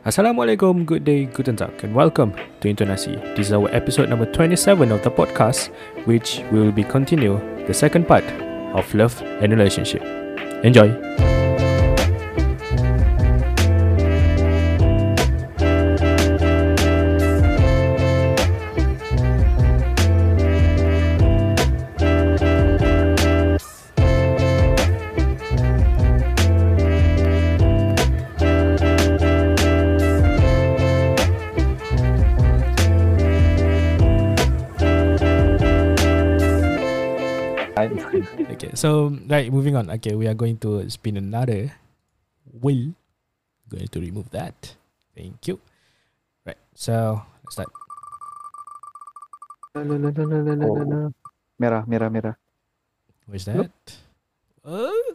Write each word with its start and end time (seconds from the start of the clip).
Assalamualaikum, 0.00 0.88
good 0.88 1.04
day, 1.04 1.28
guten 1.28 1.60
tag, 1.60 1.76
and 1.84 1.92
welcome 1.92 2.32
to 2.64 2.72
Intonasi. 2.72 3.20
This 3.36 3.48
is 3.48 3.52
our 3.52 3.68
episode 3.68 4.08
number 4.08 4.24
27 4.24 4.88
of 4.88 5.04
the 5.04 5.12
podcast, 5.12 5.68
which 6.08 6.40
will 6.48 6.72
be 6.72 6.80
continue 6.80 7.36
the 7.68 7.76
second 7.76 8.08
part 8.08 8.24
of 8.72 8.88
love 8.96 9.20
and 9.44 9.52
relationship. 9.52 10.00
Enjoy! 10.64 11.29
so 38.80 39.12
right, 39.28 39.52
moving 39.52 39.76
on. 39.76 39.92
Okay, 40.00 40.16
we 40.16 40.24
are 40.24 40.34
going 40.34 40.56
to 40.64 40.88
spin 40.88 41.20
another 41.20 41.76
wheel. 42.48 42.96
Going 43.68 43.92
to 43.92 44.00
remove 44.00 44.32
that. 44.32 44.74
Thank 45.12 45.46
you. 45.46 45.60
Right, 46.48 46.58
so 46.74 47.20
let's 47.44 47.60
start. 47.60 47.68
No, 49.76 49.84
no, 49.84 49.96
no, 50.00 50.10
no, 50.10 50.24
no, 50.40 50.54
no, 50.56 50.82
no. 50.82 51.00
Merah, 51.60 51.84
merah, 51.84 52.08
merah. 52.08 52.34
Where's 53.28 53.44
that? 53.44 53.70
Oh. 54.64 55.14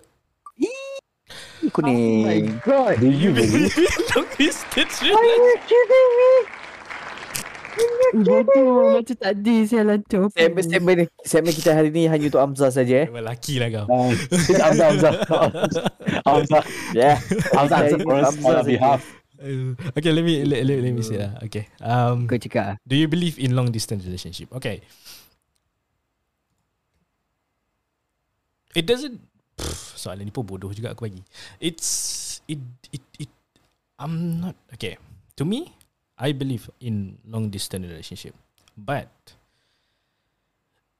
Oh 1.83 1.91
my 1.91 2.39
god. 2.63 3.01
You 3.01 3.33
really? 3.33 3.69
Look, 4.15 4.37
this 4.37 4.63
Are 4.77 4.79
you 4.79 5.57
kidding 5.65 6.13
me? 6.21 6.64
Bodoh 8.15 8.95
macam 9.01 9.17
tadi 9.19 9.67
saya 9.67 9.83
lancar. 9.83 10.31
Segmen, 10.31 10.63
segmen, 10.63 10.95
ni- 11.03 11.11
segmen 11.27 11.51
kita 11.51 11.75
hari 11.75 11.91
ni 11.91 12.07
hanya 12.07 12.25
untuk 12.31 12.39
Hamzah 12.39 12.71
saja 12.71 13.03
eh. 13.03 13.07
Memang 13.11 13.27
laki 13.27 13.59
lah 13.59 13.67
kau. 13.73 13.85
Uh, 13.91 14.11
Hamzah, 14.55 14.87
Hamzah. 14.91 15.13
Hamzah. 16.27 16.63
Yeah. 16.95 17.19
Hamzah 17.51 17.77
answer 17.83 17.99
us 17.99 18.35
Hamzah 18.39 18.47
on 18.47 18.55
our 18.55 18.67
behalf. 18.67 19.01
Okay, 19.99 20.11
let 20.15 20.23
me 20.23 20.47
let, 20.47 20.63
let, 20.63 20.77
let 20.79 20.93
me 20.95 21.03
see 21.03 21.19
lah. 21.19 21.35
Okay. 21.43 21.67
Um, 21.83 22.23
Kau 22.23 22.39
cakap 22.39 22.79
do 22.87 22.95
you 22.95 23.11
believe 23.11 23.35
in 23.35 23.51
long 23.51 23.67
distance 23.67 24.07
relationship? 24.07 24.47
Okay. 24.55 24.79
It 28.71 28.87
doesn't. 28.87 29.19
Pff, 29.55 29.95
soalan 29.95 30.27
ni 30.27 30.31
pun 30.31 30.43
bodoh 30.43 30.71
juga 30.71 30.91
aku 30.95 31.07
bagi. 31.07 31.23
It's 31.59 31.87
it 32.47 32.59
it 32.91 33.03
it. 33.19 33.31
I'm 33.99 34.43
not 34.43 34.55
okay. 34.75 34.99
To 35.39 35.43
me, 35.47 35.71
I 36.15 36.31
believe 36.31 36.71
in 36.79 37.19
long 37.27 37.51
distance 37.51 37.83
relationship, 37.83 38.35
but 38.79 39.11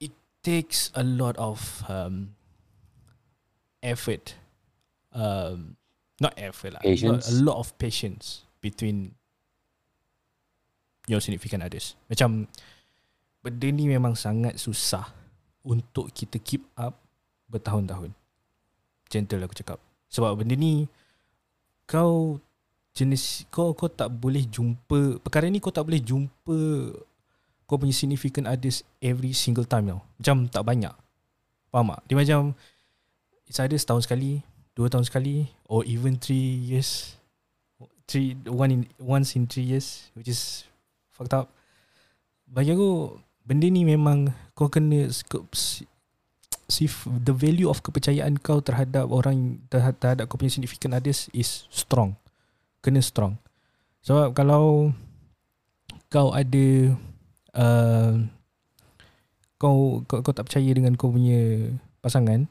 it 0.00 0.12
takes 0.44 0.92
a 0.92 1.02
lot 1.02 1.36
of 1.40 1.84
um, 1.88 2.36
effort. 3.82 4.36
Um, 5.16 5.76
not 6.20 6.36
effort 6.36 6.76
lah. 6.76 6.82
A 6.84 7.36
lot 7.40 7.56
of 7.56 7.72
patience 7.80 8.44
between 8.60 9.16
your 11.08 11.24
significant 11.24 11.64
others. 11.64 11.96
Macam 12.12 12.50
benda 13.40 13.68
ni 13.72 13.88
memang 13.88 14.18
sangat 14.18 14.58
susah 14.60 15.14
untuk 15.64 16.12
kita 16.12 16.36
keep 16.42 16.66
up 16.76 16.98
bertahun-tahun. 17.48 18.12
Gentle 19.08 19.46
aku 19.46 19.56
cakap. 19.56 19.78
Sebab 20.10 20.42
benda 20.42 20.58
ni 20.58 20.90
kau 21.86 22.42
jenis 22.96 23.44
kau 23.52 23.76
kau 23.76 23.92
tak 23.92 24.08
boleh 24.08 24.48
jumpa 24.48 25.20
perkara 25.20 25.52
ni 25.52 25.60
kau 25.60 25.68
tak 25.68 25.84
boleh 25.84 26.00
jumpa 26.00 26.58
kau 27.68 27.76
punya 27.76 27.92
significant 27.92 28.48
others 28.48 28.80
every 29.04 29.36
single 29.36 29.68
time 29.68 29.92
tau. 29.92 30.00
Macam 30.16 30.36
tak 30.48 30.64
banyak. 30.64 30.94
Faham 31.68 31.92
tak? 31.92 32.00
Dia 32.08 32.16
macam 32.16 32.40
it's 33.44 33.60
either 33.60 33.76
setahun 33.76 34.08
sekali, 34.08 34.40
dua 34.72 34.88
tahun 34.88 35.04
sekali 35.04 35.50
or 35.68 35.84
even 35.84 36.16
three 36.16 36.56
years. 36.64 37.18
Three, 38.06 38.38
one 38.46 38.70
in, 38.70 38.82
once 39.02 39.34
in 39.34 39.50
three 39.50 39.66
years 39.66 40.14
which 40.14 40.30
is 40.30 40.62
fucked 41.10 41.34
up. 41.34 41.50
Bagi 42.46 42.70
aku 42.72 43.18
benda 43.42 43.66
ni 43.66 43.82
memang 43.82 44.30
kau 44.54 44.70
kena 44.70 45.10
si, 46.70 46.86
the 47.26 47.34
value 47.34 47.66
of 47.66 47.82
kepercayaan 47.82 48.38
kau 48.38 48.62
terhadap 48.62 49.10
orang 49.10 49.58
terhadap 49.66 50.30
kau 50.30 50.38
punya 50.38 50.54
significant 50.54 50.94
others 50.94 51.26
is 51.34 51.66
strong. 51.68 52.14
Kena 52.86 53.02
strong. 53.02 53.34
Sebab 54.06 54.30
kalau 54.38 54.94
kau 56.06 56.30
ada 56.30 56.94
uh, 57.58 58.14
kau, 59.58 60.06
kau 60.06 60.22
kau 60.22 60.30
tak 60.30 60.46
percaya 60.46 60.70
dengan 60.70 60.94
kau 60.94 61.10
punya 61.10 61.74
pasangan 61.98 62.46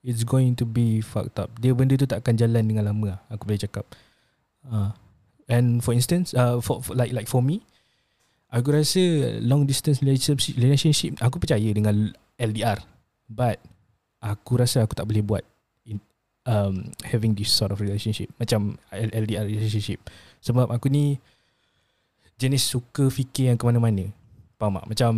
it's 0.00 0.24
going 0.24 0.56
to 0.56 0.64
be 0.64 1.04
fucked 1.04 1.36
up. 1.36 1.52
Dia 1.60 1.76
benda 1.76 2.00
tu 2.00 2.08
tak 2.08 2.24
akan 2.24 2.40
jalan 2.40 2.64
dengan 2.64 2.88
lama 2.88 3.06
lah, 3.12 3.20
aku 3.28 3.44
boleh 3.44 3.60
cakap. 3.60 3.84
Uh, 4.64 4.96
and 5.50 5.82
for 5.82 5.94
instance 5.94 6.34
uh, 6.34 6.58
for, 6.58 6.82
for 6.82 6.94
like 6.94 7.14
like 7.14 7.30
for 7.30 7.42
me 7.42 7.62
aku 8.50 8.74
rasa 8.74 9.38
long 9.42 9.66
distance 9.66 10.02
relationship 10.02 10.58
relationship 10.58 11.14
aku 11.22 11.38
percaya 11.38 11.66
dengan 11.70 12.10
LDR 12.38 12.82
but 13.30 13.58
aku 14.22 14.58
rasa 14.58 14.82
aku 14.82 14.94
tak 14.94 15.06
boleh 15.06 15.22
buat 15.22 15.44
um, 16.46 16.88
having 17.02 17.34
this 17.34 17.50
sort 17.50 17.70
of 17.70 17.78
relationship 17.78 18.30
macam 18.38 18.78
LDR 18.90 19.44
relationship 19.44 19.98
sebab 20.40 20.70
aku 20.70 20.88
ni 20.88 21.18
jenis 22.36 22.64
suka 22.64 23.08
fikir 23.08 23.50
yang 23.50 23.58
ke 23.58 23.64
mana-mana 23.64 24.08
faham 24.56 24.78
tak 24.78 24.86
macam 24.88 25.12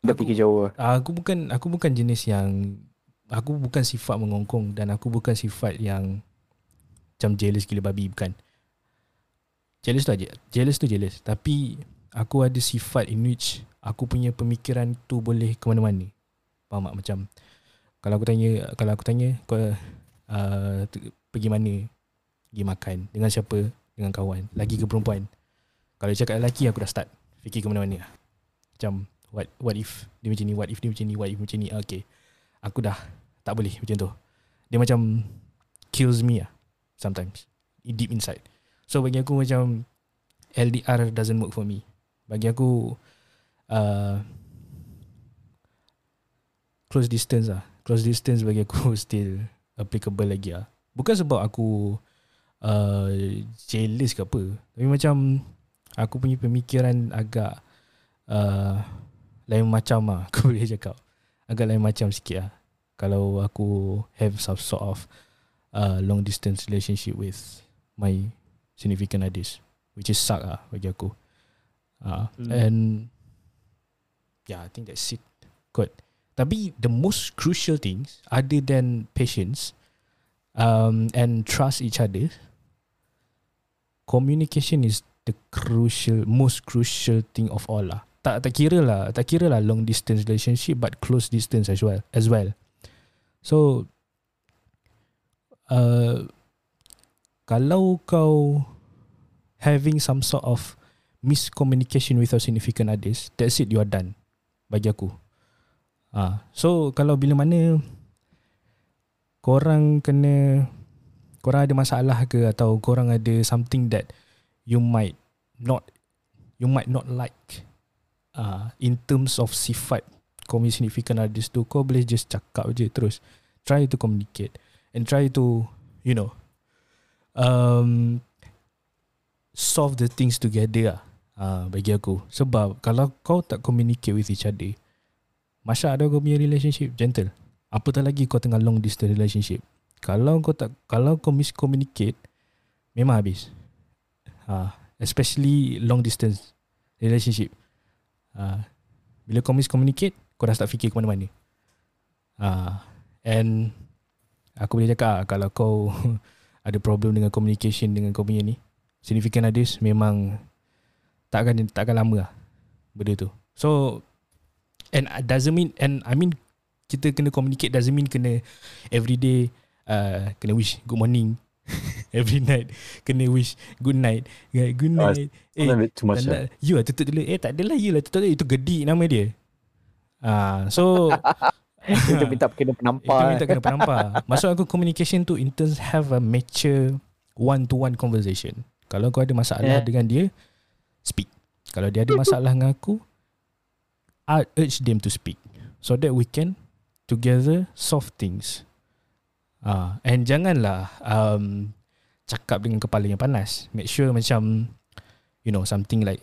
Dah 0.00 0.14
Aku- 0.14 0.22
fikir 0.22 0.38
jauh. 0.38 0.70
aku 0.72 1.10
bukan 1.10 1.50
aku 1.50 1.66
bukan 1.66 1.90
jenis 1.90 2.30
yang 2.30 2.78
aku 3.26 3.58
bukan 3.58 3.82
sifat 3.82 4.14
mengongkong 4.14 4.70
dan 4.70 4.94
aku 4.94 5.10
bukan 5.10 5.34
sifat 5.34 5.82
yang 5.82 6.22
macam 7.16 7.32
jealous 7.34 7.64
gila 7.64 7.90
babi 7.90 8.06
bukan. 8.06 8.30
Jealous 9.82 10.04
tu 10.04 10.12
aja. 10.12 10.28
Jealous 10.52 10.76
tu 10.76 10.86
jealous. 10.86 11.18
Tapi 11.24 11.80
aku 12.12 12.44
ada 12.44 12.60
sifat 12.60 13.08
in 13.08 13.24
which 13.24 13.64
aku 13.80 14.04
punya 14.04 14.30
pemikiran 14.30 14.94
tu 15.08 15.18
boleh 15.18 15.56
ke 15.56 15.64
mana-mana. 15.64 16.06
Faham 16.68 16.86
tak? 16.86 16.94
Macam 17.02 17.18
kalau 18.00 18.14
aku 18.20 18.26
tanya 18.28 18.50
kalau 18.78 18.92
aku 18.94 19.04
tanya 19.04 19.28
kau 19.48 19.58
uh, 19.58 20.80
tu- 20.90 21.12
pergi 21.32 21.48
mana? 21.50 21.84
Pergi 22.50 22.64
makan 22.64 22.96
dengan 23.10 23.28
siapa? 23.32 23.68
Dengan 23.96 24.12
kawan. 24.12 24.52
Lagi 24.54 24.76
ke 24.76 24.84
perempuan? 24.84 25.24
Kalau 25.96 26.12
cakap 26.12 26.36
lelaki 26.38 26.68
aku 26.68 26.84
dah 26.84 26.90
start 26.90 27.08
fikir 27.42 27.64
ke 27.64 27.68
mana-mana. 27.68 28.04
Macam 28.76 29.08
what 29.32 29.48
what 29.58 29.76
if 29.76 30.04
dia 30.20 30.28
macam 30.28 30.44
ni, 30.46 30.54
what 30.54 30.68
if 30.68 30.78
dia 30.80 30.92
macam 30.92 31.06
ni, 31.08 31.14
what 31.16 31.28
if 31.32 31.38
macam 31.40 31.58
ni. 31.60 31.68
Ah, 31.72 31.80
Okay. 31.80 32.02
Aku 32.64 32.82
dah 32.82 32.98
tak 33.46 33.54
boleh 33.54 33.78
macam 33.78 33.94
tu. 33.94 34.08
Dia 34.68 34.78
macam 34.82 35.22
kills 35.94 36.20
me 36.26 36.42
lah 36.42 36.50
sometimes 36.98 37.46
deep 37.86 38.10
inside. 38.10 38.42
So 38.90 39.02
bagi 39.02 39.22
aku 39.22 39.38
macam 39.38 39.86
LDR 40.56 41.14
doesn't 41.14 41.38
work 41.38 41.54
for 41.54 41.62
me. 41.62 41.86
Bagi 42.26 42.50
aku 42.50 42.96
uh, 43.70 44.18
close 46.90 47.06
distance 47.06 47.46
lah. 47.52 47.62
Close 47.86 48.02
distance 48.02 48.42
bagi 48.42 48.66
aku 48.66 48.92
still 48.98 49.46
applicable 49.78 50.26
lagi 50.26 50.58
lah. 50.58 50.66
Bukan 50.96 51.14
sebab 51.14 51.38
aku 51.38 51.94
uh, 52.64 53.08
jealous 53.70 54.10
ke 54.10 54.26
apa. 54.26 54.42
Tapi 54.74 54.86
macam 54.90 55.38
aku 55.94 56.14
punya 56.18 56.34
pemikiran 56.34 57.14
agak 57.14 57.62
uh, 58.26 58.82
lain 59.46 59.70
macam 59.70 60.02
lah 60.10 60.20
aku 60.28 60.50
boleh 60.50 60.66
cakap. 60.66 60.98
Agak 61.46 61.70
lain 61.70 61.78
macam 61.78 62.10
sikit 62.10 62.42
lah. 62.42 62.50
Kalau 62.98 63.38
aku 63.44 64.02
have 64.18 64.40
some 64.42 64.58
sort 64.58 64.82
of 64.82 64.98
uh, 65.76 66.00
long 66.00 66.24
distance 66.24 66.66
relationship 66.66 67.14
with 67.14 67.38
my 67.94 68.32
significant 68.76 69.24
others 69.24 69.60
which 69.96 70.12
is 70.12 70.20
suck 70.20 70.44
lah 70.44 70.60
bagi 70.68 70.88
aku 70.92 71.08
uh, 72.04 72.28
Hmm. 72.36 72.52
and 72.52 72.78
yeah 74.48 74.64
I 74.64 74.68
think 74.68 74.88
that's 74.88 75.04
it 75.16 75.20
good 75.72 75.88
tapi 76.36 76.76
the 76.76 76.92
most 76.92 77.34
crucial 77.34 77.80
things 77.80 78.20
other 78.28 78.60
than 78.60 79.08
patience 79.16 79.72
um, 80.54 81.08
and 81.16 81.48
trust 81.48 81.80
each 81.80 81.98
other 81.98 82.28
communication 84.04 84.84
is 84.84 85.02
the 85.24 85.34
crucial 85.50 86.22
most 86.28 86.68
crucial 86.68 87.24
thing 87.34 87.50
of 87.50 87.64
all 87.66 87.82
lah 87.82 88.04
tak 88.20 88.44
tak 88.44 88.52
kira 88.52 88.78
lah 88.84 89.10
tak 89.10 89.26
kira 89.26 89.48
lah 89.50 89.58
long 89.58 89.82
distance 89.82 90.22
relationship 90.28 90.78
but 90.78 91.00
close 91.02 91.26
distance 91.32 91.66
as 91.72 91.82
well 91.82 91.98
as 92.12 92.30
well 92.30 92.52
so 93.42 93.88
uh, 95.72 96.26
kalau 97.46 98.02
kau 98.06 98.62
having 99.62 99.98
some 100.02 100.22
sort 100.22 100.42
of 100.46 100.74
miscommunication 101.26 102.18
with 102.18 102.30
your 102.30 102.42
significant 102.42 102.90
others, 102.90 103.30
that's 103.36 103.58
it, 103.58 103.70
you 103.70 103.82
are 103.82 103.88
done. 103.88 104.14
Bagi 104.70 104.90
aku. 104.90 105.10
Ah, 106.16 106.40
so 106.48 106.96
kalau 106.96 107.20
bila 107.20 107.36
mana 107.36 107.76
korang 109.44 110.00
kena 110.00 110.64
korang 111.44 111.68
ada 111.68 111.76
masalah 111.76 112.24
ke 112.24 112.48
atau 112.48 112.80
korang 112.80 113.12
ada 113.12 113.44
something 113.44 113.92
that 113.92 114.16
you 114.64 114.80
might 114.80 115.12
not 115.60 115.84
you 116.56 116.72
might 116.72 116.88
not 116.88 117.04
like 117.04 117.68
uh, 118.32 118.72
in 118.80 118.96
terms 119.04 119.36
of 119.36 119.52
sifat 119.52 120.00
kau 120.48 120.56
significant 120.72 121.20
others 121.20 121.52
tu 121.52 121.68
kau 121.68 121.84
boleh 121.84 122.00
just 122.00 122.32
cakap 122.32 122.64
je 122.72 122.88
terus. 122.88 123.20
Try 123.68 123.84
to 123.84 124.00
communicate 124.00 124.56
and 124.96 125.04
try 125.04 125.28
to 125.28 125.68
you 126.00 126.16
know 126.16 126.32
um, 127.36 128.24
solve 129.52 130.00
the 130.00 130.08
things 130.08 130.40
together 130.40 130.96
lah 130.96 131.00
uh, 131.36 131.64
bagi 131.68 131.92
aku. 131.92 132.24
Sebab 132.32 132.80
kalau 132.80 133.12
kau 133.20 133.44
tak 133.44 133.60
communicate 133.60 134.16
with 134.16 134.32
each 134.32 134.48
other 134.48 134.72
masa 135.66 135.90
ada 135.90 136.06
kau 136.06 136.22
punya 136.22 136.38
relationship? 136.38 136.94
Gentle. 136.94 137.34
Apatah 137.74 138.06
lagi 138.06 138.30
kau 138.30 138.38
tengah 138.38 138.62
long 138.62 138.78
distance 138.78 139.10
relationship? 139.10 139.58
Kalau 139.98 140.38
kau 140.38 140.54
tak 140.54 140.70
kalau 140.86 141.18
kau 141.18 141.34
miscommunicate 141.34 142.14
memang 142.94 143.18
habis. 143.18 143.50
Uh, 144.46 144.70
especially 145.02 145.82
long 145.82 146.06
distance 146.06 146.54
relationship. 147.02 147.50
Uh, 148.30 148.62
bila 149.26 149.42
kau 149.42 149.50
miscommunicate 149.50 150.14
kau 150.38 150.46
dah 150.46 150.54
start 150.54 150.70
fikir 150.70 150.94
ke 150.94 150.94
mana-mana. 150.94 151.26
Uh, 152.38 152.78
and 153.26 153.74
aku 154.54 154.78
boleh 154.78 154.94
cakap 154.94 155.10
ah, 155.10 155.22
kalau 155.26 155.48
kau 155.50 155.74
ada 156.68 156.78
problem 156.78 157.18
dengan 157.18 157.34
communication 157.34 157.90
dengan 157.90 158.14
kau 158.14 158.22
punya 158.22 158.46
ni 158.46 158.54
significant 159.02 159.50
others 159.50 159.78
memang 159.82 160.38
tak 161.30 161.46
akan 161.46 161.66
tak 161.70 161.90
akan 161.90 161.96
lama 161.98 162.16
lah 162.22 162.30
benda 162.94 163.26
tu. 163.26 163.28
So 163.58 164.00
and 164.96 165.04
it 165.06 165.28
doesn't 165.28 165.52
mean 165.52 165.76
and 165.76 166.00
I 166.02 166.16
mean 166.16 166.32
kita 166.86 167.12
kena 167.12 167.28
communicate 167.28 167.70
doesn't 167.70 167.92
mean 167.92 168.08
kena 168.08 168.40
everyday 168.88 169.52
uh, 169.84 170.32
kena 170.38 170.56
wish 170.56 170.80
good 170.82 170.96
morning 170.96 171.36
every 172.14 172.38
night 172.38 172.70
kena 173.02 173.26
wish 173.26 173.58
good 173.78 173.98
night 173.98 174.24
good 174.72 174.94
Ah, 174.96 175.12
night 175.12 175.28
a 175.58 175.74
bit 175.74 175.90
too 175.92 176.06
much. 176.06 176.22
tak 176.22 176.30
lah. 176.30 176.46
you 176.62 176.78
lah 176.78 176.84
tutup 176.86 177.04
dulu 177.06 177.22
Eh 177.22 177.36
tak 177.36 177.52
adalah 177.52 177.74
you 177.74 177.90
lah 177.90 178.00
tutup 178.00 178.22
dulu 178.22 178.30
Itu 178.30 178.44
gedik 178.46 178.82
nama 178.84 179.02
dia 179.04 179.34
Ah, 180.22 180.70
So 180.70 181.10
Kita 182.06 182.22
minta 182.24 182.46
kena 182.48 182.70
Itu 182.70 182.78
penampar. 182.78 183.20
minta 183.30 183.44
kena 183.44 183.58
penampar 183.58 183.98
Maksud 184.24 184.52
aku 184.52 184.62
communication 184.62 185.22
tu 185.22 185.34
In 185.34 185.50
terms 185.50 185.82
have 185.82 186.10
a 186.10 186.18
mature 186.18 186.96
One 187.34 187.66
to 187.66 187.76
one 187.78 187.94
conversation 187.94 188.62
Kalau 188.86 189.10
kau 189.10 189.20
ada 189.20 189.32
masalah 189.32 189.66
Yeah. 189.66 189.82
dengan 189.82 190.04
dia 190.04 190.24
Speak 191.00 191.26
Kalau 191.68 191.90
dia 191.90 192.02
ada 192.02 192.14
masalah 192.14 192.48
dengan 192.48 192.70
aku 192.70 193.02
I 194.26 194.46
urge 194.58 194.82
them 194.82 194.98
to 195.02 195.10
speak 195.10 195.38
So 195.78 195.94
that 195.98 196.12
we 196.14 196.26
can 196.26 196.58
Together 197.06 197.70
solve 197.78 198.10
things 198.18 198.66
Ah, 199.62 199.98
And 200.02 200.26
janganlah 200.26 200.90
um, 201.02 201.74
Cakap 202.26 202.62
dengan 202.66 202.82
kepala 202.82 203.06
yang 203.06 203.18
panas 203.18 203.70
Make 203.70 203.86
sure 203.86 204.10
macam 204.10 204.70
You 205.46 205.50
know 205.54 205.62
something 205.62 206.02
like 206.02 206.22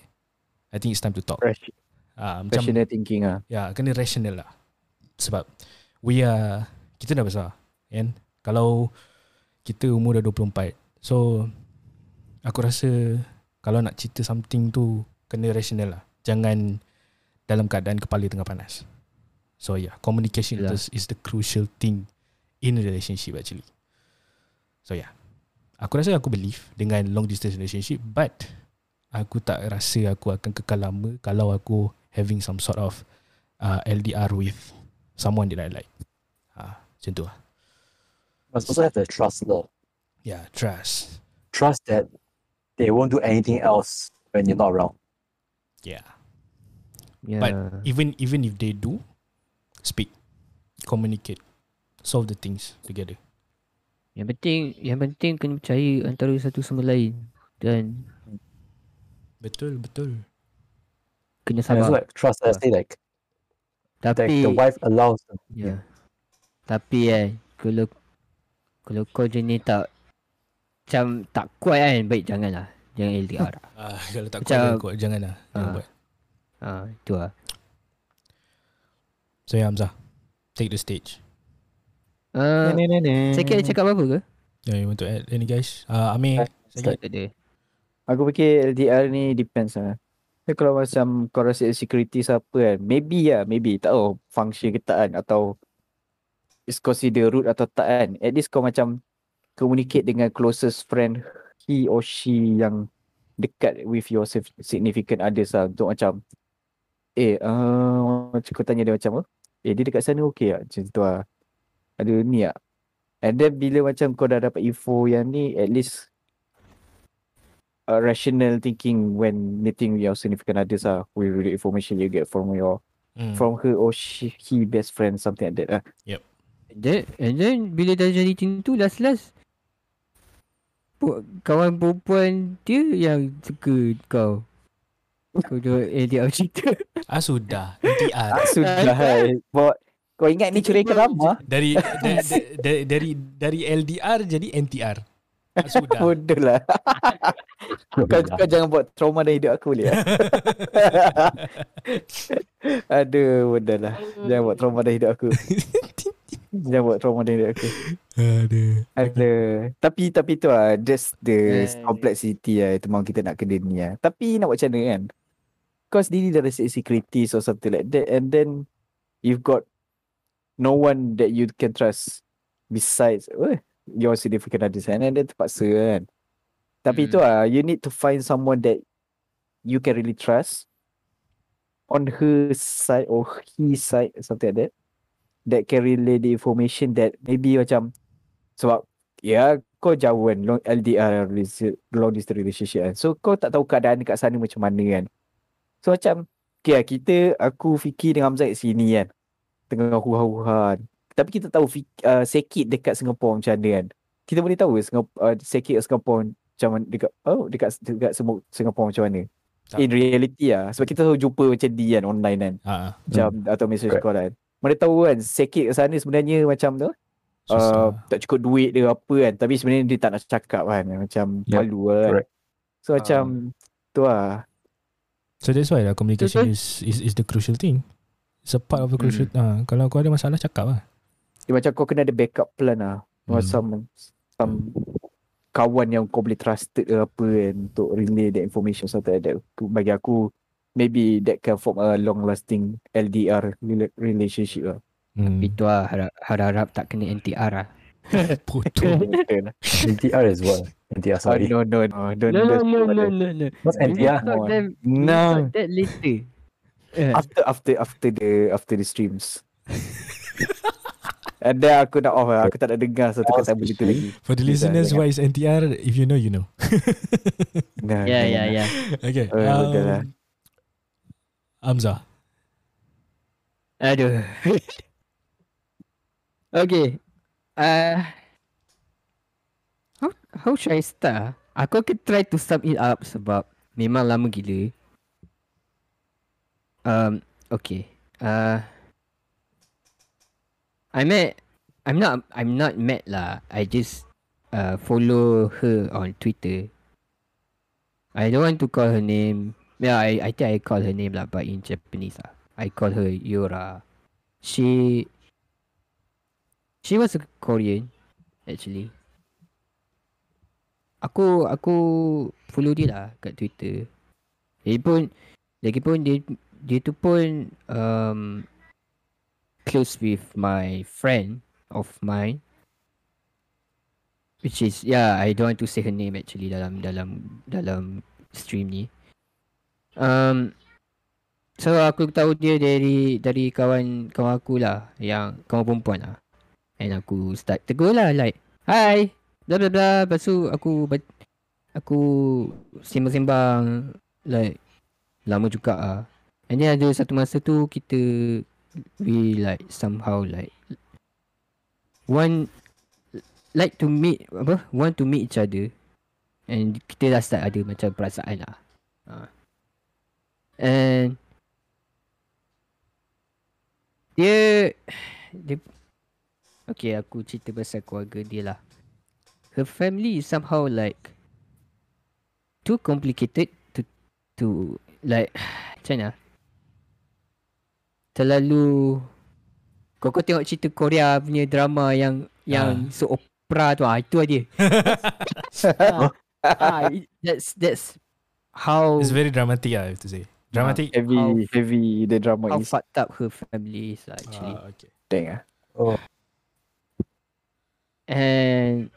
I 0.74 0.82
think 0.82 0.92
it's 0.92 1.04
time 1.04 1.16
to 1.16 1.24
talk 1.24 1.40
Fresh, 1.40 1.72
Ah, 2.14 2.46
macam 2.46 2.62
rational 2.62 2.86
thinking 2.86 3.26
ah. 3.26 3.42
Ya, 3.50 3.74
kena 3.74 3.90
rational 3.98 4.46
lah. 4.46 4.50
Sebab 5.18 5.50
we 6.06 6.22
are 6.22 6.70
kita 7.02 7.18
dah 7.18 7.26
besar, 7.26 7.50
kan? 7.90 8.14
Kalau 8.46 8.94
kita 9.66 9.90
umur 9.90 10.20
dah 10.20 10.24
24. 10.24 10.78
So 11.02 11.48
aku 12.46 12.60
rasa 12.62 13.18
kalau 13.66 13.82
nak 13.82 13.98
cerita 13.98 14.22
something 14.22 14.70
tu 14.70 15.02
kena 15.26 15.50
rational 15.50 15.98
lah. 15.98 16.02
Jangan 16.22 16.78
dalam 17.48 17.68
keadaan 17.68 18.00
kepala 18.00 18.28
tengah 18.28 18.48
panas. 18.48 18.88
So 19.60 19.80
yeah, 19.80 19.96
communication 20.04 20.60
Yeah. 20.64 20.76
is, 20.76 20.92
is 20.92 21.08
the 21.08 21.16
crucial 21.20 21.72
thing 21.80 22.08
in 22.60 22.80
a 22.80 22.84
relationship 22.84 23.40
actually. 23.40 23.66
So 24.84 24.96
yeah. 24.96 25.12
Aku 25.84 26.00
rasa 26.00 26.16
aku 26.16 26.32
believe 26.32 26.64
dengan 26.80 27.12
long 27.12 27.28
distance 27.28 27.60
relationship 27.60 28.00
but 28.00 28.32
aku 29.12 29.44
tak 29.44 29.60
rasa 29.68 30.16
aku 30.16 30.32
akan 30.32 30.56
kekal 30.56 30.80
lama 30.80 31.20
kalau 31.20 31.52
aku 31.52 31.92
having 32.16 32.40
some 32.40 32.60
sort 32.60 32.80
of 32.80 33.04
uh, 33.60 33.84
LDR 33.84 34.32
with 34.32 34.56
someone 35.20 35.52
that 35.52 35.60
I 35.60 35.68
like. 35.68 35.92
Ah, 36.56 36.80
macam 36.80 37.12
tu 37.12 37.24
lah. 37.28 37.36
Must 38.54 38.70
also 38.70 38.86
have 38.86 38.96
the 38.96 39.04
trust 39.04 39.44
lah. 39.50 39.68
Yeah, 40.24 40.48
trust. 40.56 41.20
Trust 41.52 41.84
that 41.92 42.08
they 42.78 42.94
won't 42.94 43.12
do 43.12 43.20
anything 43.20 43.60
else 43.60 44.08
when 44.32 44.48
you're 44.48 44.58
not 44.60 44.72
around. 44.72 44.96
Yeah. 45.84 46.13
Yeah. 47.24 47.40
But 47.40 47.54
even 47.84 48.12
even 48.20 48.44
if 48.44 48.60
they 48.60 48.72
do, 48.72 49.00
speak, 49.80 50.12
communicate, 50.84 51.40
solve 52.02 52.28
the 52.28 52.36
things 52.36 52.76
together. 52.84 53.16
Yang 54.14 54.36
penting 54.36 54.60
yang 54.78 55.00
penting 55.00 55.34
kena 55.40 55.58
percaya 55.58 56.06
antara 56.06 56.36
satu 56.36 56.60
sama 56.60 56.84
lain 56.84 57.16
dan 57.58 58.04
Betul, 59.40 59.76
betul. 59.76 60.24
kena 61.44 61.60
and 61.60 61.68
sabar. 61.68 61.92
like 61.92 62.12
trust 62.14 62.40
that 62.40 62.56
say 62.56 62.72
like, 62.72 62.96
like 64.00 64.16
Tapi 64.16 64.44
the 64.44 64.52
wife 64.52 64.76
allows 64.84 65.20
them. 65.28 65.40
ya. 65.52 65.76
Tapi 66.64 67.00
kan 67.08 67.28
kalau 67.56 67.86
kalau 68.84 69.04
kau 69.10 69.28
jenis 69.28 69.64
tak 69.64 69.88
macam 70.84 71.24
tak 71.32 71.48
kuat 71.60 71.80
kan 71.80 72.04
baik 72.06 72.24
janganlah. 72.24 72.68
Jangan 72.94 73.14
LDR. 73.18 73.54
Ah, 73.74 73.98
kalau 74.12 74.30
tak 74.30 74.40
kuat, 74.44 74.52
Macam- 74.54 74.78
kuat, 74.78 74.96
janganlah. 75.02 75.34
Jangan 75.50 75.66
Ah. 75.66 75.74
buat. 75.74 75.88
Ha, 76.64 76.88
itu 76.88 77.14
lah. 77.20 77.32
So 79.44 79.60
yeah, 79.60 79.68
Hamzah, 79.68 79.92
take 80.56 80.72
the 80.72 80.80
stage. 80.80 81.20
Uh, 82.34 82.74
Nenek-nenek. 82.74 83.38
Sakit 83.38 83.54
ada 83.60 83.64
cakap 83.68 83.84
apa-apa 83.86 84.04
ke? 84.08 84.20
Yeah, 84.66 84.78
you 84.80 84.88
want 84.88 85.00
to 85.04 85.08
add 85.12 85.28
any 85.30 85.44
guys? 85.44 85.84
Uh, 85.92 86.16
Amir, 86.16 86.48
Tak 86.74 87.04
ada. 87.04 87.30
Aku 88.10 88.26
fikir 88.32 88.74
LDR 88.74 89.12
ni 89.12 89.36
depends 89.36 89.76
lah. 89.76 90.00
Tapi 90.44 90.60
kalau 90.60 90.76
macam 90.76 91.32
kau 91.32 91.44
rasa 91.44 91.72
security 91.72 92.20
siapa 92.20 92.52
kan, 92.52 92.78
maybe 92.84 93.32
lah, 93.32 93.48
maybe. 93.48 93.80
Tak 93.80 93.96
tahu 93.96 94.20
function 94.28 94.76
ke 94.76 94.80
tak 94.80 94.98
kan 95.08 95.12
atau 95.20 95.56
is 96.68 96.80
consider 96.80 97.32
root 97.32 97.48
atau 97.48 97.68
tak 97.68 97.88
kan. 97.88 98.10
At 98.20 98.36
least 98.36 98.52
kau 98.52 98.64
macam 98.64 99.00
communicate 99.56 100.04
dengan 100.04 100.28
closest 100.34 100.88
friend 100.90 101.24
he 101.64 101.88
or 101.88 102.04
she 102.04 102.60
yang 102.60 102.92
dekat 103.40 103.88
with 103.88 104.12
your 104.12 104.28
sig- 104.28 104.52
significant 104.60 105.24
others 105.24 105.56
lah 105.56 105.72
untuk 105.72 105.96
macam 105.96 106.20
eh 107.14 107.38
uh, 107.38 108.30
macam 108.34 108.52
kau 108.52 108.66
tanya 108.66 108.84
dia 108.86 108.96
macam 108.98 109.22
eh 109.64 109.74
dia 109.74 109.84
dekat 109.86 110.02
sana 110.02 110.22
okey 110.28 110.54
tak? 110.54 110.62
Macam 110.68 110.82
tu 110.90 111.02
lah. 111.02 111.20
Ada 111.98 112.14
ni 112.26 112.40
tak? 112.44 112.58
And 113.24 113.36
then 113.40 113.56
bila 113.56 113.94
macam 113.94 114.18
kau 114.18 114.28
dah 114.28 114.44
dapat 114.44 114.60
info 114.66 115.08
yang 115.08 115.32
ni 115.32 115.56
at 115.56 115.72
least 115.72 116.12
uh, 117.88 118.00
rational 118.04 118.60
thinking 118.60 119.16
when 119.16 119.64
meeting 119.64 119.96
your 119.96 120.18
significant 120.18 120.60
others 120.60 120.84
ah 120.84 121.08
with 121.16 121.32
the 121.44 121.52
information 121.54 122.02
you 122.02 122.12
get 122.12 122.28
from 122.28 122.52
your 122.52 122.84
mm. 123.16 123.32
from 123.38 123.56
her 123.64 123.78
or 123.78 123.96
she 123.96 124.36
he 124.36 124.68
best 124.68 124.92
friend 124.92 125.16
something 125.22 125.48
like 125.52 125.58
that 125.64 125.70
ah. 125.80 125.84
And 126.74 126.80
then, 126.82 127.00
and 127.22 127.34
then 127.38 127.56
bila 127.78 127.94
dah 127.94 128.10
jadi 128.10 128.34
macam 128.34 128.66
tu 128.66 128.74
last 128.76 128.98
last 128.98 129.32
pu- 131.04 131.24
kawan 131.44 131.76
perempuan 131.76 132.56
dia 132.64 132.82
yang 132.96 133.36
suka 133.44 133.94
kau. 134.08 134.48
Kau 135.36 135.58
dah 135.58 135.82
LDR 135.84 136.30
cerita. 136.30 136.70
ah 137.06 137.18
sudah, 137.18 137.78
NTR. 137.80 138.32
Sudah 138.48 138.94
hai. 138.94 139.42
Buat 139.50 139.82
kau 140.14 140.30
ingat 140.30 140.50
ni 140.50 140.62
cerita 140.62 140.94
drama? 140.94 141.42
dari 141.42 141.74
da, 142.04 142.22
da, 142.22 142.38
da, 142.56 142.72
dari 142.86 143.10
dari 143.16 143.60
LDR 143.64 144.20
jadi 144.24 144.48
NTR. 144.56 144.98
Ah, 145.54 145.66
sudah. 145.68 146.00
Bodoh 146.00 146.40
lah. 146.40 146.62
kau, 147.90 148.06
kau 148.08 148.46
jangan 148.48 148.66
buat 148.68 148.90
trauma 148.94 149.22
dalam 149.22 149.38
hidup 149.38 149.52
aku 149.54 149.68
boleh 149.72 149.86
ah? 149.88 150.02
Aduh, 152.94 153.52
bodoh 153.52 153.78
lah. 153.80 153.96
Jangan 154.24 154.42
buat 154.44 154.56
trauma 154.56 154.80
dalam 154.82 154.96
hidup 154.96 155.10
aku. 155.12 155.28
jangan 156.52 156.84
buat 156.84 156.98
trauma 156.98 157.22
dalam 157.22 157.38
hidup 157.38 157.50
aku. 157.54 157.68
Aduh. 158.16 158.74
Ada. 158.94 159.32
Tapi 159.78 160.04
tapi 160.10 160.32
tu 160.36 160.48
lah 160.48 160.74
just 160.76 161.14
the 161.20 161.66
Eh. 161.66 161.82
complexity 161.82 162.58
lah 162.58 162.72
itu 162.74 162.86
memang 162.88 163.04
kita 163.04 163.20
nak 163.22 163.36
kena 163.36 163.56
ni 163.58 163.78
lah. 163.78 163.94
Tapi 164.00 164.38
nak 164.38 164.48
buat 164.48 164.58
macam 164.58 164.70
mana 164.72 164.86
kan? 164.88 165.02
Kau 165.94 166.02
sendiri 166.02 166.34
dah 166.34 166.42
rasa 166.42 166.66
securities 166.66 167.38
or 167.38 167.46
something 167.46 167.70
like 167.70 167.86
that 167.94 168.10
and 168.10 168.34
then 168.34 168.66
you've 169.22 169.46
got 169.46 169.62
no 170.58 170.74
one 170.74 171.14
that 171.22 171.30
you 171.30 171.46
can 171.54 171.70
trust 171.70 172.26
besides 172.66 173.30
uh, 173.30 173.62
your 173.86 174.18
significant 174.18 174.66
others 174.66 174.90
and 174.90 175.06
then 175.06 175.14
terpaksa 175.14 175.70
kan. 175.70 176.04
Tapi 176.82 177.06
itu 177.06 177.22
lah 177.22 177.46
you 177.46 177.62
need 177.62 177.86
to 177.86 177.94
find 177.94 178.26
someone 178.26 178.58
that 178.66 178.82
you 179.62 179.78
can 179.78 179.94
really 179.94 180.18
trust 180.18 180.66
on 181.94 182.10
her 182.10 182.50
side 182.58 183.06
or 183.06 183.46
his 183.54 183.86
side 183.86 184.10
something 184.18 184.50
like 184.50 184.58
that 184.58 184.72
that 185.46 185.62
can 185.70 185.86
relay 185.86 186.18
the 186.18 186.34
information 186.34 186.98
that 186.98 187.14
maybe 187.22 187.54
macam 187.54 187.94
sebab 188.58 188.82
ya 189.22 189.62
kau 189.78 189.94
jauh 189.94 190.34
kan 190.34 190.42
long 190.42 190.62
LDR 190.66 191.30
long 191.94 192.12
distance 192.18 192.40
relationship 192.42 192.82
kan. 192.82 192.94
So 192.98 193.14
kau 193.14 193.38
tak 193.38 193.54
tahu 193.54 193.62
keadaan 193.70 194.02
dekat 194.02 194.18
sana 194.18 194.42
macam 194.42 194.66
mana 194.66 194.82
kan 194.90 195.06
so 195.84 195.92
macam 195.92 196.24
okay, 196.64 196.74
lah, 196.80 196.84
kita 196.88 197.16
aku 197.36 197.76
fikir 197.76 198.16
dengan 198.16 198.32
Hamzah 198.32 198.48
kat 198.48 198.58
sini 198.58 198.96
kan 198.96 199.08
tengah 199.68 200.00
huha-huha 200.00 200.80
tapi 201.14 201.30
kita 201.30 201.52
tahu 201.52 201.68
uh, 202.08 202.24
sekit 202.24 202.72
dekat 202.72 202.96
Singapore 202.96 203.38
macam 203.38 203.54
mana 203.54 203.70
kan 203.70 203.86
kita 204.24 204.40
boleh 204.40 204.56
tahu 204.56 204.80
Singapore, 204.80 205.20
uh, 205.20 205.36
sekit 205.44 205.78
kat 205.78 205.84
Singapore 205.84 206.20
macam 206.32 206.70
mana- 206.80 206.88
dekat 206.88 207.12
oh 207.28 207.52
dekat 207.52 207.70
dekat 207.84 208.12
semua 208.16 208.40
Singapore 208.54 208.88
macam 208.94 209.04
mana. 209.10 209.22
Tak. 209.64 209.80
In 209.80 209.90
reality 209.96 210.52
lah. 210.52 210.76
Sebab 210.76 210.86
kita 210.86 211.00
selalu 211.08 211.20
jumpa 211.24 211.44
macam 211.56 211.70
D 211.72 211.82
kan 211.96 212.04
online 212.04 212.40
kan. 212.40 212.54
Ah, 212.68 212.72
ah, 212.72 212.90
Macam 213.08 213.30
atau 213.48 213.66
message 213.72 213.92
Correct. 213.96 214.04
call 214.04 214.20
kan. 214.20 214.32
Mana 214.60 214.74
tahu 214.76 214.96
kan 215.08 215.18
sekit 215.24 215.64
kat 215.72 215.76
sana 215.76 215.96
sebenarnya 215.96 216.38
macam 216.44 216.72
tu. 216.78 216.90
Uh, 217.52 217.92
tak 218.08 218.24
cukup 218.24 218.40
duit 218.44 218.70
dia 218.76 218.92
apa 218.92 219.16
kan. 219.28 219.34
Tapi 219.40 219.54
sebenarnya 219.56 219.84
dia 219.88 219.98
tak 220.00 220.12
nak 220.16 220.22
cakap 220.28 220.64
kan. 220.68 220.84
Macam 220.84 221.26
Yep, 221.48 221.56
malu 221.56 221.82
lah 221.88 221.96
kan. 221.96 222.12
correct. 222.12 222.30
So 222.84 222.90
macam 222.96 223.24
tu 223.96 224.02
lah. 224.04 224.28
So 225.44 225.52
that's 225.52 225.68
why 225.70 225.84
lah 225.84 225.92
communication 225.92 226.48
Betul. 226.48 226.56
is, 226.56 226.64
is 226.88 226.98
is 227.04 227.14
the 227.14 227.28
crucial 227.28 227.60
thing. 227.60 227.84
It's 228.48 228.56
a 228.56 228.64
part 228.64 228.80
of 228.80 228.92
the 228.92 228.96
Hmm. 228.96 229.04
crucial. 229.04 229.28
Ah, 229.36 229.60
kalau 229.68 229.92
kau 229.92 230.00
ada 230.00 230.08
masalah 230.08 230.40
cakap 230.40 230.72
lah. 230.72 230.80
Dia 231.44 231.52
macam 231.52 231.72
kau 231.76 231.84
kena 231.84 232.08
ada 232.08 232.16
backup 232.16 232.56
plan 232.56 232.80
lah. 232.80 232.98
Hmm. 233.28 233.40
Hmm. 233.40 233.44
Some, 233.44 233.68
some 234.40 234.54
kawan 235.52 235.92
yang 235.92 236.08
kau 236.08 236.24
boleh 236.24 236.40
trusted 236.40 236.88
ke 236.88 236.96
apa 236.96 237.26
kan 237.28 237.56
untuk 237.60 237.92
relay 237.92 238.32
the 238.32 238.40
information 238.40 238.88
something 238.88 239.20
like 239.20 239.24
that. 239.24 239.36
Bagi 239.60 239.92
aku 239.92 240.32
maybe 240.74 241.20
that 241.20 241.44
can 241.44 241.60
form 241.60 241.84
a 241.84 242.00
long 242.00 242.24
lasting 242.24 242.80
LDR 242.96 243.60
rela- 243.60 243.94
relationship 244.00 244.64
lah. 244.64 244.80
Hmm. 245.14 245.44
Itu 245.44 245.68
lah 245.68 245.92
harap, 245.92 246.12
harap 246.24 246.68
tak 246.72 246.88
kena 246.88 247.12
NTR 247.12 247.52
lah. 247.52 247.68
Lah. 248.14 249.54
NTR 249.88 250.26
as 250.28 250.40
well. 250.44 250.68
NTR, 250.94 251.16
oh, 251.16 251.24
sorry. 251.24 251.48
no, 251.48 251.64
no, 251.64 251.88
no. 251.88 252.14
Don't, 252.14 252.34
No, 252.34 252.44
no, 252.44 252.60
don't 252.60 252.72
no, 252.72 252.86
no, 252.86 252.94
that. 252.94 253.12
no, 253.12 253.28
no. 253.32 253.46
What's 253.64 253.78
NTR? 253.80 254.20
them, 254.48 254.76
No. 254.84 255.50
that 255.54 255.70
later. 255.72 256.26
Eh, 256.94 257.10
After, 257.18 257.42
after, 257.48 257.74
after 257.80 258.10
the, 258.12 258.52
after 258.54 258.76
the 258.78 258.86
streams. 258.86 259.42
And 261.44 261.60
then 261.60 261.76
aku 261.84 262.00
nak 262.00 262.16
off 262.16 262.32
lah. 262.32 262.48
Aku 262.48 262.56
tak 262.56 262.72
nak 262.72 262.80
dengar 262.80 263.12
satu 263.12 263.28
Oh, 263.28 263.44
kata 263.44 263.52
begitu 263.52 263.84
lagi. 263.84 264.16
For 264.24 264.32
the 264.32 264.48
listeners, 264.48 264.96
what 264.96 265.12
is 265.12 265.20
NTR? 265.20 265.76
If 265.76 266.00
you 266.00 266.08
know, 266.08 266.16
you 266.16 266.32
know. 266.32 266.48
Nah, 267.84 268.08
ya, 268.08 268.24
lah. 268.24 268.46
ya. 268.48 268.64
Okay. 269.04 269.28
Oh, 269.28 269.68
betul 269.68 269.84
lah. 269.84 270.02
Um, 271.60 271.76
Amza. 271.76 272.00
Aduh. 273.84 274.24
okay. 276.56 276.96
Uh, 277.54 278.02
how 280.02 280.10
how 280.34 280.54
should 280.58 280.74
I 280.74 280.82
start? 280.82 281.38
Aku 281.54 281.86
akan 281.86 281.98
try 282.02 282.26
to 282.26 282.38
sum 282.42 282.66
it 282.66 282.82
up 282.82 283.06
sebab 283.06 283.46
memang 283.78 284.10
lama 284.10 284.26
gila. 284.26 284.74
Um, 286.82 287.22
okay. 287.54 287.86
Uh, 288.18 288.66
I 290.98 291.06
met. 291.06 291.38
I'm 291.86 292.02
not. 292.02 292.26
I'm 292.34 292.58
not 292.58 292.74
met 292.82 293.06
lah. 293.06 293.46
I 293.54 293.70
just 293.70 294.10
uh 294.50 294.82
follow 294.82 295.54
her 295.62 295.94
on 295.94 296.18
Twitter. 296.18 296.74
I 298.18 298.34
don't 298.34 298.46
want 298.46 298.58
to 298.62 298.70
call 298.70 298.90
her 298.90 299.02
name. 299.02 299.54
Yeah, 299.78 300.02
I 300.02 300.22
I 300.26 300.30
think 300.34 300.50
I 300.50 300.58
call 300.58 300.82
her 300.82 300.94
name 300.94 301.14
lah, 301.14 301.30
but 301.30 301.46
in 301.46 301.62
Japanese 301.62 302.18
lah. 302.18 302.34
I 302.58 302.74
call 302.74 302.94
her 302.98 303.10
Yura. 303.10 303.86
She 304.42 305.06
she 306.84 307.00
was 307.00 307.16
a 307.16 307.24
Korean 307.40 307.90
actually. 308.46 308.92
Aku 311.04 311.48
aku 311.48 311.76
follow 312.52 312.76
dia 312.76 312.88
lah 312.92 313.06
kat 313.24 313.36
Twitter. 313.36 313.88
Dia 314.64 314.80
pun 314.80 315.12
lagipun 315.64 316.04
dia 316.04 316.20
dia 316.64 316.80
tu 316.80 316.96
pun 316.96 317.52
um 317.68 318.44
close 319.68 320.00
with 320.00 320.24
my 320.36 320.84
friend 320.88 321.40
of 321.72 321.88
mine 322.04 322.40
which 324.44 324.60
is 324.64 324.84
yeah 324.84 325.20
I 325.20 325.32
don't 325.32 325.56
want 325.56 325.60
to 325.64 325.68
say 325.68 325.84
her 325.84 325.92
name 325.92 326.20
actually 326.20 326.52
dalam 326.52 326.80
dalam 326.84 327.40
dalam 327.48 328.04
stream 328.36 328.72
ni. 328.72 328.84
Um 330.00 330.56
So 331.54 331.70
aku 331.78 332.10
tahu 332.10 332.34
dia 332.34 332.58
dari 332.58 333.22
dari 333.22 333.54
kawan 333.54 334.10
kawan 334.10 334.42
aku 334.42 334.58
lah 334.58 334.90
yang 334.98 335.46
kawan 335.46 335.64
perempuan 335.70 336.00
lah. 336.02 336.16
And 336.82 336.98
aku 336.98 337.38
start 337.38 337.64
tegur 337.70 337.94
lah 337.94 338.10
like 338.12 338.42
Hi 338.66 339.14
bla 339.46 339.62
bla 339.62 339.70
bla 339.70 339.90
Lepas 340.04 340.26
tu 340.26 340.50
aku 340.50 340.90
Aku 341.78 342.00
Sembang-sembang 342.82 343.94
Like 344.26 344.58
Lama 345.30 345.48
juga 345.48 345.74
ah. 345.78 346.00
And 346.50 346.60
then 346.60 346.76
ada 346.76 346.90
satu 346.92 347.14
masa 347.14 347.38
tu 347.40 347.70
kita 347.70 348.02
We 348.98 349.38
like 349.38 349.70
somehow 349.70 350.26
like 350.26 350.52
Want 352.10 352.50
Like 353.54 353.78
to 353.78 353.88
meet 353.88 354.26
Apa 354.34 354.66
Want 354.74 354.98
to 354.98 355.06
meet 355.06 355.30
each 355.30 355.38
other 355.38 355.70
And 356.50 356.82
kita 356.90 357.14
dah 357.14 357.22
start 357.24 357.46
ada 357.48 357.60
macam 357.64 357.90
perasaan 357.94 358.44
lah 358.44 358.56
ha. 359.08 359.30
And 360.58 361.16
Dia 364.18 364.74
Dia 365.32 365.58
Okay 366.74 366.98
aku 366.98 367.22
cerita 367.22 367.54
pasal 367.54 367.86
keluarga 367.86 368.26
dia 368.26 368.42
lah 368.42 368.58
Her 369.54 369.62
family 369.70 370.18
is 370.18 370.26
somehow 370.26 370.66
like 370.66 371.14
Too 372.66 372.82
complicated 372.82 373.54
to 373.78 373.86
To 374.42 374.48
Like 375.06 375.30
Macam 375.78 375.94
mana 376.02 376.12
Terlalu 378.18 378.98
Kau 380.02 380.10
kau 380.10 380.26
tengok 380.26 380.44
cerita 380.50 380.68
Korea 380.74 381.22
punya 381.22 381.46
drama 381.46 381.94
yang 381.94 382.26
Yang 382.50 382.90
so 382.92 383.06
opera 383.14 383.78
tu 383.78 383.86
ah 383.86 384.02
Itu 384.02 384.18
aja 384.18 384.42
ah, 385.78 386.10
ah, 386.58 386.90
That's 387.22 387.54
That's 387.54 387.96
How 388.58 388.98
It's 388.98 389.14
very 389.14 389.30
dramatic, 389.30 389.74
I 389.78 389.94
have 389.94 390.02
to 390.06 390.10
say. 390.10 390.26
Dramatic. 390.54 390.94
Heavy, 390.94 391.18
How- 391.18 391.50
heavy 391.50 392.06
the 392.06 392.22
drama 392.22 392.54
How 392.54 392.62
is. 392.62 392.70
fucked 392.70 392.98
up 393.02 393.10
her 393.18 393.30
family 393.30 393.98
is 393.98 394.06
lah 394.06 394.18
actually 394.18 394.54
Ah, 394.54 394.70
okay. 394.70 394.90
Dang 395.10 395.26
ah. 395.38 395.42
Oh, 395.74 395.98
And 398.08 398.92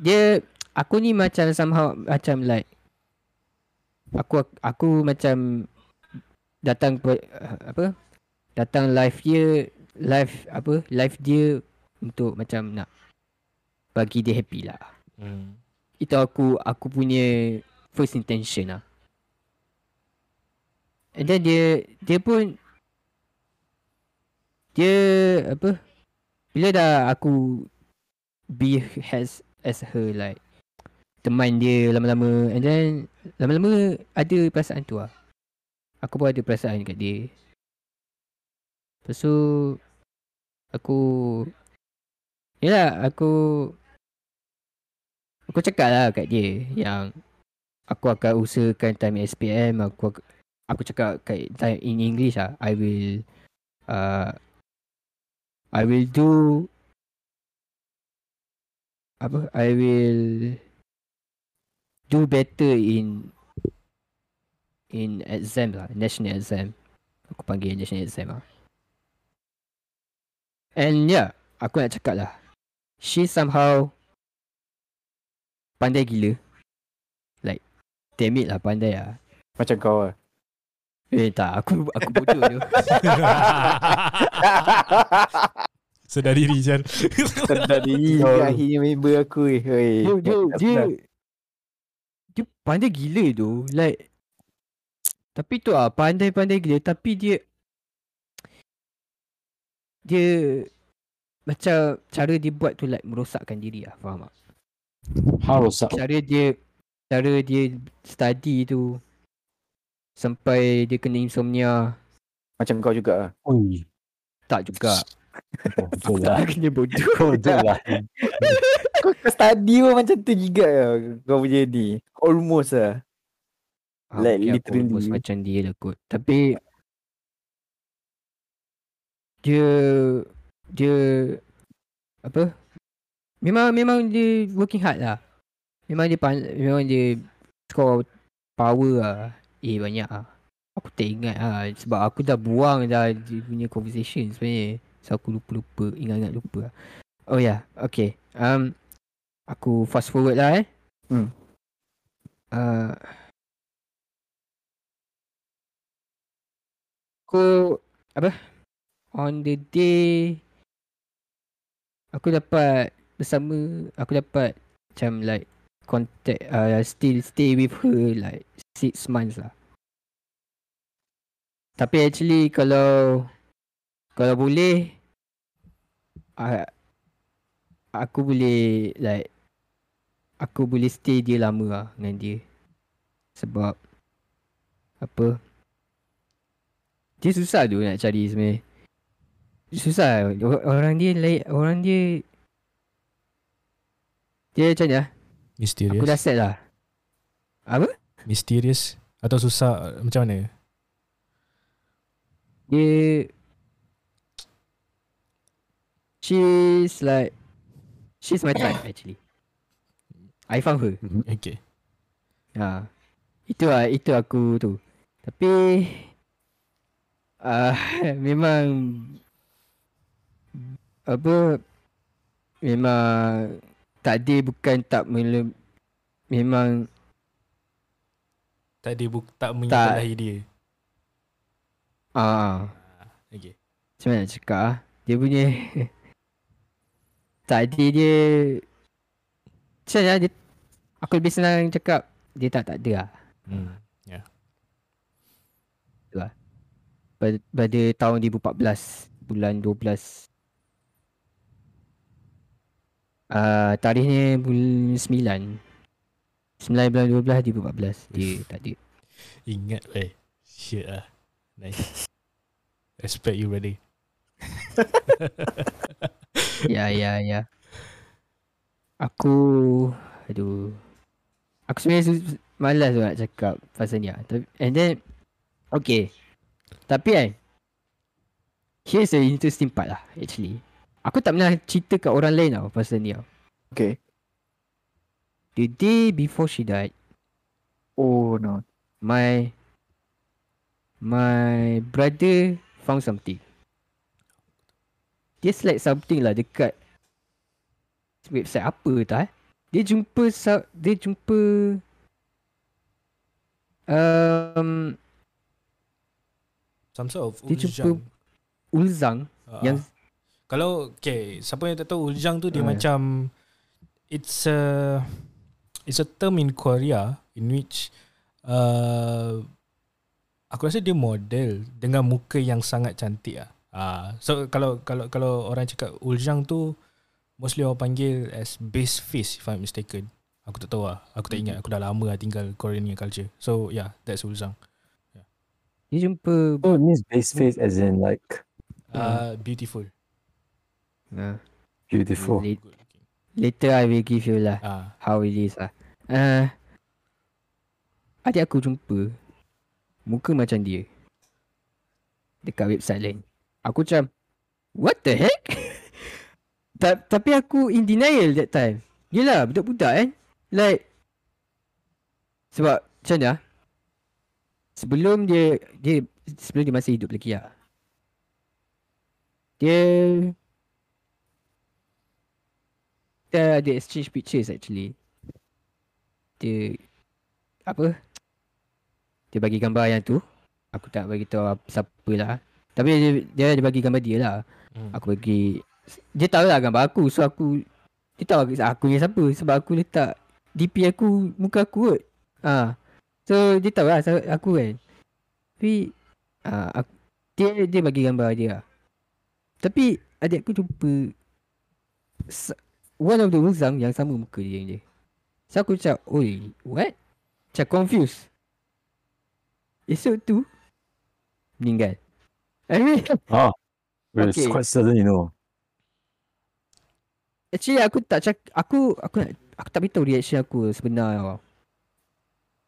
dia 0.00 0.40
aku 0.72 1.00
ni 1.00 1.12
macam 1.12 1.52
somehow 1.52 1.92
macam 1.96 2.44
like 2.44 2.68
aku 4.12 4.44
aku 4.60 5.04
macam 5.04 5.68
datang 6.64 7.00
uh, 7.04 7.18
apa 7.68 7.92
datang 8.56 8.96
live 8.96 9.18
dia 9.20 9.44
live 9.96 10.34
apa 10.52 10.84
live 10.88 11.16
dia 11.20 11.60
untuk 12.00 12.36
macam 12.36 12.76
nak 12.76 12.88
bagi 13.96 14.20
dia 14.20 14.36
happy 14.36 14.68
lah. 14.68 14.80
Hmm. 15.16 15.56
Itu 15.96 16.20
aku 16.20 16.60
aku 16.60 16.92
punya 16.92 17.56
first 17.96 18.16
intention 18.16 18.76
lah. 18.76 18.82
And 21.16 21.24
then 21.24 21.40
dia 21.40 21.80
dia 22.04 22.20
pun 22.20 22.60
dia 24.76 24.96
apa 25.56 25.80
bila 26.52 26.68
dah 26.68 27.08
aku 27.08 27.64
be 28.50 28.82
has 29.02 29.42
as 29.66 29.82
her 29.82 30.14
like 30.14 30.38
teman 31.26 31.58
dia 31.58 31.90
lama-lama 31.90 32.54
and 32.54 32.62
then 32.62 32.84
lama-lama 33.42 33.98
ada 34.14 34.38
perasaan 34.50 34.86
tu 34.86 35.02
lah. 35.02 35.10
Aku 35.98 36.22
pun 36.22 36.30
ada 36.30 36.38
perasaan 36.38 36.86
kat 36.86 36.94
dia. 36.94 37.26
Lepas 39.02 39.22
tu 39.22 39.34
aku 40.70 40.98
Yalah 42.64 43.04
aku 43.04 43.30
Aku 45.46 45.62
cakap 45.62 45.88
lah 45.92 46.06
kat 46.10 46.26
dia 46.26 46.66
yang 46.74 47.14
aku 47.86 48.10
akan 48.10 48.42
usahakan 48.42 48.98
time 48.98 49.22
SPM 49.22 49.78
aku 49.78 50.10
ak- 50.10 50.26
aku 50.66 50.82
cakap 50.82 51.22
kat 51.22 51.46
time 51.54 51.78
in 51.86 52.02
English 52.02 52.34
lah 52.34 52.58
I 52.58 52.74
will 52.74 53.22
uh, 53.86 54.34
I 55.70 55.82
will 55.86 56.02
do 56.10 56.30
apa? 59.16 59.48
I 59.56 59.72
will 59.72 60.22
do 62.12 62.28
better 62.28 62.76
in 62.76 63.32
in 64.92 65.24
exam 65.26 65.72
lah. 65.72 65.88
National 65.92 66.36
exam. 66.36 66.76
Aku 67.32 67.42
panggil 67.42 67.74
national 67.74 68.06
exam 68.06 68.38
lah. 68.38 68.44
And 70.76 71.08
yeah 71.08 71.32
aku 71.58 71.80
nak 71.80 71.96
cakap 71.96 72.14
lah. 72.20 72.32
She 73.00 73.24
somehow 73.24 73.88
pandai 75.80 76.04
gila. 76.04 76.36
Like 77.40 77.64
damn 78.20 78.36
it 78.36 78.52
lah 78.52 78.60
pandai 78.60 78.96
lah. 78.96 79.16
Macam 79.56 79.76
kau 79.80 79.98
lah. 80.08 80.14
eh 81.14 81.30
tak. 81.32 81.64
Aku 81.64 81.88
aku 81.96 82.10
bodoh 82.12 82.40
tu 82.44 82.58
Sedar 86.06 86.38
diri, 86.38 86.62
Jan. 86.62 86.86
Sedar 86.86 87.82
diri 87.82 88.22
akhirnya 88.48 88.78
member 88.78 89.26
aku 89.26 89.50
eh. 89.50 89.62
Oi. 89.66 90.22
dia, 90.22 90.36
dia, 90.58 90.74
dia, 92.32 92.44
pandai 92.62 92.90
gila 92.90 93.26
tu 93.34 93.50
like 93.74 94.10
tapi 95.36 95.60
tu 95.60 95.76
ah 95.76 95.92
pandai-pandai 95.92 96.58
gila 96.62 96.78
tapi 96.80 97.12
dia 97.14 97.36
dia 100.06 100.62
macam 101.44 102.00
cara 102.08 102.34
dia 102.40 102.52
buat 102.54 102.74
tu 102.78 102.88
like 102.88 103.04
merosakkan 103.04 103.60
diri 103.60 103.84
lah 103.84 103.94
faham 104.00 104.24
tak 104.26 104.34
how 105.46 105.62
rosak? 105.62 105.90
cara 105.94 106.18
dia 106.18 106.56
cara 107.06 107.38
dia 107.42 107.76
study 108.02 108.66
tu 108.66 108.98
sampai 110.16 110.88
dia 110.88 110.96
kena 110.96 111.20
insomnia 111.20 111.92
Macam 112.56 112.80
kau 112.80 112.96
juga 112.96 113.12
lah. 113.20 113.30
Ui. 113.52 113.84
tak 114.48 114.72
juga. 114.72 114.96
Oh, 115.76 115.88
betul 115.88 116.20
lah. 116.22 116.40
Tak 116.40 116.54
kena 116.54 116.68
bodoh. 116.70 117.12
Betul 117.34 117.58
lah. 117.64 117.78
Kau, 119.02 119.12
kau 119.12 119.30
study 119.30 119.84
pun 119.84 119.92
macam 119.94 120.16
tu 120.18 120.32
juga 120.34 120.66
lah. 120.66 120.90
Kau 121.22 121.38
punya 121.44 121.62
ni. 121.68 122.00
Almost 122.18 122.72
lah. 122.74 122.92
Ah, 124.10 124.22
Like, 124.22 124.38
mungkin 124.40 124.60
aku 124.62 124.70
almost 124.72 125.06
literally. 125.06 125.14
macam 125.14 125.36
dia 125.42 125.58
lah 125.66 125.74
kot. 125.76 125.96
Tapi 126.06 126.38
dia 129.42 129.66
dia 130.70 130.94
apa? 132.22 132.50
Memang 133.38 133.70
memang 133.70 133.98
dia 134.10 134.48
working 134.56 134.82
hard 134.82 134.98
lah. 134.98 135.18
Memang 135.86 136.10
dia 136.10 136.18
pan, 136.18 136.34
memang 136.34 136.82
dia 136.82 137.14
score 137.70 138.02
power 138.58 138.92
lah. 138.98 139.18
Eh 139.62 139.78
banyak 139.78 140.08
lah. 140.08 140.26
Aku 140.76 140.90
tak 140.92 141.08
ingat 141.08 141.36
lah 141.38 141.70
sebab 141.72 142.00
aku 142.04 142.20
dah 142.20 142.36
buang 142.36 142.84
dah 142.90 143.08
dia 143.14 143.40
punya 143.44 143.66
conversation 143.70 144.28
sebenarnya. 144.34 144.82
So 145.06 145.14
aku 145.14 145.38
lupa-lupa, 145.38 145.94
ingat-ingat 145.94 146.34
lupa 146.34 146.66
lah. 146.66 146.72
Oh 147.30 147.38
ya, 147.38 147.62
yeah. 147.62 147.78
okay. 147.78 148.18
Um, 148.34 148.74
aku 149.46 149.86
fast 149.86 150.10
forward 150.10 150.34
lah 150.34 150.58
eh. 150.58 150.66
Hmm. 151.06 151.30
Uh, 152.50 152.98
aku 157.26 157.76
apa 158.14 158.32
on 159.12 159.42
the 159.42 159.60
day 159.70 160.38
aku 162.16 162.32
dapat 162.32 162.96
bersama 163.20 163.86
aku 164.00 164.16
dapat 164.16 164.56
macam 164.88 165.20
like 165.20 165.44
contact 165.84 166.40
uh, 166.48 166.80
still 166.80 167.20
stay 167.20 167.52
with 167.52 167.76
her 167.84 168.16
like 168.16 168.48
six 168.72 169.04
months 169.12 169.36
lah 169.36 169.52
tapi 171.76 172.08
actually 172.08 172.48
kalau 172.48 173.28
kalau 174.16 174.32
boleh 174.32 174.95
uh, 176.36 176.66
aku 177.92 178.20
boleh 178.32 178.92
like 179.00 179.32
aku 180.36 180.68
boleh 180.68 180.88
stay 180.92 181.24
dia 181.24 181.40
lama 181.40 181.64
lah 181.66 181.86
dengan 181.96 182.14
dia 182.20 182.36
sebab 183.36 183.76
apa 185.00 185.40
dia 187.20 187.32
susah 187.32 187.64
tu 187.64 187.80
nak 187.80 187.96
cari 187.96 188.28
sebenarnya. 188.28 188.60
Susah. 189.72 190.30
Or- 190.44 190.62
Orang 190.62 191.00
dia 191.00 191.16
lain 191.16 191.42
orang 191.48 191.80
dia 191.80 192.20
dia 194.52 194.72
macam 194.72 194.86
ni 194.88 194.96
lah. 194.96 195.06
Mysterious. 195.60 196.00
Aku 196.00 196.08
dah 196.08 196.20
set 196.20 196.36
lah. 196.36 196.54
Apa? 197.64 197.88
Mysterious 198.28 198.96
atau 199.20 199.36
susah 199.40 200.00
macam 200.00 200.24
mana? 200.24 200.48
Dia 202.68 202.88
She's 206.26 207.06
like 207.06 207.30
She's 208.18 208.42
my 208.42 208.50
type 208.50 208.82
actually. 208.82 209.14
I 210.50 210.58
found 210.58 210.82
her. 210.82 210.98
Okay. 211.30 211.62
Ha. 212.54 212.82
Itu 213.46 213.70
lah, 213.70 213.86
itu 213.86 214.10
aku 214.10 214.58
tu. 214.58 214.74
Tapi 215.22 215.86
uh, 217.38 217.74
memang 218.26 218.66
apa 221.06 221.62
memang 222.58 223.62
takdir 224.02 224.42
bukan 224.42 224.82
tak 224.82 225.06
mele, 225.06 225.54
memang 226.26 226.90
Tak 228.82 228.98
dia 228.98 229.06
bu- 229.06 229.30
tak 229.38 229.54
menyalahi 229.54 230.12
dia. 230.14 230.36
ah 232.10 232.66
Okay. 233.30 233.54
macam 233.94 234.08
mana 234.08 234.22
nak 234.24 234.30
cakap 234.30 234.58
ah 234.58 234.74
dia 235.04 235.14
punya 235.14 235.44
takdir 237.46 237.90
dia 237.94 238.16
macam 239.86 240.00
mana 240.02 240.18
dia 240.18 240.30
aku 241.00 241.12
lebih 241.16 241.32
senang 241.32 241.70
cakap 241.70 242.00
dia 242.34 242.48
tak 242.50 242.64
tak 242.68 242.78
ada 242.82 242.92
lah 242.92 243.08
Hmm. 243.46 243.78
pada, 247.14 247.38
pada 247.54 247.80
tahun 247.94 248.18
2014 248.26 249.06
bulan 249.22 249.62
12 249.62 250.26
uh, 253.30 253.78
tarikhnya 253.78 254.34
bulan 254.42 254.98
9 254.98 255.62
9 256.66 256.90
bulan 256.90 257.06
12 257.06 257.54
2014 257.54 258.10
dia 258.10 258.42
tak 258.50 258.58
ada 258.66 258.74
Ingat 259.46 259.86
eh. 259.94 260.10
Shit 260.42 260.84
lah. 260.90 261.04
Nice. 261.56 262.10
Respect 262.98 263.38
you 263.38 263.48
ready. 263.48 263.78
ya 266.66 266.90
ya 266.90 267.22
ya 267.22 267.40
aku 268.98 269.36
aduh 270.26 270.72
aku 271.70 271.78
sebenarnya 271.82 272.38
malas 272.56 272.90
tu 272.92 273.00
nak 273.04 273.18
cakap 273.20 273.54
pasal 273.76 274.00
ni 274.00 274.08
lah. 274.08 274.20
And 274.58 274.72
then 274.72 274.92
okay 275.70 276.10
tapi 276.90 277.08
kan 277.12 277.28
here's 278.86 279.10
the 279.12 279.20
interesting 279.20 279.68
part 279.68 279.92
lah 279.92 280.02
actually 280.18 280.58
aku 281.02 281.18
tak 281.22 281.34
pernah 281.34 281.54
cerita 281.66 281.98
kat 281.98 282.12
orang 282.12 282.34
lain 282.34 282.54
tau 282.56 282.70
pasal 282.70 283.02
ni 283.02 283.14
tau 283.14 283.26
Okay. 283.72 283.98
The 285.56 285.66
day 285.68 286.10
before 286.12 286.48
she 286.48 286.62
died, 286.62 286.92
Oh 287.96 288.36
no. 288.36 288.62
my 289.00 289.52
my 291.00 291.80
brother 291.80 292.56
found 292.84 293.04
something. 293.04 293.40
Dia 295.46 295.54
like 295.62 295.78
something 295.78 296.26
lah 296.26 296.34
dekat 296.34 296.74
website 298.34 298.66
apa 298.66 298.92
tak 299.06 299.18
eh. 299.22 299.30
Dia 299.70 299.82
jumpa 299.86 300.26
dia 300.74 300.94
jumpa 300.98 301.38
um, 303.86 304.98
Some 306.90 307.06
sort 307.06 307.24
of 307.30 307.34
Dia 307.46 307.54
jumpa. 307.54 308.02
Ulzang 308.74 309.30
Ah, 309.46 309.62
yang 309.62 309.78
ah. 309.78 309.86
Kalau 310.50 310.90
okay, 310.90 311.38
siapa 311.38 311.70
yang 311.70 311.78
tak 311.78 311.94
tahu 311.94 312.10
Uljang 312.10 312.42
tu 312.42 312.50
dia 312.50 312.66
Ah. 312.66 312.74
macam 312.74 313.30
it's 314.10 314.50
a 314.50 314.58
it's 315.86 316.02
a 316.02 316.06
term 316.06 316.42
in 316.42 316.50
Korea 316.50 317.22
in 317.38 317.46
which 317.50 317.94
uh, 318.42 319.38
aku 320.50 320.66
rasa 320.66 320.82
dia 320.82 320.94
model 320.94 321.62
dengan 321.78 322.02
muka 322.02 322.42
yang 322.42 322.58
sangat 322.58 322.98
cantik 322.98 323.38
ah. 323.46 323.50
Ah, 323.76 324.16
so 324.24 324.48
kalau 324.48 324.80
kalau 324.88 325.12
kalau 325.12 325.52
orang 325.52 325.68
cakap 325.68 325.92
Uljang 326.00 326.48
tu 326.48 326.72
mostly 327.36 327.60
orang 327.60 327.76
panggil 327.76 328.32
as 328.32 328.56
base 328.56 328.96
face 329.04 329.36
if 329.36 329.44
I'm 329.44 329.60
mistaken. 329.60 330.08
Aku 330.48 330.56
tak 330.56 330.72
tahu 330.72 330.88
lah. 330.88 331.04
Aku 331.12 331.28
tak 331.28 331.44
ingat. 331.44 331.60
Aku 331.60 331.68
dah 331.68 331.76
lama 331.76 332.08
lah 332.08 332.16
tinggal 332.16 332.56
Korean 332.56 332.88
culture. 332.96 333.28
So 333.36 333.68
yeah, 333.68 333.92
that's 334.08 334.24
Uljang. 334.24 334.56
dia 335.86 336.02
jumpa 336.02 336.58
Oh, 336.66 336.74
it 336.74 336.82
means 336.82 337.04
base 337.06 337.30
face 337.30 337.60
as 337.60 337.76
in 337.76 338.00
like 338.00 338.42
Uh, 338.96 339.36
beautiful. 339.44 339.84
uh, 341.12 341.36
beautiful. 341.92 342.40
later 343.36 343.70
I 343.76 343.84
will 343.84 344.00
give 344.00 344.24
you 344.24 344.40
lah 344.40 344.56
Ah, 344.64 344.84
how 344.96 345.20
it 345.20 345.36
is 345.36 345.52
lah. 345.60 345.68
Uh, 346.08 346.48
adik 348.24 348.48
aku 348.48 348.64
jumpa 348.64 349.12
muka 350.08 350.32
macam 350.32 350.64
dia 350.64 350.88
dekat 352.40 352.78
website 352.78 353.02
lain. 353.04 353.18
Aku 353.66 353.82
macam 353.82 354.06
what 354.78 355.02
the 355.02 355.18
heck? 355.18 355.42
Ta- 356.80 357.00
tapi 357.02 357.34
aku 357.34 357.66
in 357.72 357.82
denial 357.82 358.30
that 358.38 358.54
time. 358.54 358.84
Yelah 359.10 359.48
budak-budak 359.50 359.92
kan. 359.92 360.08
Like 360.54 360.86
sebab 362.54 362.78
macam 362.80 363.16
mana? 363.18 363.28
ah? 363.34 363.38
Sebelum 364.76 365.18
dia 365.26 365.58
dia 365.82 366.04
sebelum 366.38 366.62
dia 366.68 366.76
masih 366.76 366.94
hidup 366.94 367.10
lagi 367.10 367.34
lah. 367.34 367.50
Dia 369.56 369.80
kita 373.26 373.42
ada 373.58 373.70
exchange 373.74 374.12
pictures 374.14 374.52
actually. 374.52 374.94
Dia 376.38 376.76
apa? 377.66 377.96
Dia 379.32 379.40
bagi 379.42 379.58
gambar 379.58 379.90
yang 379.90 380.02
tu. 380.04 380.20
Aku 380.70 380.92
tak 380.92 381.08
bagi 381.08 381.24
tahu 381.26 381.56
apa- 381.56 381.66
siapa 381.66 382.12
lah. 382.14 382.36
Tapi 382.76 382.88
dia, 382.92 383.10
dia 383.32 383.46
dia 383.56 383.64
bagi 383.64 383.80
gambar 383.80 384.02
dia 384.04 384.16
lah. 384.20 384.36
hmm. 384.76 384.92
Aku 384.92 385.16
bagi 385.16 385.64
dia 386.12 386.28
tahu 386.28 386.44
lah 386.44 386.60
gambar 386.60 386.92
aku. 386.92 387.08
So 387.08 387.24
aku 387.24 387.64
dia 388.20 388.24
tahu 388.28 388.52
aku, 388.52 388.84
ni 388.88 389.00
siapa 389.00 389.22
sebab 389.32 389.54
aku 389.64 389.80
letak 389.80 390.20
DP 390.52 390.92
aku 390.92 391.32
muka 391.40 391.64
aku 391.64 391.96
kot. 391.96 392.00
Ha. 392.44 392.76
So 393.24 393.56
dia 393.56 393.72
tahu 393.72 393.88
lah 393.88 394.04
aku 394.28 394.60
kan. 394.60 394.76
Tapi 395.56 395.88
ha, 396.44 396.84
aku, 396.84 396.92
dia 397.40 397.48
dia 397.64 397.80
bagi 397.80 398.04
gambar 398.04 398.28
dia 398.36 398.48
lah. 398.60 398.62
Tapi 399.56 399.96
adik 400.20 400.44
aku 400.44 400.52
jumpa 400.52 400.92
one 403.00 403.20
of 403.24 403.32
the 403.32 403.40
Wuzang 403.40 403.80
yang 403.80 403.96
sama 403.96 404.16
muka 404.16 404.44
dia 404.44 404.60
dengan 404.60 404.68
dia. 404.76 404.80
So 405.48 405.62
aku 405.62 405.78
cakap, 405.78 406.02
oi, 406.10 406.52
what? 406.66 406.92
Macam 407.54 407.66
confused. 407.88 408.28
Esok 409.86 410.20
tu 410.26 410.36
meninggal. 411.56 411.96
I 412.68 412.78
mean, 412.82 413.04
Ah, 413.30 413.52
it's 414.14 414.38
Okay. 414.38 414.50
quite 414.50 414.66
sudden, 414.66 414.96
you 414.96 415.04
know. 415.06 415.30
actually 417.54 417.80
aku 417.80 418.02
tak 418.04 418.20
cak 418.20 418.36
aku 418.52 418.92
aku 419.00 419.16
nak 419.22 419.30
aku 419.56 419.68
tak 419.72 419.80
beritahu 419.80 420.04
reaction 420.04 420.42
aku 420.42 420.68
sebenar 420.74 421.16
tau. 421.16 421.38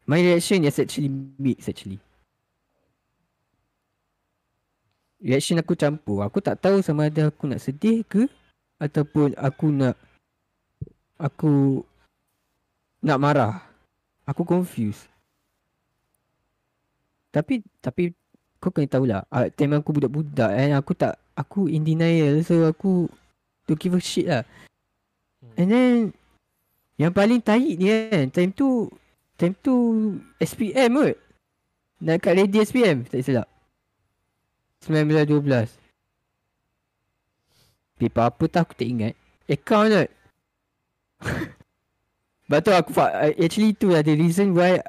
My 0.09 0.23
reaction 0.25 0.65
is 0.65 0.81
actually 0.81 1.13
mixed 1.37 1.69
actually. 1.69 2.01
Reaction 5.21 5.61
aku 5.61 5.77
campur. 5.77 6.25
Aku 6.25 6.41
tak 6.41 6.63
tahu 6.63 6.81
sama 6.81 7.13
ada 7.13 7.29
aku 7.29 7.45
nak 7.51 7.61
sedih 7.61 8.07
ke 8.07 8.25
ataupun 8.81 9.35
aku 9.37 9.69
nak 9.69 9.99
aku 11.21 11.83
nak 13.05 13.19
marah. 13.21 13.55
Aku 14.25 14.47
confused. 14.47 15.05
Tapi 17.29 17.61
tapi 17.85 18.17
kau 18.59 18.75
kena 18.75 18.91
tahulah 18.91 19.21
uh, 19.31 19.47
time 19.55 19.79
aku 19.79 19.95
budak-budak 19.95 20.51
and 20.51 20.75
aku 20.75 20.91
tak 20.95 21.15
aku 21.39 21.71
in 21.71 21.87
denial 21.87 22.43
so 22.43 22.67
aku 22.67 23.07
don't 23.71 23.79
give 23.79 23.95
a 23.95 24.03
shit 24.03 24.27
lah. 24.27 24.43
And 25.55 25.71
then 25.71 25.95
yang 26.99 27.15
paling 27.15 27.39
tahi 27.39 27.79
ni 27.79 27.87
kan 28.11 28.27
time 28.35 28.51
tu 28.51 28.91
time 29.39 29.55
tu 29.63 29.75
SPM 30.43 30.99
kot. 30.99 31.17
Nak 32.03 32.19
kat 32.23 32.35
ready 32.35 32.59
SPM 32.63 33.07
tak 33.07 33.23
silap. 33.23 33.47
1912. 34.87 35.71
Paper 37.99 38.25
apa 38.31 38.45
tak 38.51 38.63
aku 38.67 38.75
tak 38.75 38.89
ingat. 38.91 39.15
Account 39.47 39.91
kot. 39.95 40.11
Sebab 42.49 42.59
tu 42.65 42.73
aku 42.73 42.91
actually 43.39 43.77
tu 43.77 43.93
lah 43.93 44.01
the 44.01 44.17
reason 44.17 44.57
why 44.57 44.81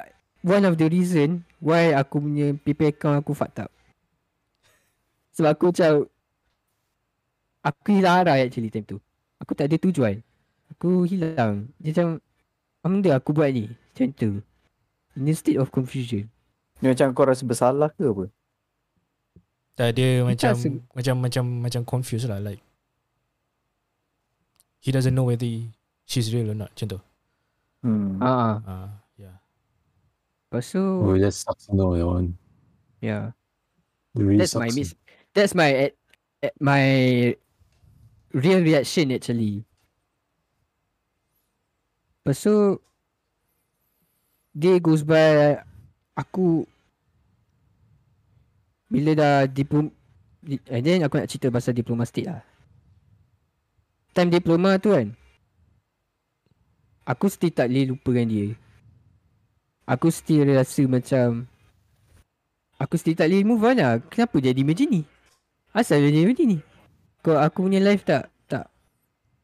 one 0.42 0.64
of 0.64 0.80
the 0.80 0.88
reason 0.88 1.44
why 1.60 1.92
aku 1.94 2.20
punya 2.20 2.56
paper 2.56 2.92
account 2.92 3.20
aku 3.22 3.32
fucked 3.36 3.60
up. 3.64 3.72
Sebab 5.36 5.50
aku 5.56 5.72
macam 5.72 5.92
aku 7.64 7.88
hilang 7.96 8.16
arah 8.24 8.40
actually 8.40 8.72
time 8.72 8.88
tu. 8.88 8.98
Aku 9.40 9.56
tak 9.56 9.72
ada 9.72 9.80
tujuan. 9.80 10.20
Aku 10.76 11.08
hilang. 11.08 11.72
Dia 11.80 11.96
macam 11.96 12.08
apa 12.80 12.88
benda 12.88 13.12
aku 13.16 13.32
buat 13.32 13.52
ni? 13.52 13.68
Macam 13.68 14.08
tu. 14.16 14.32
In 15.16 15.28
a 15.28 15.34
state 15.36 15.60
of 15.60 15.72
confusion. 15.72 16.28
Ni 16.80 16.88
macam 16.92 17.12
kau 17.12 17.28
rasa 17.28 17.44
bersalah 17.44 17.92
ke 17.92 18.08
apa? 18.08 18.32
Tak 19.76 19.96
dia 19.96 20.24
macam 20.24 20.56
se- 20.60 20.84
macam 20.92 21.16
macam 21.24 21.44
macam 21.64 21.82
confused 21.88 22.28
lah 22.28 22.40
like 22.40 22.60
he 24.84 24.92
doesn't 24.92 25.16
know 25.16 25.28
whether 25.28 25.48
she's 26.04 26.32
real 26.36 26.52
or 26.52 26.56
not 26.56 26.72
macam 26.76 26.88
tu. 26.96 27.00
Hmm. 27.84 28.20
Ah, 28.20 28.28
ah. 28.28 28.56
Ah, 28.68 28.68
yeah. 28.68 28.88
Lepas 30.50 30.66
tu, 30.74 30.82
Oh, 30.82 31.14
that 31.14 31.30
sucks, 31.30 31.70
know, 31.70 31.94
that 31.94 32.10
one. 32.10 32.34
yeah. 33.06 33.38
It 34.18 34.26
really 34.26 34.42
That's 34.42 34.58
my 34.58 34.74
miss. 34.74 34.98
That's 35.38 35.54
my 35.54 35.70
at, 35.70 35.94
at 36.42 36.58
my 36.58 36.82
real 38.34 38.66
reaction 38.66 39.14
actually. 39.14 39.62
Lepas 42.26 42.42
tu 42.42 42.82
day 44.58 44.82
goes 44.82 45.06
by 45.06 45.62
aku 46.18 46.66
bila 48.90 49.14
dah 49.14 49.36
diplom 49.46 49.94
di- 50.42 50.66
and 50.74 50.82
then 50.82 51.06
aku 51.06 51.22
nak 51.22 51.30
cerita 51.30 51.54
pasal 51.54 51.78
diploma 51.78 52.10
state 52.10 52.26
lah. 52.26 52.42
Time 54.18 54.34
diploma 54.34 54.82
tu 54.82 54.98
kan 54.98 55.14
aku 57.06 57.30
still 57.30 57.54
tak 57.54 57.70
boleh 57.70 57.94
lupakan 57.94 58.26
dia. 58.26 58.58
Aku 59.90 60.14
still 60.14 60.46
rasa 60.54 60.86
macam 60.86 61.50
Aku 62.80 62.96
still 62.96 63.18
tak 63.18 63.28
boleh 63.28 63.44
move 63.44 63.66
on 63.66 63.76
lah. 63.76 64.00
Kenapa 64.08 64.40
jadi 64.40 64.64
macam 64.64 64.88
ni? 64.88 65.02
Asal 65.76 66.00
jadi 66.00 66.24
macam 66.24 66.46
ni? 66.48 66.58
Kau 67.20 67.36
aku 67.36 67.68
punya 67.68 67.84
life 67.84 68.08
tak 68.08 68.32
tak 68.48 68.72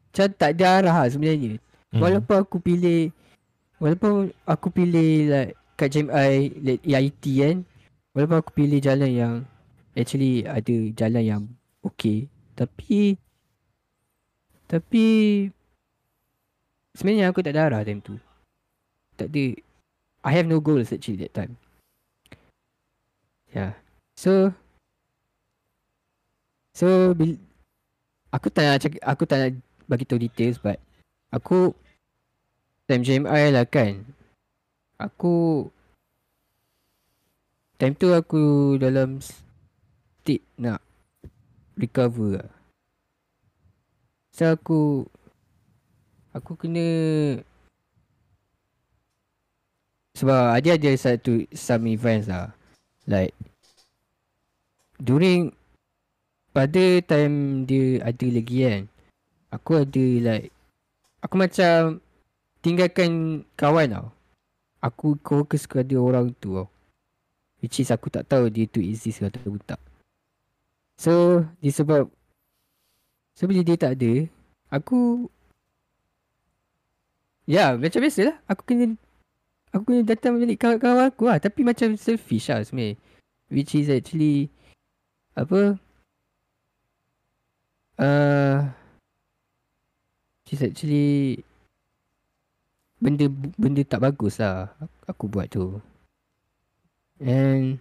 macam 0.08 0.26
tak 0.32 0.50
ada 0.56 0.64
arah 0.80 0.96
lah 1.04 1.08
sebenarnya. 1.12 1.60
Hmm. 1.92 2.00
Walaupun 2.00 2.36
aku 2.40 2.56
pilih 2.64 3.12
walaupun 3.76 4.32
aku 4.48 4.72
pilih 4.72 5.28
like 5.28 5.52
kat 5.76 5.92
JMI 5.92 6.56
like 6.64 6.82
EIT 6.88 7.24
kan. 7.44 7.56
Walaupun 8.16 8.36
aku 8.40 8.50
pilih 8.56 8.80
jalan 8.80 9.12
yang 9.12 9.34
actually 9.92 10.48
ada 10.48 10.76
jalan 10.96 11.24
yang 11.26 11.42
okay. 11.84 12.32
Tapi 12.56 13.20
tapi 14.64 15.04
sebenarnya 16.96 17.28
aku 17.28 17.44
tak 17.44 17.52
ada 17.52 17.68
arah 17.68 17.82
time 17.84 18.00
tu. 18.00 18.16
Tak 19.20 19.28
ada 19.28 19.44
I 20.26 20.34
have 20.34 20.50
no 20.50 20.58
goals 20.58 20.90
actually 20.90 21.22
that 21.22 21.38
time. 21.38 21.54
Yeah. 23.54 23.78
So 24.18 24.50
So 26.76 27.16
aku 28.28 28.52
tak 28.52 28.68
nak 28.68 28.78
cakap, 28.84 29.00
aku 29.00 29.24
tak 29.24 29.38
nak 29.40 29.50
bagi 29.88 30.04
tahu 30.04 30.20
details 30.20 30.60
but 30.60 30.76
aku 31.32 31.72
time 32.84 33.00
JMI 33.00 33.48
lah 33.48 33.64
kan. 33.64 34.04
Aku 35.00 35.70
time 37.80 37.96
tu 37.96 38.12
aku 38.12 38.76
dalam 38.76 39.24
state 39.24 40.44
nak 40.60 40.84
recover 41.80 42.44
lah. 42.44 42.50
So 44.36 44.52
aku 44.52 45.08
aku 46.36 46.60
kena 46.60 46.84
sebab 50.16 50.56
ada 50.56 50.80
ada 50.80 50.90
satu 50.96 51.44
some 51.52 51.84
events 51.92 52.24
lah. 52.32 52.56
Like 53.04 53.36
during 54.96 55.52
pada 56.56 57.04
time 57.04 57.68
dia 57.68 58.00
ada 58.00 58.26
lagi 58.32 58.56
kan. 58.64 58.82
Aku 59.52 59.84
ada 59.84 60.04
like 60.24 60.48
aku 61.20 61.34
macam 61.36 62.00
tinggalkan 62.64 63.44
kawan 63.60 63.92
tau. 63.92 64.08
Aku 64.80 65.20
fokus 65.20 65.68
kepada 65.68 66.00
orang 66.00 66.32
tu 66.40 66.56
tau. 66.56 66.68
Which 67.60 67.84
is 67.84 67.92
aku 67.92 68.08
tak 68.08 68.24
tahu 68.24 68.48
dia 68.48 68.64
tu 68.64 68.80
exist 68.80 69.20
atau 69.20 69.60
tak. 69.68 69.80
So 70.96 71.44
disebab 71.60 72.08
So 73.36 73.44
bila 73.44 73.60
dia 73.60 73.76
tak 73.76 74.00
ada 74.00 74.32
Aku 74.72 75.28
Ya 77.44 77.76
macam 77.76 78.00
biasa 78.00 78.32
lah 78.32 78.36
Aku 78.48 78.64
kena 78.64 78.96
Aku 79.76 79.92
kena 79.92 80.08
datang 80.08 80.40
balik 80.40 80.56
kawan-kawan 80.56 81.12
aku 81.12 81.28
lah. 81.28 81.36
Tapi 81.36 81.60
macam 81.60 82.00
selfish 82.00 82.48
lah 82.48 82.64
sebenarnya. 82.64 82.96
Which 83.52 83.76
is 83.76 83.92
actually 83.92 84.48
Apa? 85.36 85.76
Uh, 88.00 88.72
Which 90.40 90.56
is 90.56 90.64
actually 90.64 91.44
Benda 92.96 93.28
benda 93.60 93.84
tak 93.84 94.00
bagus 94.00 94.40
lah 94.40 94.72
Aku 95.04 95.28
buat 95.28 95.52
tu. 95.52 95.76
And 97.20 97.76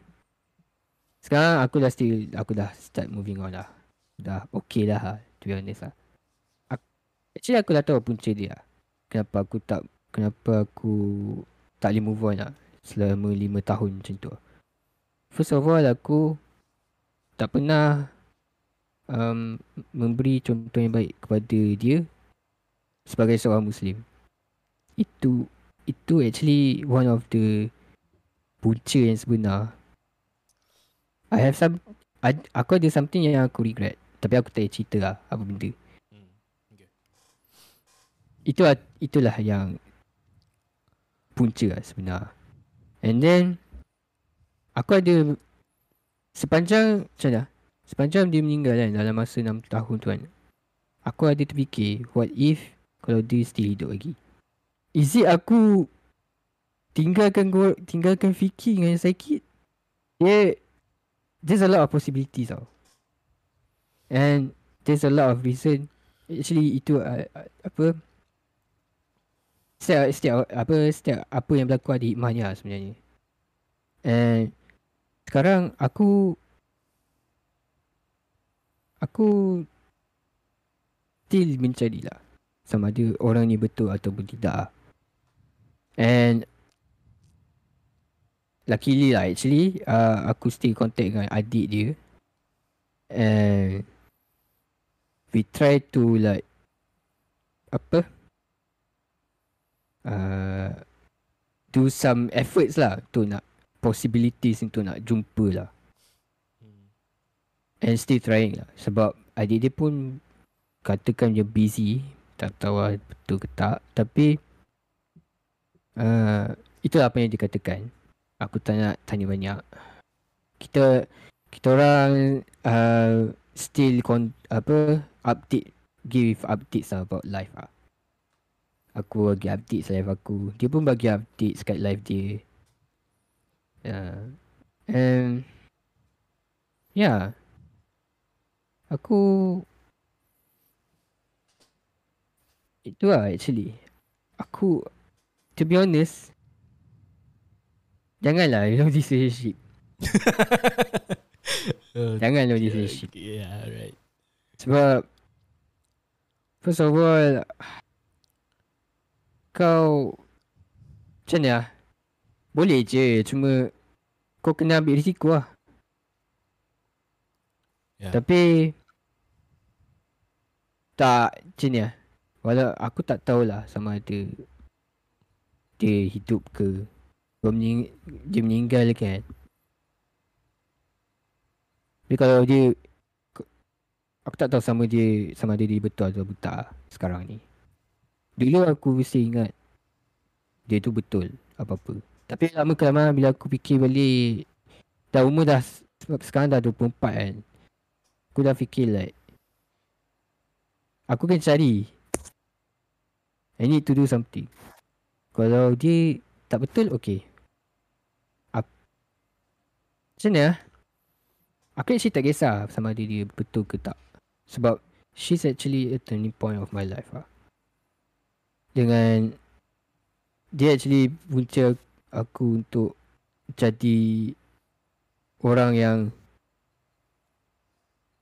Sekarang 1.24 1.64
aku 1.64 1.80
dah 1.80 1.92
still 1.96 2.28
Aku 2.36 2.52
dah 2.60 2.76
start 2.76 3.08
moving 3.08 3.40
on 3.40 3.56
lah. 3.56 3.72
Dah 4.20 4.44
okay 4.52 4.84
lah 4.84 5.24
To 5.40 5.44
be 5.48 5.56
honest 5.56 5.88
lah. 5.88 5.96
Aku, 6.76 6.84
Actually 7.40 7.64
aku 7.64 7.72
dah 7.72 7.84
tahu 7.88 8.04
punca 8.04 8.36
dia. 8.36 8.60
Kenapa 9.08 9.48
aku 9.48 9.64
tak 9.64 9.88
Kenapa 10.12 10.68
aku 10.68 10.94
Tak 11.86 11.94
boleh 11.94 12.02
move 12.02 12.26
on 12.26 12.42
lah 12.42 12.52
Selama 12.82 13.30
5 13.30 13.62
tahun 13.62 13.90
macam 14.02 14.16
tu 14.18 14.34
First 15.30 15.54
of 15.54 15.70
all 15.70 15.86
aku 15.86 16.34
Tak 17.38 17.54
pernah 17.54 18.10
um, 19.06 19.62
Memberi 19.94 20.42
contoh 20.42 20.82
yang 20.82 20.98
baik 20.98 21.14
kepada 21.22 21.60
dia 21.78 22.02
Sebagai 23.06 23.38
seorang 23.38 23.70
Muslim 23.70 24.02
Itu 24.98 25.46
Itu 25.86 26.26
actually 26.26 26.82
One 26.90 27.06
of 27.06 27.30
the 27.30 27.70
Punca 28.66 28.98
yang 28.98 29.22
sebenar 29.22 29.78
I 31.30 31.38
have 31.38 31.54
some 31.54 31.78
ad- 32.26 32.50
Aku 32.50 32.82
ada 32.82 32.90
something 32.90 33.30
yang 33.30 33.46
aku 33.46 33.62
regret 33.62 33.94
Tapi 34.18 34.42
aku 34.42 34.50
tak 34.50 34.58
payah 34.66 34.74
cerita 34.74 34.98
lah 34.98 35.16
Apa 35.30 35.46
benda 35.46 35.70
Hmm. 36.10 36.34
Okay. 36.74 36.90
Itulah 38.42 38.74
Itulah 38.98 39.38
yang 39.38 39.78
Punca 41.36 41.68
lah 41.68 41.84
sebenar. 41.84 42.32
And 43.06 43.20
then 43.22 43.60
Aku 44.74 44.98
ada 44.98 45.38
Sepanjang 46.34 47.06
Macam 47.06 47.30
mana? 47.32 47.44
Sepanjang 47.86 48.34
dia 48.34 48.42
meninggal 48.42 48.76
kan 48.76 48.90
Dalam 48.92 49.16
masa 49.16 49.40
6 49.40 49.70
tahun 49.70 49.96
tu 50.02 50.08
kan 50.10 50.22
Aku 51.06 51.30
ada 51.30 51.44
terfikir 51.46 52.10
What 52.18 52.34
if 52.34 52.60
Kalau 53.06 53.22
dia 53.22 53.46
still 53.46 53.70
hidup 53.70 53.94
lagi? 53.94 54.18
Is 54.92 55.14
it 55.14 55.30
aku 55.30 55.86
Tinggalkan 56.98 57.54
gua, 57.54 57.78
Tinggalkan 57.86 58.34
fikir 58.34 58.82
dengan 58.82 58.98
sakit? 58.98 59.46
Dia 60.20 60.58
There's 61.46 61.62
a 61.62 61.70
lot 61.70 61.86
of 61.86 61.94
possibilities 61.94 62.50
tau. 62.50 62.66
And 64.10 64.58
There's 64.82 65.06
a 65.06 65.14
lot 65.14 65.30
of 65.30 65.46
reason. 65.46 65.94
Actually 66.26 66.82
itu 66.82 66.98
uh, 66.98 67.30
uh, 67.38 67.48
Apa 67.62 67.94
setiap, 69.80 70.04
setiap 70.12 70.36
apa 70.50 70.74
setiap 70.92 71.20
apa 71.28 71.52
yang 71.56 71.68
berlaku 71.68 71.90
ada 71.96 72.06
hikmahnya 72.06 72.44
lah 72.52 72.56
sebenarnya. 72.56 72.96
And 74.06 74.54
sekarang 75.26 75.74
aku 75.82 76.38
aku 79.02 79.28
still 81.26 81.50
mencari 81.58 82.06
lah 82.06 82.20
sama 82.66 82.90
ada 82.90 83.14
orang 83.22 83.50
ni 83.50 83.58
betul 83.58 83.90
ataupun 83.94 84.26
tidak. 84.26 84.70
And 85.96 86.46
luckily 88.66 89.14
lah 89.14 89.30
actually 89.30 89.80
uh, 89.86 90.26
aku 90.30 90.50
still 90.50 90.74
contact 90.74 91.14
dengan 91.14 91.30
adik 91.30 91.66
dia 91.70 91.90
and 93.14 93.86
we 95.30 95.46
try 95.54 95.78
to 95.94 96.18
like 96.18 96.46
apa 97.70 98.08
uh, 100.06 100.70
do 101.74 101.92
some 101.92 102.32
efforts 102.32 102.80
lah 102.80 103.02
untuk 103.02 103.26
nak 103.28 103.44
possibilities 103.84 104.64
untuk 104.64 104.86
nak 104.88 105.04
jumpa 105.04 105.46
lah. 105.52 105.70
And 107.84 108.00
still 108.00 108.24
trying 108.24 108.58
lah. 108.58 108.70
Sebab 108.80 109.14
adik 109.36 109.68
dia 109.68 109.72
pun 109.74 110.24
katakan 110.82 111.36
dia 111.36 111.44
busy 111.44 112.02
tak 112.40 112.56
tahu 112.58 112.80
lah 112.80 112.96
betul 112.96 113.38
ke 113.44 113.48
tak. 113.54 113.84
Tapi 113.92 114.40
uh, 116.00 116.48
itulah 116.82 117.12
apa 117.12 117.20
yang 117.20 117.30
dia 117.30 117.42
katakan. 117.42 117.92
Aku 118.40 118.58
tak 118.64 118.80
nak 118.80 118.96
tanya 119.04 119.28
banyak. 119.28 119.60
Kita 120.58 121.06
kita 121.52 121.68
orang 121.72 122.44
uh, 122.64 123.32
still 123.56 124.00
kon, 124.04 124.36
apa 124.52 125.04
update 125.24 125.72
give 126.08 126.44
updates 126.48 126.92
lah 126.92 127.08
about 127.08 127.24
life 127.28 127.52
ah 127.56 127.75
aku 128.96 129.36
bagi 129.36 129.52
update 129.52 129.92
live 129.92 130.10
aku. 130.10 130.56
Dia 130.56 130.72
pun 130.72 130.88
bagi 130.88 131.12
update 131.12 131.60
Skype 131.60 131.84
live 131.84 132.02
dia. 132.02 132.40
Yeah. 133.86 134.34
and 134.90 135.46
yeah 136.98 137.38
aku 138.90 139.62
itu 142.82 143.06
lah 143.06 143.30
actually. 143.30 143.78
Aku 144.42 144.82
to 145.54 145.64
be 145.68 145.78
honest 145.78 146.34
janganlah 148.26 148.66
long 148.74 148.90
distance 148.90 149.22
relationship. 149.22 149.58
Uh, 151.96 152.20
jangan 152.20 152.52
long 152.52 152.60
distance 152.60 153.06
relationship. 153.06 153.12
Yeah, 153.16 153.56
right. 153.72 153.96
Sebab 154.60 155.08
First 156.66 156.82
of 156.82 156.98
all 156.98 157.46
Kau 159.56 160.12
Macam 161.24 161.40
ni 161.40 161.48
lah 161.48 161.72
Boleh 162.52 162.84
je 162.84 163.24
Cuma 163.24 163.72
Kau 164.44 164.52
kena 164.52 164.84
ambil 164.84 165.00
risiko 165.00 165.32
lah 165.32 165.48
Ya. 167.96 168.12
Tapi 168.12 168.76
Tak 171.00 171.32
Macam 171.32 171.70
ni 171.72 171.80
lah 171.80 171.96
Walau 172.44 172.76
aku 172.76 173.00
tak 173.08 173.24
tahulah 173.24 173.64
Sama 173.72 174.04
ada 174.04 174.20
Dia 175.80 175.98
hidup 176.12 176.44
ke 176.52 176.84
Dia, 177.40 177.50
mening, 177.56 177.88
dia 178.28 178.44
meninggal 178.44 178.92
kan 178.92 179.24
Tapi 182.04 182.16
kalau 182.20 182.44
dia 182.44 182.76
Aku 184.26 184.36
tak 184.42 184.50
tahu 184.50 184.58
sama 184.58 184.90
dia 184.90 185.30
sama 185.38 185.54
ada 185.54 185.62
dia 185.62 185.78
betul 185.78 186.10
atau 186.10 186.26
tak 186.42 186.74
sekarang 186.90 187.30
ni. 187.30 187.38
Dulu 188.36 188.68
aku 188.68 189.00
mesti 189.00 189.20
ingat 189.24 189.52
dia 190.68 190.82
tu 190.84 190.92
betul 190.92 191.32
apa-apa. 191.56 192.00
Tapi 192.26 192.52
lama 192.52 192.74
kelamaan 192.76 193.16
bila 193.16 193.32
aku 193.32 193.48
fikir 193.48 193.80
balik 193.80 194.50
dah 195.14 195.24
umur 195.24 195.48
dah 195.48 195.64
sekarang 196.22 196.52
dah 196.52 196.60
24 196.60 197.00
kan. 197.00 197.34
Aku 198.34 198.40
dah 198.44 198.56
fikir 198.56 198.92
like 198.92 199.16
aku 201.08 201.30
kena 201.30 201.40
cari 201.40 201.88
I 203.56 203.72
need 203.72 203.88
to 203.88 203.96
do 203.96 204.04
something. 204.04 204.52
Kalau 205.32 205.72
dia 205.80 206.20
tak 206.52 206.68
betul 206.68 206.92
okay. 206.92 207.24
Macam 210.16 210.32
mana 210.32 210.44
ah? 210.48 210.56
Aku 211.76 211.92
actually 211.92 212.16
tak 212.16 212.24
kisah 212.24 212.72
sama 212.72 212.96
ada 212.96 213.04
dia 213.04 213.28
betul 213.28 213.68
ke 213.68 213.76
tak. 213.76 214.00
Sebab 214.48 214.80
she's 215.12 215.44
actually 215.44 215.92
a 215.92 216.00
turning 216.00 216.32
point 216.32 216.56
of 216.56 216.72
my 216.72 216.88
life 216.88 217.12
lah. 217.12 217.28
Dengan 218.76 219.32
dia 220.52 220.76
actually 220.76 221.08
punca 221.32 221.72
aku 222.12 222.60
untuk 222.60 222.92
jadi 223.56 224.32
orang 225.40 225.72
yang 225.80 225.98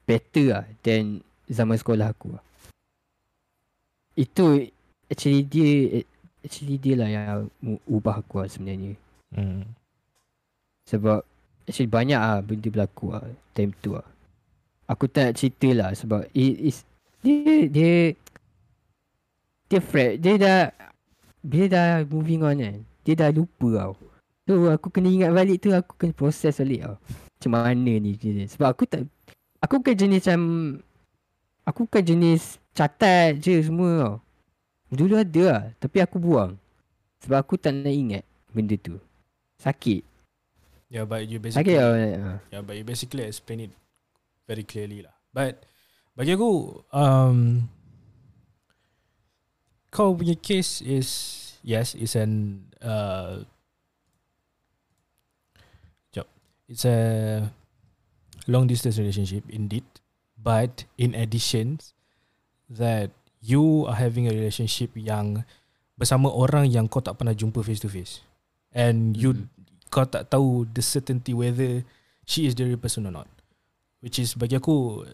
better 0.05 0.53
lah 0.53 0.65
than 0.85 1.25
zaman 1.49 1.77
sekolah 1.79 2.13
aku 2.13 2.37
lah. 2.37 2.43
Itu 4.13 4.69
actually 5.09 5.41
dia 5.47 6.03
actually 6.43 6.77
dia 6.77 6.93
lah 6.99 7.09
yang 7.09 7.49
ubah 7.89 8.21
aku 8.21 8.43
lah 8.43 8.49
sebenarnya. 8.51 8.93
Hmm. 9.33 9.65
Sebab 10.85 11.23
actually 11.65 11.89
banyak 11.89 12.19
ah 12.19 12.43
benda 12.43 12.67
berlaku 12.69 13.15
ah 13.15 13.25
time 13.55 13.73
tu 13.81 13.95
ah. 13.95 14.05
Aku 14.85 15.07
tak 15.07 15.31
nak 15.31 15.37
cerita 15.39 15.69
lah 15.71 15.89
sebab 15.95 16.27
it 16.35 16.53
is 16.59 16.83
dia 17.23 17.71
dia 17.71 18.19
dia 19.71 19.80
Fred 19.80 20.19
dia 20.19 20.34
dah 20.38 20.62
bila 21.43 21.65
dah 21.67 21.88
moving 22.08 22.43
on 22.43 22.56
kan 22.60 22.78
dia 23.04 23.13
dah 23.19 23.30
lupa 23.36 23.67
tau. 23.76 23.93
So 24.43 24.71
aku 24.71 24.88
kena 24.91 25.12
ingat 25.12 25.32
balik 25.32 25.63
tu 25.63 25.71
aku 25.71 25.95
kena 25.99 26.15
proses 26.15 26.56
balik 26.60 26.88
tau. 26.88 26.97
Macam 27.39 27.52
mana 27.52 27.91
ni. 27.99 28.15
Sebab 28.47 28.67
aku 28.71 28.84
tak 28.88 29.04
aku 29.60 29.84
bukan 29.84 29.95
jenis 29.95 30.23
macam 30.23 30.41
aku 31.67 31.80
bukan 31.88 32.04
jenis 32.04 32.60
catat 32.71 33.39
je 33.39 33.60
semua 33.60 33.91
tau. 33.99 34.15
Dulu 34.93 35.19
ada 35.19 35.43
lah 35.43 35.62
tapi 35.80 35.99
aku 35.99 36.19
buang. 36.19 36.56
Sebab 37.23 37.38
aku 37.39 37.56
tak 37.60 37.76
nak 37.76 37.91
ingat 37.91 38.23
benda 38.52 38.76
tu. 38.80 38.99
Sakit. 39.60 40.04
Yeah, 40.91 41.08
but 41.08 41.26
you 41.26 41.39
Sakit 41.39 41.43
basically 41.43 41.76
tau. 41.80 41.93
Yeah, 42.52 42.62
but 42.62 42.76
you 42.76 42.86
basically 42.86 43.23
explain 43.26 43.67
it 43.67 43.71
very 44.45 44.67
clearly 44.67 45.02
lah. 45.02 45.15
But 45.32 45.63
bagi 46.13 46.38
aku, 46.38 46.84
um, 46.93 47.65
kau 49.93 50.17
punya 50.17 50.34
case 50.34 50.82
is 50.82 51.10
yes, 51.62 51.93
it's 51.93 52.17
an 52.17 52.65
uh, 52.82 53.45
jap, 56.10 56.25
it's 56.65 56.82
a 56.89 56.97
long 58.49 58.65
distance 58.65 58.97
relationship 58.97 59.45
indeed. 59.53 59.86
But 60.34 60.89
in 60.97 61.13
addition, 61.13 61.79
that 62.67 63.13
you 63.39 63.86
are 63.86 63.95
having 63.95 64.27
a 64.27 64.34
relationship 64.34 64.97
yang 64.97 65.45
bersama 65.93 66.34
orang 66.34 66.73
yang 66.73 66.89
kau 66.89 66.99
tak 66.99 67.21
pernah 67.21 67.38
jumpa 67.38 67.62
face 67.62 67.79
to 67.86 67.88
face, 67.88 68.25
and 68.73 69.13
you 69.13 69.45
kau 69.93 70.10
tak 70.10 70.34
tahu 70.34 70.65
the 70.73 70.82
certainty 70.82 71.38
whether 71.38 71.86
she 72.25 72.49
is 72.49 72.58
the 72.58 72.65
real 72.65 72.82
person 72.82 73.06
or 73.06 73.13
not. 73.13 73.29
Which 74.03 74.19
is 74.19 74.36
bagi 74.36 74.60
aku 74.60 75.08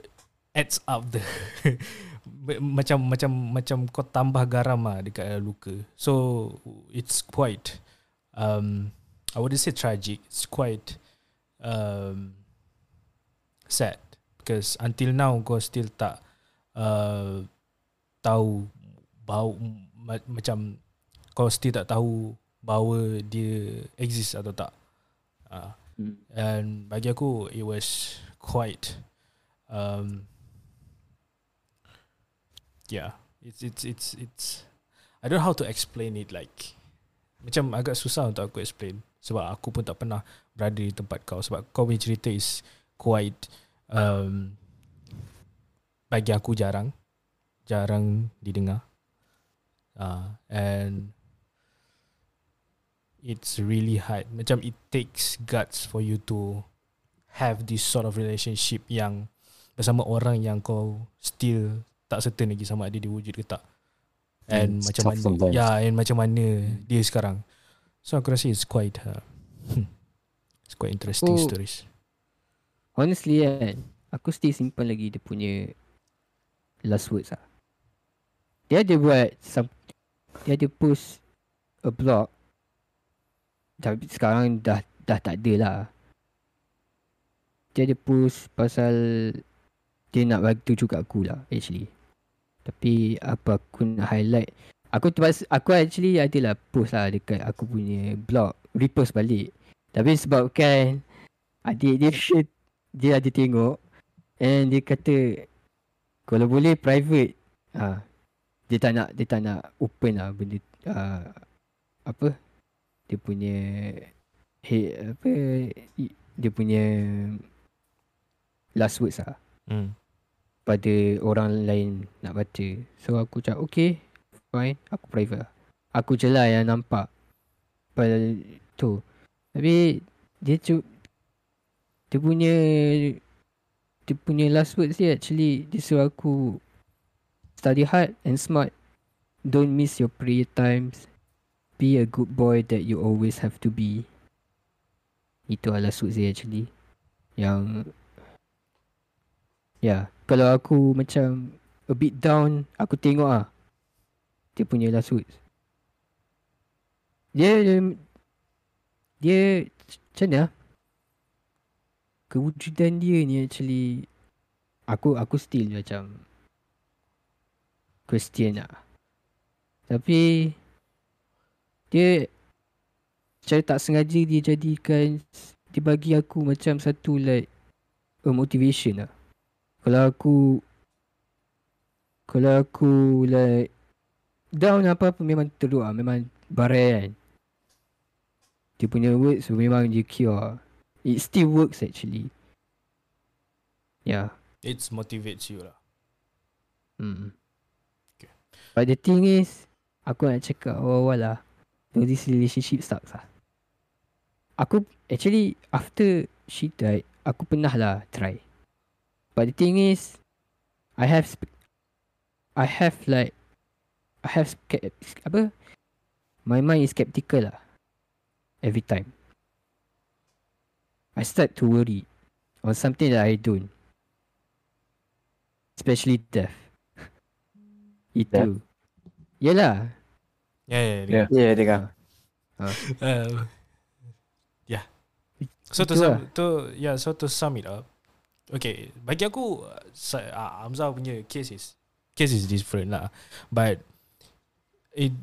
adds 0.56 0.82
up 0.89 1.13
the 1.13 1.22
macam 2.58 2.98
macam 3.06 3.32
macam 3.54 3.78
kau 3.94 4.02
tambah 4.02 4.42
garam 4.50 4.82
lah 4.82 5.06
dekat 5.06 5.38
luka. 5.38 5.78
So 5.94 6.56
it's 6.90 7.22
quite 7.22 7.78
um 8.34 8.90
I 9.36 9.38
wouldn't 9.38 9.62
say 9.62 9.70
tragic. 9.70 10.26
It's 10.26 10.50
quite 10.50 10.98
um 11.62 12.34
sad 13.70 14.02
because 14.42 14.74
until 14.82 15.14
now 15.14 15.38
kau 15.46 15.62
still 15.62 15.86
tak 15.94 16.18
uh, 16.74 17.46
tahu 18.26 18.66
bau 19.30 19.54
ma- 19.94 20.26
macam 20.26 20.82
kau 21.38 21.48
still 21.54 21.78
tak 21.78 21.86
tahu 21.86 22.34
bahawa 22.66 23.22
dia 23.22 23.86
exist 24.02 24.34
atau 24.34 24.52
tak. 24.52 24.74
Uh, 25.50 25.72
and 26.34 26.90
bagi 26.90 27.12
aku 27.14 27.52
it 27.54 27.62
was 27.62 28.18
quite 28.40 28.98
um 29.70 30.26
yeah. 32.91 33.15
It's 33.39 33.63
it's 33.63 33.84
it's 33.88 34.08
it's 34.19 34.45
I 35.23 35.32
don't 35.32 35.39
know 35.39 35.47
how 35.47 35.56
to 35.56 35.65
explain 35.65 36.19
it 36.19 36.36
like 36.36 36.75
macam 37.39 37.71
agak 37.71 37.95
susah 37.95 38.28
untuk 38.28 38.52
aku 38.52 38.60
explain. 38.60 38.99
Sebab 39.23 39.47
aku 39.47 39.71
pun 39.71 39.84
tak 39.84 39.99
pernah 39.99 40.23
berada 40.52 40.80
di 40.80 40.91
tempat 40.91 41.23
kau. 41.23 41.39
Sebab 41.39 41.71
kau 41.71 41.88
punya 41.88 41.99
cerita 41.99 42.28
is 42.28 42.60
quite 42.99 43.47
um 43.88 44.56
bagi 46.12 46.36
aku 46.36 46.52
jarang. 46.52 46.91
Jarang 47.63 48.34
didengar. 48.43 48.84
Uh, 49.99 50.36
and 50.47 51.12
it's 53.23 53.60
really 53.60 53.99
hard. 53.99 54.28
Macam 54.32 54.63
it 54.63 54.75
takes 54.91 55.36
guts 55.43 55.84
for 55.84 55.99
you 55.99 56.19
to 56.28 56.63
have 57.39 57.67
this 57.67 57.84
sort 57.84 58.08
of 58.08 58.15
relationship 58.19 58.84
yang 58.88 59.28
bersama 59.80 60.04
orang 60.04 60.43
yang 60.43 60.60
kau 60.60 61.08
still 61.23 61.88
tak 62.10 62.19
certain 62.19 62.50
lagi 62.50 62.65
sama 62.65 62.89
ada 62.89 62.98
dia 62.98 63.08
wujud 63.08 63.32
ke 63.32 63.45
tak. 63.45 63.62
and 64.50 64.82
Hmm, 64.82 64.84
macam 64.84 65.04
mana 65.06 65.22
sometimes. 65.22 65.54
ya 65.54 65.67
and 65.78 65.93
macam 65.93 66.17
mana 66.17 66.45
dia 66.84 67.02
sekarang. 67.06 67.45
So 68.02 68.17
aku 68.17 68.34
rasa 68.34 68.50
it's 68.50 68.65
quite 68.65 68.98
uh, 69.06 69.22
it's 70.65 70.74
quite 70.74 70.89
interesting 70.89 71.38
Oh. 71.38 71.39
stories. 71.39 71.86
Honestly 72.98 73.39
kan 73.39 73.80
Aku 74.10 74.34
still 74.34 74.52
simpan 74.52 74.89
lagi 74.89 75.08
dia 75.08 75.22
punya 75.22 75.69
Last 76.84 77.13
words 77.13 77.30
lah 77.30 77.39
Dia 78.67 78.82
ada 78.84 78.95
buat 78.98 79.38
some, 79.39 79.69
Dia 80.43 80.60
ada 80.60 80.67
post 80.67 81.22
A 81.80 81.93
blog 81.93 82.28
Tapi 83.78 84.04
sekarang 84.10 84.60
dah 84.60 84.82
Dah 85.06 85.15
tak 85.15 85.39
ada 85.39 85.54
lah 85.56 85.78
Dia 87.72 87.88
ada 87.88 87.95
post 87.95 88.52
pasal 88.52 88.91
Dia 90.10 90.22
nak 90.26 90.43
bagi 90.43 90.60
tunjuk 90.65 90.91
kat 90.91 91.00
aku 91.00 91.24
lah 91.24 91.45
Actually 91.48 91.88
Tapi 92.63 93.15
Apa 93.22 93.60
aku 93.62 93.86
nak 93.86 94.12
highlight 94.12 94.52
Aku 94.89 95.13
terpaksa 95.13 95.45
Aku 95.54 95.76
actually 95.76 96.17
adalah 96.17 96.58
post 96.74 96.98
lah 96.98 97.12
Dekat 97.13 97.43
aku 97.45 97.65
punya 97.65 98.17
blog 98.17 98.56
Repost 98.74 99.13
balik. 99.13 99.54
Tapi 99.93 100.13
sebabkan 100.15 101.02
Adik 101.65 101.95
dia 102.00 102.12
dia 103.00 103.22
ada 103.22 103.30
tengok 103.30 103.78
and 104.41 104.74
dia 104.74 104.82
kata 104.82 105.45
kalau 106.26 106.45
boleh 106.45 106.78
private. 106.78 107.36
Ha, 107.78 108.02
dia 108.65 108.78
tak 108.82 108.91
nak 108.98 109.10
dia 109.13 109.26
tak 109.30 109.41
nak 109.45 109.62
open 109.78 110.17
lah 110.17 110.34
benda 110.34 110.58
uh, 110.89 111.22
apa 112.06 112.34
dia 113.06 113.17
punya 113.17 113.58
he, 114.65 114.93
apa 114.93 115.30
dia 116.38 116.50
punya 116.50 116.84
last 118.74 119.02
words 119.02 119.22
lah. 119.22 119.38
Hmm. 119.69 119.93
Pada 120.70 121.18
orang 121.26 121.66
lain 121.66 122.06
nak 122.22 122.38
baca. 122.38 122.68
So 123.02 123.18
aku 123.18 123.42
cakap 123.42 123.58
okay 123.66 123.98
fine 124.54 124.78
aku 124.94 125.06
private 125.10 125.42
lah. 125.46 125.52
Aku 125.98 126.14
je 126.14 126.30
lah 126.30 126.46
yang 126.46 126.70
nampak 126.70 127.10
pada 127.98 128.18
tu. 128.78 129.02
Tapi 129.54 130.06
dia 130.38 130.56
tu 130.62 130.86
dia 132.14 132.18
punya 132.22 132.54
dia 134.06 134.16
punya 134.22 134.46
last 134.50 134.78
words 134.78 134.98
dia 134.98 135.18
actually 135.18 135.66
dia 135.70 135.82
suruh 135.82 136.10
aku 136.10 136.62
study 137.58 137.86
hard 137.86 138.14
and 138.22 138.38
smart. 138.38 138.70
Don't 139.42 139.74
miss 139.74 139.98
your 139.98 140.14
prayer 140.14 140.46
times. 140.54 141.10
Be 141.82 141.98
a 141.98 142.06
good 142.06 142.36
boy 142.36 142.62
that 142.70 142.84
you 142.86 143.02
always 143.02 143.42
have 143.42 143.58
to 143.66 143.74
be. 143.74 144.06
Itu 145.50 145.74
adalah 145.74 145.90
words 145.90 146.14
dia 146.14 146.30
actually. 146.30 146.70
Yang 147.34 147.90
ya. 149.82 149.88
yeah, 149.88 150.04
kalau 150.30 150.54
aku 150.54 150.94
macam 150.94 151.50
a 151.89 151.94
bit 151.98 152.13
down 152.22 152.70
aku 152.78 152.94
tengok 152.94 153.26
ah 153.26 153.46
dia 154.54 154.70
punya 154.70 154.94
last 154.94 155.10
words 155.10 155.34
dia 157.34 157.65
dia, 157.65 157.82
dia 159.18 159.42
macam 160.13 160.28
mana 160.30 160.39
ah? 160.46 160.50
kewujudan 162.30 163.02
dia 163.02 163.26
ni 163.26 163.42
actually 163.42 164.06
aku 164.86 165.18
aku 165.18 165.42
still 165.42 165.65
macam 165.70 166.30
question 168.10 168.58
lah. 168.58 168.70
Tapi 169.86 170.50
dia 171.94 172.30
secara 173.42 173.62
tak 173.62 173.80
sengaja 173.82 174.20
dia 174.26 174.42
jadikan 174.42 175.22
dia 175.70 175.82
bagi 175.82 176.18
aku 176.18 176.42
macam 176.42 176.82
satu 176.82 177.22
like 177.22 177.46
a 178.26 178.30
motivation 178.34 179.06
lah. 179.06 179.12
Kalau 179.80 180.02
aku 180.12 180.36
kalau 182.30 182.62
aku 182.62 183.26
like 183.26 183.74
down 184.54 184.86
apa-apa 184.86 185.22
memang 185.26 185.50
teruk 185.58 185.82
lah. 185.82 185.94
Memang 185.96 186.30
barai 186.50 186.88
kan. 186.94 187.12
Dia 188.80 188.88
punya 188.88 189.12
words 189.15 189.52
memang 189.52 189.92
dia 189.92 190.06
cure. 190.06 190.60
It 191.04 191.20
still 191.24 191.52
works 191.52 191.84
actually. 191.84 192.28
Yeah. 194.04 194.36
It 194.63 194.84
motivates 194.92 195.48
you 195.52 195.63
lah. 195.63 195.76
Mm. 197.00 197.32
Okay. 198.15 198.32
But 198.76 198.92
the 198.92 199.00
thing 199.00 199.24
is, 199.24 199.68
aku 200.04 200.28
nak 200.28 200.44
cakap 200.44 200.76
awal-awal 200.76 201.15
lah, 201.15 201.38
no, 201.96 202.04
this 202.04 202.28
relationship 202.28 202.84
sucks 202.84 203.15
lah. 203.15 203.24
Aku 204.60 204.84
actually 205.08 205.56
after 205.72 206.28
she 206.52 206.68
died, 206.76 207.08
aku 207.24 207.48
pernah 207.48 207.72
lah 207.80 208.04
try. 208.12 208.36
But 209.36 209.48
the 209.48 209.56
thing 209.56 209.78
is, 209.78 210.18
I 210.98 211.06
have 211.06 211.28
sp- 211.30 211.52
I 212.56 212.65
have 212.65 212.96
like 213.08 213.34
I 214.24 214.30
have 214.36 214.52
sca- 214.52 214.92
apa? 215.24 215.52
My 216.44 216.60
mind 216.60 216.84
is 216.84 216.92
skeptical 216.92 217.48
lah. 217.48 217.60
Every 218.60 218.84
time. 218.84 219.15
I 221.15 221.24
start 221.24 221.56
to 221.60 221.68
worry 221.68 222.04
on 222.63 222.76
something 222.76 223.12
that 223.12 223.24
I 223.24 223.36
don't. 223.36 223.72
Especially 225.80 226.20
death. 226.32 226.56
Itu. 228.15 228.60
Yelah. 229.39 229.88
Yeah, 230.68 230.84
yeah, 230.84 231.00
yeah. 231.00 231.08
Yeah. 231.08 231.28
Ya, 231.32 231.39
yeah, 231.39 231.54
dengar. 231.56 231.80
Uh, 232.60 233.48
yeah. 234.68 234.84
So 235.63 235.88
to 235.88 235.96
sum, 235.96 236.12
lah. 236.12 236.20
to 236.36 236.46
yeah, 236.76 236.96
so 237.00 237.15
to 237.15 237.32
sum 237.32 237.56
it 237.56 237.65
up. 237.70 237.88
Okay, 238.50 238.90
bagi 239.06 239.30
aku 239.30 239.62
uh, 239.62 240.60
Hamzah 240.66 240.90
punya 240.90 241.22
case 241.30 241.54
is 241.54 241.78
case 242.18 242.34
is 242.34 242.50
different 242.50 242.90
lah. 242.90 243.14
But 243.54 243.86
it 244.98 245.14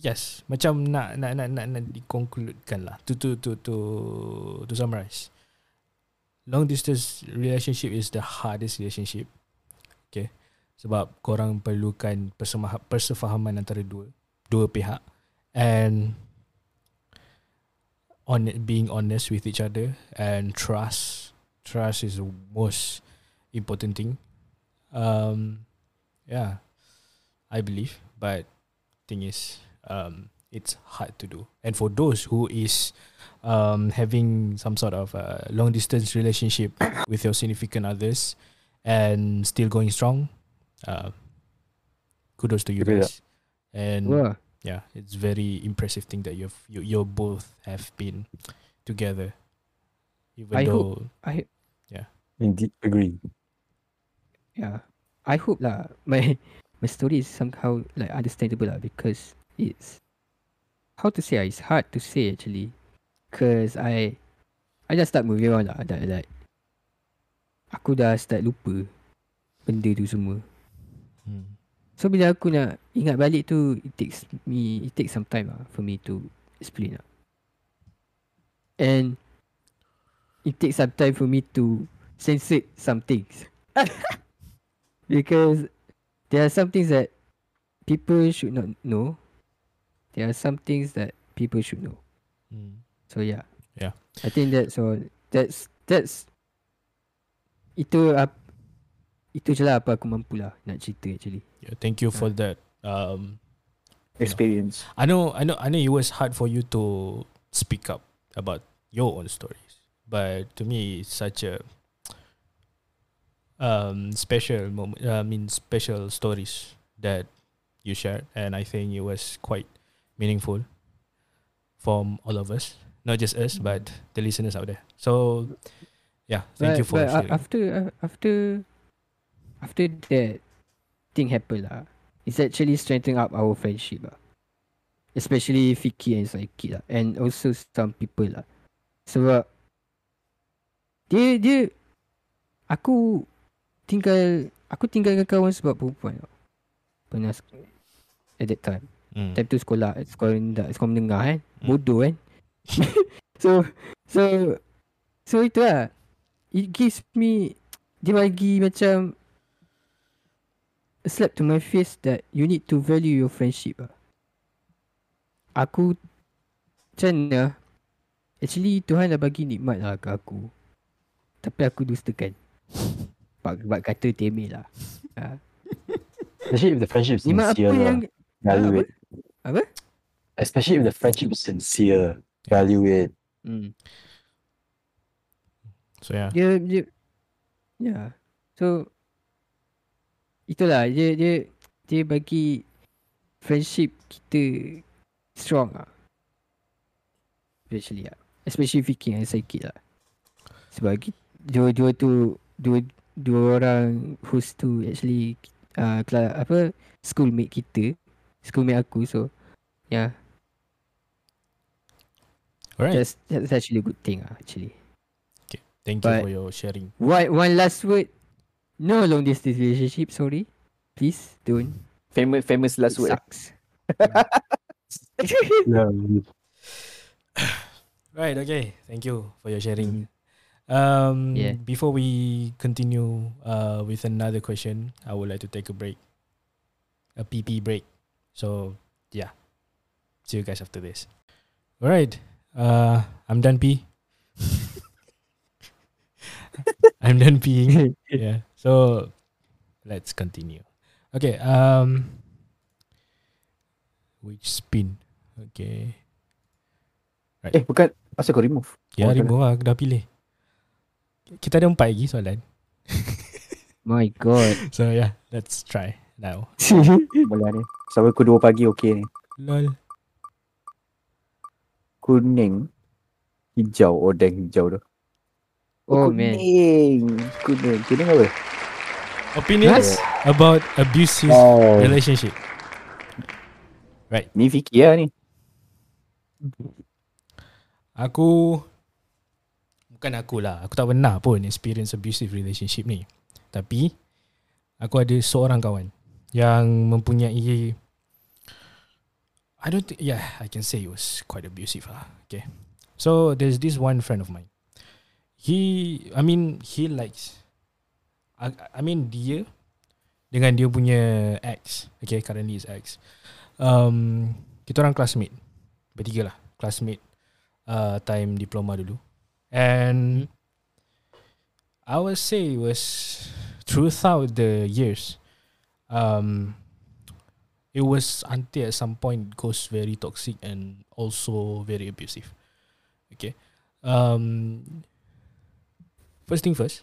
yes, 0.00 0.40
macam 0.48 0.88
nak 0.88 1.20
nak 1.20 1.36
nak 1.36 1.48
nak, 1.52 1.66
nak 1.68 1.82
diconcludekan 1.92 2.88
lah. 2.88 2.96
To 3.04 3.12
to 3.12 3.36
to 3.36 3.60
to 3.60 3.76
to 4.64 4.72
summarize. 4.72 5.28
Long 6.48 6.64
distance 6.64 7.26
relationship 7.28 7.92
is 7.92 8.08
the 8.08 8.24
hardest 8.24 8.80
relationship. 8.80 9.28
Okay. 10.08 10.32
Sebab 10.80 11.20
korang 11.20 11.60
perlukan 11.60 12.32
persefahaman 12.88 13.60
antara 13.60 13.84
dua 13.84 14.08
dua 14.48 14.64
pihak 14.64 15.04
and 15.52 16.16
on 18.26 18.50
being 18.66 18.90
honest 18.90 19.30
with 19.30 19.46
each 19.46 19.60
other 19.60 19.96
and 20.14 20.54
trust 20.54 21.32
trust 21.64 22.02
is 22.04 22.16
the 22.16 22.26
most 22.54 23.02
important 23.52 23.96
thing. 23.96 24.18
Um 24.92 25.66
yeah 26.26 26.56
i 27.50 27.60
believe 27.60 28.00
but 28.18 28.44
thing 29.06 29.22
is 29.22 29.58
um 29.86 30.28
it's 30.50 30.76
hard 30.84 31.16
to 31.18 31.26
do. 31.26 31.46
And 31.62 31.76
for 31.76 31.88
those 31.88 32.24
who 32.24 32.48
is 32.48 32.92
um 33.44 33.90
having 33.90 34.56
some 34.56 34.76
sort 34.76 34.94
of 34.94 35.14
uh, 35.14 35.38
long 35.50 35.70
distance 35.70 36.14
relationship 36.16 36.72
with 37.08 37.22
your 37.24 37.34
significant 37.34 37.86
others 37.86 38.34
and 38.84 39.46
still 39.46 39.68
going 39.68 39.90
strong 39.90 40.28
uh 40.86 41.10
kudos 42.38 42.64
to 42.64 42.72
you 42.72 42.82
guys. 42.84 43.22
and 43.72 44.08
Wah. 44.08 44.34
Yeah, 44.66 44.82
it's 44.98 45.14
very 45.14 45.62
impressive 45.62 46.04
thing 46.10 46.26
that 46.26 46.34
you've 46.34 46.58
you 46.66 46.82
you 46.82 47.06
both 47.06 47.54
have 47.62 47.94
been 47.94 48.26
together. 48.82 49.32
Even 50.34 50.58
I 50.58 50.64
though 50.66 51.06
I 51.22 51.46
yeah 51.88 52.10
Indeed, 52.42 52.74
agree. 52.82 53.16
yeah. 54.58 54.82
I 55.24 55.38
hope 55.38 55.62
lah 55.62 55.86
my 56.10 56.34
my 56.82 56.88
story 56.90 57.22
is 57.22 57.30
somehow 57.30 57.86
like 57.94 58.10
understandable 58.10 58.66
lah 58.66 58.82
because 58.82 59.38
it's 59.56 60.02
how 60.98 61.08
to 61.14 61.22
say 61.22 61.38
ah, 61.38 61.46
it's 61.46 61.62
hard 61.70 61.86
to 61.94 62.02
say 62.02 62.34
actually 62.34 62.74
because 63.30 63.78
I 63.78 64.18
I 64.90 64.98
just 64.98 65.14
start 65.14 65.30
moving 65.30 65.54
on 65.54 65.70
lah 65.70 65.78
that 65.86 66.02
like 66.10 66.28
aku 67.70 67.94
dah 67.94 68.18
start 68.18 68.42
lupa 68.42 68.82
benda 69.62 69.90
tu 69.94 70.06
semua 70.06 70.42
Hmm. 71.26 71.55
So 71.96 72.12
bila 72.12 72.36
aku 72.36 72.52
nak 72.52 72.76
ingat 72.92 73.16
balik 73.16 73.48
tu 73.48 73.80
it 73.80 73.92
takes 73.96 74.28
me 74.44 74.84
it 74.84 74.92
takes 74.92 75.16
some 75.16 75.24
time 75.24 75.48
lah 75.48 75.64
for 75.72 75.80
me 75.80 75.96
to 76.04 76.20
explain 76.60 77.00
lah. 77.00 77.06
And 78.76 79.16
it 80.44 80.60
takes 80.60 80.76
some 80.76 80.92
time 80.92 81.16
for 81.16 81.24
me 81.24 81.40
to 81.56 81.88
censor 82.20 82.60
some 82.76 83.00
things. 83.00 83.48
because 85.08 85.64
there 86.28 86.44
are 86.44 86.52
some 86.52 86.68
things 86.68 86.92
that 86.92 87.08
people 87.88 88.28
should 88.30 88.52
not 88.52 88.68
know. 88.84 89.16
There 90.12 90.28
are 90.28 90.36
some 90.36 90.60
things 90.60 90.92
that 91.00 91.16
people 91.32 91.64
should 91.64 91.80
know. 91.80 91.96
Hmm. 92.52 92.84
So 93.08 93.24
yeah. 93.24 93.48
Yeah. 93.80 93.96
I 94.24 94.28
think 94.28 94.52
that's 94.52 94.76
all. 94.76 95.00
That's 95.32 95.72
that's 95.88 96.28
itu 97.76 98.16
ap, 98.16 98.32
itu 99.36 99.52
je 99.52 99.60
lah 99.60 99.84
apa 99.84 100.00
aku 100.00 100.08
mampu 100.08 100.40
lah 100.40 100.56
nak 100.64 100.80
cerita 100.80 101.12
actually. 101.12 101.44
Yeah, 101.60 101.76
thank 101.76 102.00
you 102.00 102.08
for 102.08 102.32
that. 102.40 102.56
Um, 102.80 103.36
Experience. 104.16 104.88
I 104.96 105.04
know, 105.04 105.36
I 105.36 105.44
know, 105.44 105.60
I 105.60 105.68
know 105.68 105.76
it 105.76 105.92
was 105.92 106.16
hard 106.16 106.32
for 106.32 106.48
you 106.48 106.64
to 106.72 107.20
speak 107.52 107.92
up 107.92 108.00
about 108.32 108.64
your 108.88 109.12
own 109.12 109.28
stories, 109.28 109.84
but 110.08 110.48
to 110.56 110.64
me, 110.64 111.04
it's 111.04 111.12
such 111.12 111.44
a 111.44 111.60
um 113.60 114.16
special 114.16 114.72
moment. 114.72 115.04
I 115.04 115.20
mean, 115.20 115.52
special 115.52 116.08
stories 116.08 116.72
that 116.96 117.28
you 117.84 117.92
shared, 117.92 118.24
and 118.32 118.56
I 118.56 118.64
think 118.64 118.96
it 118.96 119.04
was 119.04 119.36
quite 119.44 119.68
meaningful 120.16 120.64
from 121.76 122.16
all 122.24 122.40
of 122.40 122.48
us, 122.48 122.80
not 123.04 123.20
just 123.20 123.36
us, 123.36 123.60
but 123.60 123.92
the 124.16 124.24
listeners 124.24 124.56
out 124.56 124.64
there. 124.72 124.80
So, 124.96 125.44
yeah, 126.24 126.48
thank 126.56 126.72
but, 126.72 126.78
you 126.80 126.84
for 126.88 126.98
but 127.04 127.12
sharing. 127.12 127.30
after 127.36 127.60
uh, 127.68 127.90
after 128.00 128.32
after 129.66 129.90
that 129.90 130.38
thing 131.10 131.26
happened 131.34 131.66
lah, 131.66 131.90
it's 132.22 132.38
actually 132.38 132.78
strengthening 132.78 133.18
up 133.18 133.34
our 133.34 133.58
friendship 133.58 134.06
lah. 134.06 134.14
Especially 135.18 135.74
Fiki 135.74 136.14
and 136.14 136.30
Saiki 136.30 136.78
lah. 136.78 136.86
And 136.86 137.18
also 137.18 137.50
some 137.50 137.90
people 137.98 138.30
lah. 138.30 138.46
Sebab 139.10 139.42
dia 141.10 141.34
dia 141.42 141.58
aku 142.70 143.26
tinggal 143.90 144.54
aku 144.70 144.86
tinggalkan 144.86 145.26
kawan 145.26 145.50
sebab 145.50 145.74
perempuan 145.74 146.22
tau. 146.22 146.30
Pernah 147.10 147.34
at 148.38 148.46
that 148.46 148.60
time. 148.62 148.84
Mm. 149.16 149.32
Time 149.32 149.48
tu 149.48 149.56
sekolah 149.56 149.96
sekolah 150.04 150.30
rendah, 150.36 150.66
sekolah 150.70 150.90
menengah 150.92 151.22
kan. 151.24 151.38
Hmm. 151.64 151.66
Bodoh 151.66 152.04
kan. 152.04 152.14
so 153.42 153.64
so 154.04 154.22
so 155.24 155.42
itu 155.42 155.64
lah. 155.64 155.90
It 156.52 156.70
gives 156.76 157.00
me 157.16 157.56
dia 158.04 158.12
bagi 158.12 158.60
macam 158.60 159.15
a 161.06 161.08
slap 161.08 161.38
to 161.38 161.46
my 161.46 161.62
face 161.62 161.94
that 162.02 162.26
you 162.34 162.50
need 162.50 162.66
to 162.66 162.82
value 162.82 163.14
your 163.14 163.30
friendship 163.30 163.78
lah. 163.78 163.94
Aku 165.54 165.94
macam 166.92 167.12
mana 167.14 167.56
Actually 168.36 168.84
Tuhan 168.84 169.08
dah 169.08 169.16
bagi 169.16 169.48
nikmat 169.48 169.80
lah 169.80 169.96
ke 169.96 170.12
aku 170.12 170.52
Tapi 171.40 171.60
aku 171.64 171.88
dustakan 171.88 172.36
Sebab, 173.40 173.80
kata 173.80 174.12
temeh 174.12 174.52
lah 174.52 174.66
ha. 175.16 175.40
Especially 176.44 176.76
if 176.76 176.80
the 176.84 176.90
friendship 176.90 177.16
is 177.22 177.24
Nikmat 177.24 177.52
apa 177.52 177.56
sincere. 177.56 177.80
yang 177.80 177.98
lah. 178.04 178.10
Value 178.44 178.68
apa? 178.68 178.80
it. 178.82 178.88
Apa? 179.46 179.62
Especially 180.36 180.76
if 180.76 180.84
the 180.84 180.94
friendship 180.94 181.28
is 181.32 181.40
sincere. 181.40 182.20
Value 182.50 182.84
it. 182.84 183.10
hmm. 183.46 183.72
So 186.04 186.12
yeah, 186.12 186.28
Dia 186.34 186.60
dia 186.60 186.82
Ya 187.80 188.12
So 188.60 188.92
Itulah 190.46 190.86
dia 190.86 191.18
dia 191.18 191.34
dia 191.86 192.02
bagi 192.06 192.62
friendship 193.42 193.94
kita 194.06 194.42
strong 195.34 195.74
lah. 195.74 195.90
Especially 197.66 198.06
lah. 198.06 198.18
Especially 198.46 198.82
Vicky 198.82 199.10
and 199.14 199.26
Saiki 199.26 199.58
lah. 199.62 199.74
Sebab 200.70 201.02
ki- 201.02 201.18
dua-dua 201.42 201.90
tu 201.94 202.38
dua 202.58 202.78
dua 203.18 203.58
orang 203.58 204.14
host 204.30 204.58
tu 204.60 204.86
actually 204.86 205.34
uh, 205.74 206.02
kela, 206.06 206.30
apa 206.36 206.70
schoolmate 207.02 207.50
kita, 207.50 207.98
schoolmate 208.46 208.82
aku 208.86 209.02
so 209.02 209.32
yeah, 209.90 210.14
alright. 212.78 212.94
that's 212.94 213.18
that's 213.26 213.50
actually 213.50 213.80
a 213.80 213.86
good 213.86 213.98
thing 214.06 214.22
lah 214.22 214.36
actually. 214.38 214.74
Thank 215.86 216.02
you 216.02 216.10
but- 216.10 216.22
for 216.26 216.30
your 216.30 216.50
sharing. 216.50 216.90
One 216.98 217.30
one 217.30 217.52
last 217.54 217.86
word. 217.86 218.10
No 218.78 219.04
long 219.04 219.24
distance 219.24 219.56
relationship, 219.58 220.10
sorry. 220.12 220.46
Please 220.96 221.36
don't. 221.44 221.74
Famous 222.10 222.44
famous 222.44 222.78
last 222.78 222.98
It 222.98 223.02
word. 223.02 223.10
sucks. 223.12 223.52
Yeah. 225.66 225.90
Right, 228.16 228.36
okay. 228.38 228.72
Thank 228.88 229.04
you 229.04 229.32
for 229.42 229.50
your 229.52 229.60
sharing. 229.60 230.08
Um, 230.68 231.36
Yeah. 231.36 231.52
Before 231.52 231.92
we 231.92 232.52
continue 232.58 233.30
uh, 233.44 233.84
with 233.86 234.04
another 234.04 234.40
question, 234.40 234.92
I 235.04 235.12
would 235.12 235.28
like 235.28 235.40
to 235.44 235.48
take 235.52 235.68
a 235.68 235.76
break, 235.76 235.98
a 237.16 237.24
PP 237.24 237.60
break. 237.60 237.84
So, 238.32 238.76
yeah. 239.12 239.30
See 240.24 240.38
you 240.38 240.44
guys 240.44 240.60
after 240.60 240.80
this. 240.80 241.06
All 241.82 241.88
right. 241.92 242.16
Uh, 242.56 243.04
I'm 243.28 243.40
done 243.44 243.58
pee. 243.58 243.84
I'm 247.02 247.18
done 247.18 247.38
peeing. 247.38 247.94
yeah. 248.10 248.40
So, 248.66 249.14
let's 249.86 250.10
continue. 250.10 250.66
Okay. 251.14 251.38
Um, 251.38 252.18
which 254.26 254.42
spin? 254.42 254.98
Okay. 255.38 255.94
Eh 257.54 257.62
bukan 257.62 257.94
Asal 258.18 258.34
kau 258.34 258.42
remove 258.42 258.74
Ya, 258.98 259.06
Oh, 259.06 259.14
remove 259.14 259.38
lah. 259.38 259.54
Aku 259.54 259.62
dah 259.62 259.78
pilih. 259.78 260.02
Kita 261.38 261.62
ada 261.62 261.70
empat 261.70 261.94
lagi 261.94 262.10
soalan. 262.10 262.42
My 263.86 264.10
god. 264.18 264.74
So, 264.74 264.90
yeah. 264.90 265.14
Let's 265.30 265.62
try 265.62 265.94
now. 266.18 266.50
Bola 267.30 267.54
ni 267.54 267.62
Sampai 267.94 268.10
pukul 268.10 268.34
2 268.34 268.42
pagi 268.42 268.66
okey 268.66 268.98
ni 268.98 269.04
Lol. 269.46 269.70
Kuning 272.02 272.66
Hijau 273.54 273.94
Odeng 274.10 274.42
hijau 274.42 274.74
tu 274.74 274.82
oh 275.86 276.10
man. 276.10 276.34
Kuning 276.34 277.14
Kuning 277.46 277.78
Kuning 277.86 278.10
apa? 278.10 278.55
Opinions 279.36 280.00
about 280.24 280.64
abusive 280.80 281.30
Oh. 281.30 281.78
relationship. 281.78 282.32
Ni 284.32 284.48
Fiki 284.48 284.80
lah 284.80 284.96
ni 284.96 285.12
Aku 287.96 288.60
bukan 289.88 290.12
aku 290.16 290.36
lah. 290.44 290.60
Aku 290.64 290.72
tak 290.76 290.88
pernah 290.88 291.16
pun 291.20 291.40
experience 291.44 291.96
abusive 291.96 292.32
relationship 292.32 292.84
ni. 292.84 293.04
Tapi 293.48 293.88
aku 294.76 295.00
ada 295.00 295.16
seorang 295.20 295.60
kawan 295.60 295.88
yang 296.36 296.92
mempunyai 296.92 297.72
I 299.56 299.68
don't 299.72 299.82
think 299.88 299.98
yeah, 299.98 300.36
I 300.38 300.46
can 300.52 300.60
say 300.62 300.84
it 300.84 300.92
was 300.92 301.24
quite 301.26 301.48
abusive 301.48 301.88
lah. 301.88 302.04
Okay. 302.28 302.44
So 303.00 303.32
there's 303.32 303.58
this 303.60 303.80
one 303.80 304.04
friend 304.04 304.20
of 304.20 304.28
mine. 304.28 304.52
He 305.36 306.08
I 306.12 306.20
mean 306.20 306.60
he 306.60 306.88
likes 306.88 307.40
I, 308.36 308.52
I 308.76 308.80
mean 308.84 309.08
dia 309.08 309.48
dengan 310.28 310.52
dia 310.52 310.68
punya 310.68 311.36
ex, 311.40 311.88
okay, 312.02 312.20
currently 312.20 312.60
his 312.60 312.68
ex. 312.68 313.00
Um, 313.56 314.34
kita 314.68 314.84
orang 314.84 314.92
classmate. 314.92 315.32
Bertiga 315.96 316.28
lah, 316.28 316.36
classmate 316.60 317.00
uh, 317.64 317.96
time 318.04 318.36
diploma 318.36 318.76
dulu. 318.76 319.00
And 319.48 320.28
I 321.86 321.96
would 322.02 322.18
say 322.18 322.52
it 322.52 322.60
was 322.60 322.80
throughout 323.64 324.34
the 324.36 324.68
years, 324.68 325.16
um, 325.88 326.58
it 327.72 327.86
was 327.86 328.24
until 328.28 328.68
at 328.68 328.74
some 328.74 328.96
point 328.96 329.36
goes 329.36 329.70
very 329.70 329.96
toxic 329.96 330.36
and 330.42 330.84
also 330.96 331.62
very 331.62 331.88
abusive. 331.88 332.28
Okay. 333.14 333.32
Um, 333.86 334.84
first 336.26 336.42
thing 336.42 336.58
first, 336.58 336.82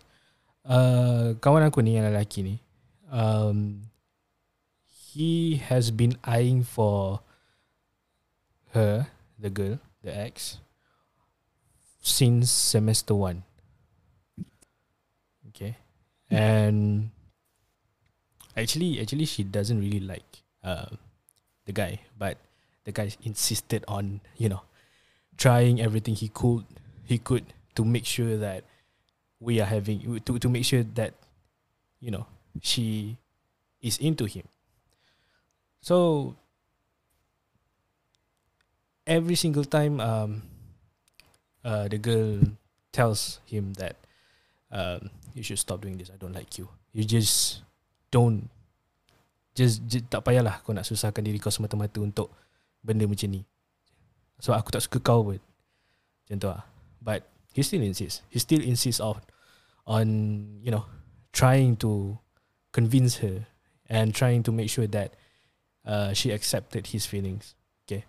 uh, 0.67 1.35
kawan 1.39 1.67
aku 1.67 1.83
ni 1.83 1.95
yang 1.99 2.07
lelaki 2.07 2.43
ni, 2.43 2.55
um, 3.11 3.87
he 5.13 5.57
has 5.57 5.91
been 5.91 6.17
eyeing 6.23 6.63
for 6.63 7.21
her, 8.73 9.07
the 9.37 9.49
girl, 9.49 9.77
the 10.01 10.11
ex, 10.11 10.57
since 12.01 12.49
semester 12.49 13.13
one. 13.13 13.43
Okay, 15.53 15.77
and 16.33 17.11
actually, 18.57 18.97
actually, 18.99 19.25
she 19.29 19.45
doesn't 19.45 19.77
really 19.77 20.01
like 20.01 20.41
uh, 20.65 20.89
the 21.65 21.71
guy, 21.71 22.01
but 22.17 22.41
the 22.83 22.91
guy 22.91 23.13
insisted 23.23 23.85
on 23.87 24.19
you 24.35 24.49
know 24.49 24.61
trying 25.37 25.79
everything 25.79 26.15
he 26.15 26.27
could 26.27 26.65
he 27.05 27.17
could 27.17 27.45
to 27.75 27.85
make 27.85 28.05
sure 28.05 28.37
that 28.37 28.63
we 29.43 29.59
are 29.59 29.67
having 29.67 29.99
to 30.23 30.39
to 30.39 30.47
make 30.47 30.63
sure 30.63 30.87
that 30.95 31.11
you 31.99 32.07
know 32.07 32.23
she 32.63 33.19
is 33.83 33.99
into 33.99 34.23
him. 34.23 34.47
So 35.83 36.35
every 39.03 39.35
single 39.35 39.67
time 39.67 39.99
um 39.99 40.47
uh 41.67 41.91
the 41.91 41.99
girl 41.99 42.39
tells 42.95 43.43
him 43.43 43.75
that 43.75 43.99
um 44.71 45.11
you 45.35 45.43
should 45.43 45.59
stop 45.59 45.83
doing 45.83 45.99
this 45.99 46.07
I 46.07 46.15
don't 46.15 46.31
like 46.31 46.55
you. 46.55 46.71
You 46.95 47.03
just 47.03 47.67
don't 48.15 48.47
just, 49.53 49.85
just 49.85 50.07
tak 50.07 50.23
payahlah 50.23 50.63
kau 50.63 50.71
nak 50.71 50.87
susahkan 50.87 51.21
diri 51.21 51.37
kau 51.37 51.51
semata-mata 51.51 51.99
untuk 51.99 52.31
benda 52.79 53.05
macam 53.05 53.29
ni. 53.29 53.43
So 54.39 54.55
aku 54.55 54.71
tak 54.71 54.87
suka 54.87 55.03
kau 55.03 55.27
pun. 55.27 55.43
Macam 56.23 56.37
tu 56.39 56.47
lah 56.47 56.63
but 57.03 57.27
he 57.51 57.59
still 57.59 57.83
insists. 57.83 58.23
He 58.31 58.39
still 58.39 58.63
insists 58.63 59.03
on 59.03 59.19
on 59.85 60.07
you 60.63 60.71
know 60.71 60.85
trying 61.33 61.75
to 61.77 62.17
convince 62.71 63.17
her 63.19 63.45
and 63.89 64.13
trying 64.13 64.41
to 64.43 64.51
make 64.51 64.69
sure 64.69 64.87
that 64.87 65.13
uh, 65.85 66.13
she 66.13 66.31
accepted 66.31 66.87
his 66.87 67.05
feelings. 67.05 67.55
Okay. 67.83 68.05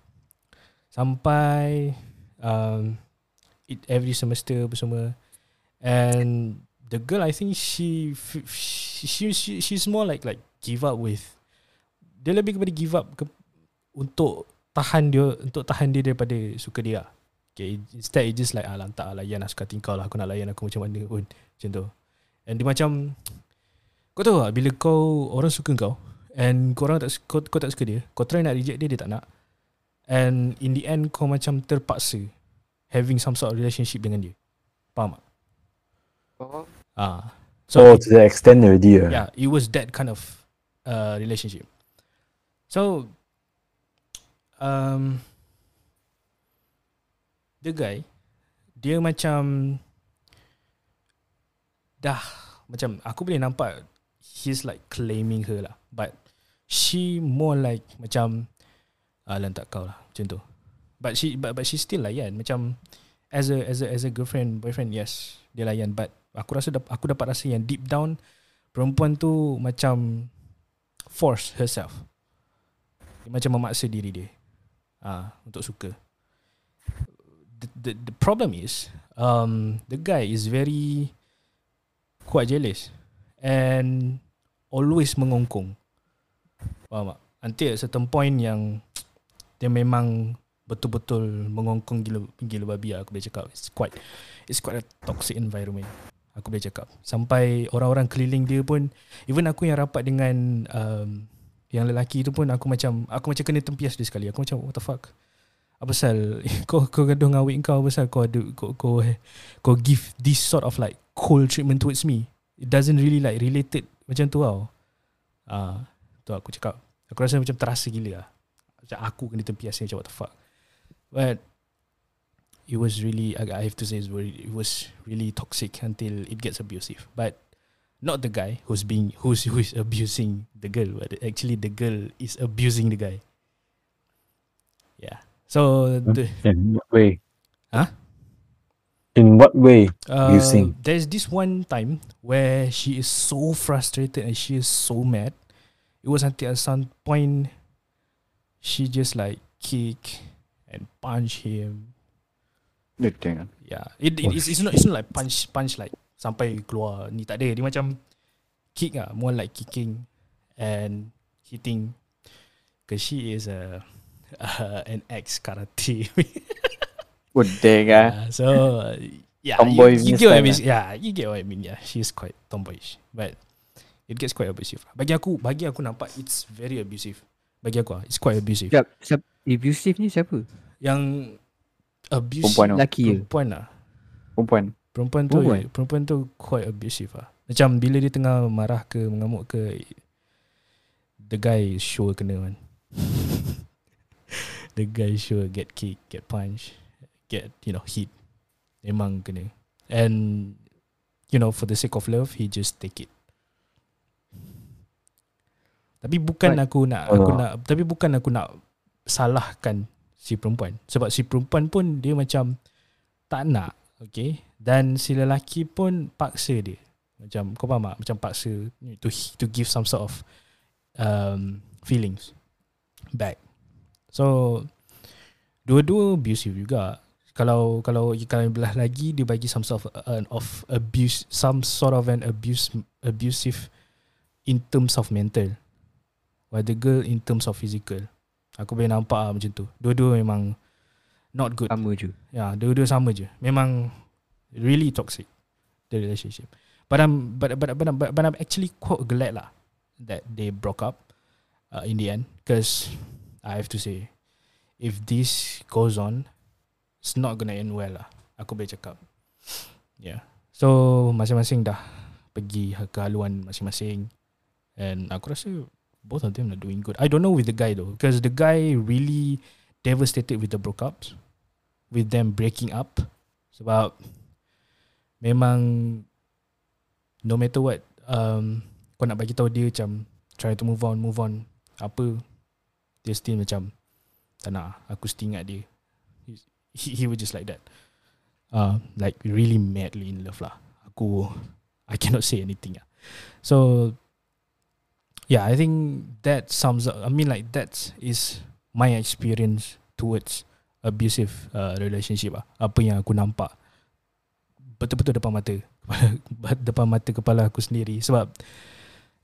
Sampai 0.93 1.95
um, 2.39 2.99
it 3.67 3.83
every 3.89 4.15
semester 4.15 4.69
apa 4.69 4.77
semua 4.77 5.05
and 5.85 6.61
the 6.89 7.01
girl 7.01 7.25
I 7.25 7.33
think 7.33 7.57
she 7.57 8.15
she, 8.47 9.07
she 9.09 9.25
she 9.33 9.53
she's 9.59 9.87
more 9.89 10.07
like 10.07 10.25
like 10.25 10.41
give 10.63 10.85
up 10.85 11.01
with 11.01 11.25
dia 12.25 12.33
lebih 12.33 12.57
kepada 12.57 12.73
give 12.73 12.97
up 12.97 13.13
ke, 13.21 13.29
untuk 13.93 14.49
tahan 14.73 15.13
dia 15.13 15.37
untuk 15.45 15.65
tahan 15.69 15.93
dia 15.93 16.01
daripada 16.01 16.37
suka 16.57 16.81
dia. 16.81 17.05
Okay, 17.55 17.79
instead 17.95 18.27
it 18.27 18.35
just 18.35 18.51
like 18.51 18.67
ah 18.67 18.75
lantak 18.75 19.07
lah 19.07 19.23
layan 19.23 19.39
lah 19.39 19.47
suka 19.47 19.63
tingkau 19.63 19.95
lah 19.95 20.11
aku 20.11 20.19
nak 20.19 20.27
layan 20.27 20.51
aku 20.51 20.67
macam 20.67 20.91
mana 20.91 21.07
pun 21.07 21.23
macam 21.57 21.69
tu. 21.71 21.85
And 22.45 22.55
dia 22.61 22.67
macam 22.67 22.91
kau 24.15 24.23
tahu 24.23 24.47
tak 24.47 24.53
bila 24.55 24.71
kau 24.77 25.33
orang 25.35 25.51
suka 25.51 25.75
kau 25.75 25.99
and 26.39 26.75
kau 26.79 26.87
orang 26.87 27.03
tak 27.03 27.11
kau, 27.27 27.43
kau 27.43 27.59
tak 27.59 27.75
suka 27.75 27.85
dia, 27.87 27.99
kau 28.15 28.27
try 28.27 28.43
nak 28.43 28.55
reject 28.55 28.79
dia 28.79 28.89
dia 28.91 28.99
tak 29.01 29.11
nak. 29.11 29.25
And 30.05 30.55
in 30.61 30.77
the 30.77 30.85
end 30.85 31.11
kau 31.11 31.25
macam 31.25 31.65
terpaksa 31.65 32.29
having 32.95 33.19
some 33.19 33.35
sort 33.35 33.51
of 33.51 33.59
relationship 33.59 34.05
dengan 34.05 34.23
dia. 34.23 34.35
Faham 34.95 35.19
tak? 35.19 35.25
Oh. 36.39 36.67
Ah. 36.95 37.35
So, 37.67 37.81
oh, 37.83 37.97
to 37.97 38.07
the 38.07 38.23
extent 38.23 38.63
already. 38.63 39.01
Uh. 39.01 39.11
yeah, 39.11 39.27
it 39.35 39.49
was 39.49 39.67
that 39.75 39.91
kind 39.91 40.13
of 40.13 40.21
uh, 40.87 41.17
relationship. 41.19 41.67
So, 42.69 43.09
um, 44.61 45.25
the 47.65 47.73
guy, 47.73 48.05
dia 48.79 49.01
macam 49.01 49.79
dah 52.05 52.21
macam 52.69 53.01
aku 53.01 53.25
boleh 53.25 53.41
nampak 53.41 53.89
he's 54.21 54.69
like 54.69 54.85
claiming 54.93 55.49
her 55.49 55.65
lah, 55.65 55.81
but 55.89 56.13
she 56.69 57.17
more 57.21 57.57
like 57.57 57.85
macam 57.97 58.53
ah 59.25 59.41
lantak 59.41 59.73
kau 59.73 59.89
lah 59.89 59.97
macam 60.13 60.25
tu. 60.37 60.39
But 61.01 61.17
she 61.17 61.41
but 61.41 61.57
but 61.57 61.65
she 61.65 61.81
still 61.81 62.05
layan 62.05 62.37
macam 62.37 62.77
as 63.33 63.49
a 63.49 63.65
as 63.65 63.81
a 63.81 63.89
as 63.89 64.05
a 64.05 64.13
girlfriend 64.13 64.61
boyfriend 64.61 64.93
yes 64.93 65.41
dia 65.57 65.65
layan 65.65 65.97
but 65.97 66.13
aku 66.37 66.61
rasa 66.61 66.73
aku 66.93 67.09
dapat 67.09 67.33
rasa 67.33 67.49
yang 67.49 67.65
deep 67.65 67.89
down 67.89 68.21
perempuan 68.75 69.17
tu 69.17 69.57
macam 69.57 70.29
force 71.09 71.55
herself. 71.57 71.95
Dia 73.25 73.31
macam 73.33 73.57
memaksa 73.57 73.87
diri 73.87 74.11
dia. 74.11 74.29
Ah, 75.05 75.37
untuk 75.47 75.63
suka. 75.63 75.93
The, 77.61 77.69
the, 77.81 77.93
the 78.13 78.15
problem 78.21 78.53
is 78.53 78.93
um 79.17 79.81
the 79.89 79.97
guy 79.97 80.29
is 80.29 80.51
very 80.51 81.15
quite 82.35 82.51
jealous 82.51 82.91
and 83.39 84.19
always 84.75 85.15
mengongkong. 85.15 85.79
Faham 86.91 87.15
tak? 87.15 87.19
Until 87.47 87.71
at 87.71 87.79
certain 87.79 88.11
point 88.11 88.35
yang 88.43 88.83
dia 89.63 89.71
memang 89.71 90.35
betul-betul 90.67 91.23
mengongkong 91.47 92.03
gila 92.03 92.27
gila 92.43 92.75
babi 92.75 92.91
lah, 92.91 93.07
aku 93.07 93.15
boleh 93.15 93.23
cakap. 93.31 93.47
It's 93.55 93.71
quite 93.71 93.95
it's 94.51 94.59
quite 94.59 94.83
a 94.83 94.85
toxic 95.07 95.39
environment. 95.39 95.87
Aku 96.35 96.51
boleh 96.51 96.67
cakap. 96.67 96.91
Sampai 97.07 97.71
orang-orang 97.71 98.11
keliling 98.11 98.43
dia 98.51 98.67
pun 98.67 98.91
even 99.31 99.47
aku 99.47 99.71
yang 99.71 99.79
rapat 99.79 100.03
dengan 100.03 100.67
um, 100.75 101.31
yang 101.71 101.87
lelaki 101.87 102.27
tu 102.27 102.35
pun 102.35 102.51
aku 102.51 102.67
macam 102.67 103.07
aku 103.07 103.31
macam 103.31 103.45
kena 103.47 103.63
tempias 103.63 103.95
dia 103.95 104.09
sekali. 104.09 104.27
Aku 104.27 104.43
macam 104.43 104.59
what 104.59 104.75
the 104.75 104.83
fuck? 104.83 105.15
Apa 105.79 105.95
pasal 105.95 106.43
kau 106.71 106.91
kau 106.91 107.07
gaduh 107.07 107.31
dengan 107.31 107.47
awik 107.47 107.63
kau 107.63 107.79
apa 107.79 107.93
pasal 107.93 108.11
kau 108.11 108.27
ada 108.27 108.41
kau, 108.59 108.75
kau 108.75 108.99
kau 109.63 109.75
give 109.79 110.11
this 110.19 110.43
sort 110.43 110.67
of 110.67 110.75
like 110.83 110.99
cold 111.15 111.51
treatment 111.51 111.81
towards 111.81 112.05
me. 112.05 112.29
It 112.59 112.71
doesn't 112.71 112.99
really 112.99 113.19
like 113.19 113.41
related 113.41 113.87
macam 114.07 114.29
tu 114.29 114.43
tau. 114.43 114.69
Ah, 115.49 115.87
tu 116.27 116.35
aku 116.35 116.53
cakap. 116.53 116.79
Aku 117.11 117.19
rasa 117.23 117.41
macam 117.41 117.57
terasa 117.57 117.89
gila 117.89 118.23
lah. 118.23 118.27
Macam 118.85 118.99
aku 119.01 119.25
kena 119.33 119.47
tempias 119.47 119.81
macam 119.81 119.97
what 120.03 120.07
the 120.11 120.15
fuck. 120.15 120.33
But 121.15 121.39
it 122.67 122.77
was 122.77 123.01
really 123.01 123.37
I 123.37 123.65
have 123.65 123.77
to 123.81 123.87
say 123.87 124.01
it 124.01 124.53
was 124.53 124.89
really 125.09 125.33
toxic 125.33 125.81
until 125.81 126.27
it 126.27 126.41
gets 126.43 126.61
abusive. 126.61 127.07
But 127.17 127.39
not 128.05 128.21
the 128.21 128.29
guy 128.29 128.61
who's 128.69 128.85
being 128.85 129.17
who's 129.25 129.49
who's 129.49 129.73
abusing 129.73 130.45
the 130.53 130.69
girl, 130.69 131.01
but 131.01 131.17
actually 131.25 131.57
the 131.57 131.73
girl 131.73 132.13
is 132.21 132.37
abusing 132.37 132.93
the 132.93 133.01
guy. 133.01 133.25
Yeah. 135.01 135.25
So 135.49 135.89
the, 136.01 136.29
In 136.45 136.77
what 136.77 136.89
way? 136.93 137.21
Huh? 137.73 137.89
In 139.15 139.39
what 139.39 139.55
way? 139.55 139.95
uh, 140.11 140.35
Abusing. 140.35 140.75
there's 140.83 141.07
this 141.07 141.31
one 141.31 141.63
time 141.65 142.03
where 142.19 142.67
she 142.71 142.99
is 142.99 143.07
so 143.07 143.55
frustrated 143.55 144.27
and 144.27 144.37
she 144.37 144.59
is 144.59 144.67
so 144.67 145.07
mad. 145.07 145.33
It 146.03 146.11
was 146.11 146.27
until 146.27 146.51
at 146.51 146.59
some 146.59 146.91
point 147.07 147.49
she 148.59 148.89
just 148.89 149.15
like 149.15 149.39
kick 149.63 150.19
and 150.67 150.91
punch 151.01 151.47
him. 151.47 151.95
Yeah, 153.63 153.87
it, 154.03 154.19
it 154.19 154.35
it's, 154.35 154.49
it's 154.51 154.61
not 154.61 154.75
it's 154.75 154.85
not 154.85 154.95
like 154.95 155.09
punch 155.15 155.47
punch 155.55 155.79
like 155.79 155.95
sampai 156.19 156.67
keluar 156.67 157.07
ni 157.15 157.23
tak 157.23 157.39
ada. 157.39 157.55
Dia 157.55 157.63
macam 157.63 157.95
kick 158.75 158.99
ah, 158.99 159.15
more 159.15 159.31
like 159.31 159.55
kicking 159.55 160.11
and 160.59 161.15
hitting. 161.47 161.95
Cause 162.85 163.01
she 163.01 163.31
is 163.31 163.47
a 163.47 163.79
uh, 164.43 164.83
an 164.91 165.07
ex 165.07 165.39
karate. 165.39 166.11
Ah. 167.35 167.43
yeah, 167.83 168.11
so 168.31 168.47
uh, 168.79 168.95
yeah, 169.43 169.59
Tomboy 169.59 169.99
you, 169.99 170.15
you 170.15 170.17
get 170.17 170.31
what 170.31 170.39
I 170.39 170.45
mean. 170.47 170.59
Yeah, 170.63 170.95
you 170.95 171.11
get 171.11 171.27
what 171.27 171.39
I 171.39 171.43
mean. 171.43 171.67
Yeah, 171.67 171.79
she 171.83 171.99
is 171.99 172.15
quite 172.15 172.39
tomboyish, 172.47 172.97
but 173.11 173.35
it 174.07 174.17
gets 174.17 174.33
quite 174.33 174.49
abusive. 174.49 174.87
Bagi 174.95 175.13
aku, 175.13 175.37
bagi 175.43 175.67
aku 175.67 175.83
nampak 175.83 176.15
it's 176.15 176.47
very 176.47 176.79
abusive. 176.79 177.19
Bagi 177.59 177.83
aku, 177.83 177.99
ah, 177.99 178.03
it's 178.07 178.23
quite 178.23 178.39
abusive. 178.39 178.71
Sekejap, 178.71 178.87
siap- 179.03 179.27
abusive 179.43 179.97
ni 179.99 180.09
siapa? 180.13 180.47
Yang 180.79 181.01
abuse 182.13 182.45
Perempuan. 182.47 182.69
Lelaki 182.77 183.03
ke? 183.03 183.11
perempuan 183.25 183.47
lah. 183.51 183.65
Perempuan. 184.37 184.65
Perempuan 184.95 185.23
tu 185.27 185.33
Perempuan? 185.35 185.59
perempuan, 185.67 185.73
perempuan 185.75 186.03
tu 186.07 186.17
quite 186.39 186.67
abusive 186.71 187.11
lah. 187.19 187.29
Macam 187.51 187.69
bila 187.83 187.97
dia 187.99 188.13
tengah 188.13 188.47
marah 188.47 188.87
ke 188.87 189.01
mengamuk 189.11 189.51
ke 189.51 189.83
the 191.19 191.37
guy 191.41 191.77
sure 191.81 192.15
kena 192.15 192.39
man. 192.39 192.55
the 194.79 194.85
guy 194.87 195.17
sure 195.19 195.49
get 195.49 195.75
kick, 195.75 195.99
get 196.09 196.25
punch, 196.31 196.77
get 197.35 197.51
you 197.67 197.75
know 197.75 197.83
hit. 197.83 198.07
Memang 198.87 199.27
kena. 199.27 199.51
And 199.91 200.55
you 201.29 201.43
know 201.43 201.51
for 201.51 201.67
the 201.67 201.75
sake 201.75 201.99
of 201.99 202.07
love 202.07 202.39
he 202.39 202.47
just 202.47 202.79
take 202.79 203.03
it. 203.03 203.11
Tapi 205.99 206.21
bukan 206.21 206.53
Right. 206.55 206.65
aku 206.69 206.81
nak 206.85 207.05
aku 207.09 207.33
Oh. 207.33 207.39
nak 207.41 207.51
tapi 207.65 207.83
bukan 207.83 208.21
aku 208.21 208.29
nak 208.29 208.53
salahkan 209.09 209.89
si 210.17 210.37
perempuan 210.37 210.77
sebab 210.89 211.09
si 211.09 211.25
perempuan 211.25 211.69
pun 211.69 212.01
dia 212.01 212.13
macam 212.17 212.57
tak 213.29 213.45
nak 213.45 213.77
okay 214.01 214.41
dan 214.57 214.97
si 214.97 215.13
lelaki 215.13 215.65
pun 215.69 216.09
paksa 216.17 216.61
dia 216.65 216.81
macam 217.21 217.53
kau 217.57 217.69
faham 217.69 217.89
tak 217.89 217.97
macam 218.01 218.17
paksa 218.21 218.53
to 219.01 219.09
to 219.37 219.45
give 219.49 219.69
some 219.69 219.85
sort 219.85 220.01
of 220.05 220.25
um, 220.97 221.61
feelings 221.85 222.33
back 223.13 223.37
so 224.09 224.61
dua-dua 225.65 226.17
abusive 226.17 226.57
juga 226.57 227.04
kalau 227.35 227.83
kalau 227.83 228.15
kalau 228.31 228.47
belah 228.49 228.73
lagi 228.79 229.11
dia 229.11 229.27
bagi 229.27 229.51
some 229.51 229.67
sort 229.67 229.83
of, 229.83 229.91
uh, 230.07 230.23
of 230.31 230.63
abuse 230.71 231.27
some 231.27 231.67
sort 231.67 231.93
of 231.93 232.07
an 232.07 232.23
abuse 232.23 232.71
abusive 233.03 233.69
in 234.47 234.63
terms 234.71 234.95
of 234.95 235.11
mental 235.11 235.51
while 236.55 236.63
the 236.63 236.79
girl 236.79 237.03
in 237.03 237.19
terms 237.19 237.51
of 237.51 237.59
physical 237.59 237.99
aku 238.55 238.79
boleh 238.79 238.87
nampak 238.87 239.19
lah 239.19 239.35
macam 239.35 239.51
tu 239.51 239.67
dua-dua 239.83 240.23
memang 240.23 240.55
not 241.35 241.59
good 241.59 241.69
Sama 241.69 241.91
je. 241.99 242.15
Ya, 242.31 242.55
dua-dua 242.55 242.87
sama 242.87 243.11
je. 243.11 243.27
Memang 243.43 243.91
really 244.55 244.95
toxic 244.95 245.27
the 245.91 245.99
relationship. 245.99 246.47
But 246.87 247.03
I'm 247.03 247.35
but 247.37 247.59
but 247.59 247.75
but, 247.75 247.91
but, 247.99 248.11
but 248.15 248.23
I'm 248.23 248.39
actually 248.39 248.71
quite 248.79 249.03
glad 249.11 249.35
lah 249.35 249.51
that 249.99 250.23
they 250.31 250.55
broke 250.55 250.81
up 250.81 251.11
uh, 251.75 251.83
in 251.83 251.99
the 251.99 252.09
end 252.15 252.31
because 252.41 252.95
I 253.43 253.59
have 253.59 253.67
to 253.75 253.79
say 253.83 254.15
if 254.79 255.03
this 255.03 255.61
goes 255.67 255.99
on 255.99 256.31
it's 257.05 257.21
not 257.21 257.37
gonna 257.37 257.53
end 257.53 257.77
well 257.77 258.01
lah. 258.01 258.09
Aku 258.41 258.57
boleh 258.57 258.73
cakap. 258.73 258.97
Yeah. 260.01 260.25
So 260.57 261.13
masing-masing 261.13 261.69
dah 261.69 261.77
pergi 262.33 262.73
ke 262.89 262.99
haluan 263.05 263.45
masing-masing 263.45 264.09
and 264.81 265.13
aku 265.13 265.37
rasa 265.37 265.69
both 266.01 266.25
of 266.25 266.33
them 266.33 266.49
are 266.49 266.59
doing 266.59 266.81
good. 266.81 266.97
I 266.97 267.13
don't 267.13 267.21
know 267.21 267.37
with 267.37 267.45
the 267.45 267.53
guy 267.53 267.77
though 267.77 267.93
because 267.93 268.25
the 268.25 268.33
guy 268.33 268.73
really 268.73 269.37
devastated 269.85 270.41
with 270.41 270.49
the 270.49 270.59
breakups 270.59 271.13
with 271.93 272.09
them 272.09 272.33
breaking 272.33 272.73
up 272.73 273.05
sebab 273.53 273.93
memang 275.21 275.61
no 277.21 277.37
matter 277.37 277.61
what 277.61 277.85
um, 278.09 278.65
kau 278.97 279.05
nak 279.05 279.21
bagi 279.21 279.37
tahu 279.37 279.53
dia 279.53 279.69
macam 279.69 280.09
try 280.41 280.57
to 280.57 280.65
move 280.65 280.81
on 280.83 280.97
move 280.97 281.21
on 281.21 281.45
apa 281.79 282.17
dia 283.05 283.13
still 283.13 283.37
macam 283.37 283.69
tak 284.41 284.51
nak 284.57 284.81
aku 284.89 285.05
still 285.07 285.37
ingat 285.37 285.45
dia 285.45 285.61
he, 286.75 286.93
he 286.93 287.05
was 287.07 287.17
just 287.17 287.33
like 287.33 287.47
that. 287.47 287.63
Uh, 288.53 288.79
like 288.99 289.17
really 289.25 289.59
madly 289.59 290.11
in 290.11 290.27
love 290.27 290.43
lah. 290.43 290.59
Aku 290.91 291.31
I 291.89 291.97
cannot 291.97 292.23
say 292.27 292.43
anything 292.45 292.77
lah 292.79 292.87
so 293.45 293.93
yeah 295.29 295.45
I 295.45 295.57
think 295.57 296.05
that 296.25 296.49
sums 296.49 296.89
up 296.89 297.01
I 297.01 297.09
mean 297.13 297.29
like 297.29 297.53
that 297.53 297.93
is 298.01 298.41
my 298.73 298.97
experience 298.97 299.77
towards 299.97 300.45
abusive 300.85 301.49
uh, 301.57 301.79
relationship 301.81 302.37
lah. 302.37 302.45
Apa 302.61 302.85
yang 302.85 303.01
aku 303.01 303.17
nampak 303.17 303.55
betul-betul 304.77 305.17
depan 305.17 305.33
mata 305.33 305.55
depan 306.69 306.85
mata 306.85 307.09
kepala 307.15 307.49
aku 307.49 307.63
sendiri. 307.63 308.01
Sebab 308.05 308.29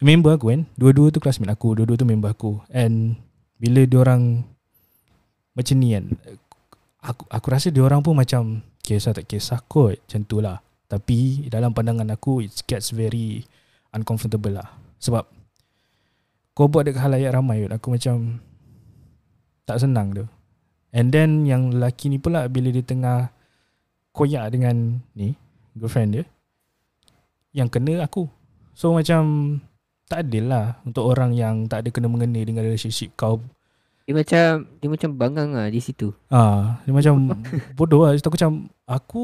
member 0.00 0.38
aku 0.38 0.56
kan 0.56 0.62
dua-dua 0.78 1.12
tu 1.12 1.20
classmate 1.20 1.52
aku 1.52 1.76
dua-dua 1.76 1.98
tu 2.00 2.08
member 2.08 2.32
aku. 2.32 2.62
And 2.72 3.18
bila 3.60 3.84
diorang 3.84 4.46
macam 5.52 5.76
ni 5.76 5.92
kan 5.92 6.16
aku 7.00 7.24
aku 7.28 7.46
rasa 7.48 7.68
diorang 7.72 8.04
pun 8.04 8.16
macam 8.16 8.60
kisah 8.80 9.16
tak 9.16 9.28
kisah 9.28 9.60
kot 9.66 10.00
macam 10.06 10.20
tu 10.24 10.38
lah. 10.40 10.60
Tapi 10.90 11.46
dalam 11.46 11.70
pandangan 11.70 12.08
aku 12.12 12.44
it 12.44 12.54
gets 12.66 12.92
very 12.92 13.44
uncomfortable 13.94 14.52
lah. 14.52 14.68
Sebab 15.00 15.24
kau 16.52 16.68
buat 16.68 16.84
dekat 16.84 17.00
halayak 17.00 17.32
ramai 17.32 17.64
kot 17.64 17.72
aku 17.72 17.88
macam 17.96 18.42
tak 19.64 19.80
senang 19.80 20.12
tu. 20.12 20.24
And 20.90 21.14
then 21.14 21.46
yang 21.46 21.70
lelaki 21.70 22.10
ni 22.10 22.18
pula 22.18 22.50
bila 22.50 22.74
dia 22.74 22.82
tengah 22.82 23.30
koyak 24.10 24.50
dengan 24.50 24.98
ni 25.14 25.38
girlfriend 25.78 26.18
dia 26.18 26.24
yang 27.54 27.70
kena 27.70 28.02
aku. 28.02 28.26
So 28.74 28.94
macam 28.94 29.58
tak 30.10 30.26
adil 30.26 30.50
lah 30.50 30.82
untuk 30.82 31.06
orang 31.06 31.38
yang 31.38 31.70
tak 31.70 31.86
ada 31.86 31.88
kena 31.94 32.10
mengena 32.10 32.42
dengan 32.42 32.66
relationship 32.66 33.14
kau 33.14 33.38
Dia 34.04 34.14
macam 34.16 34.46
dia 34.80 34.88
macam 34.88 35.10
bangang 35.14 35.50
lah 35.54 35.66
di 35.68 35.80
situ. 35.82 36.12
Ah, 36.32 36.80
dia 36.84 36.92
macam 36.92 37.34
bodoh 37.78 38.06
lah. 38.08 38.16
Aku 38.16 38.34
macam 38.34 38.70
aku 38.88 39.22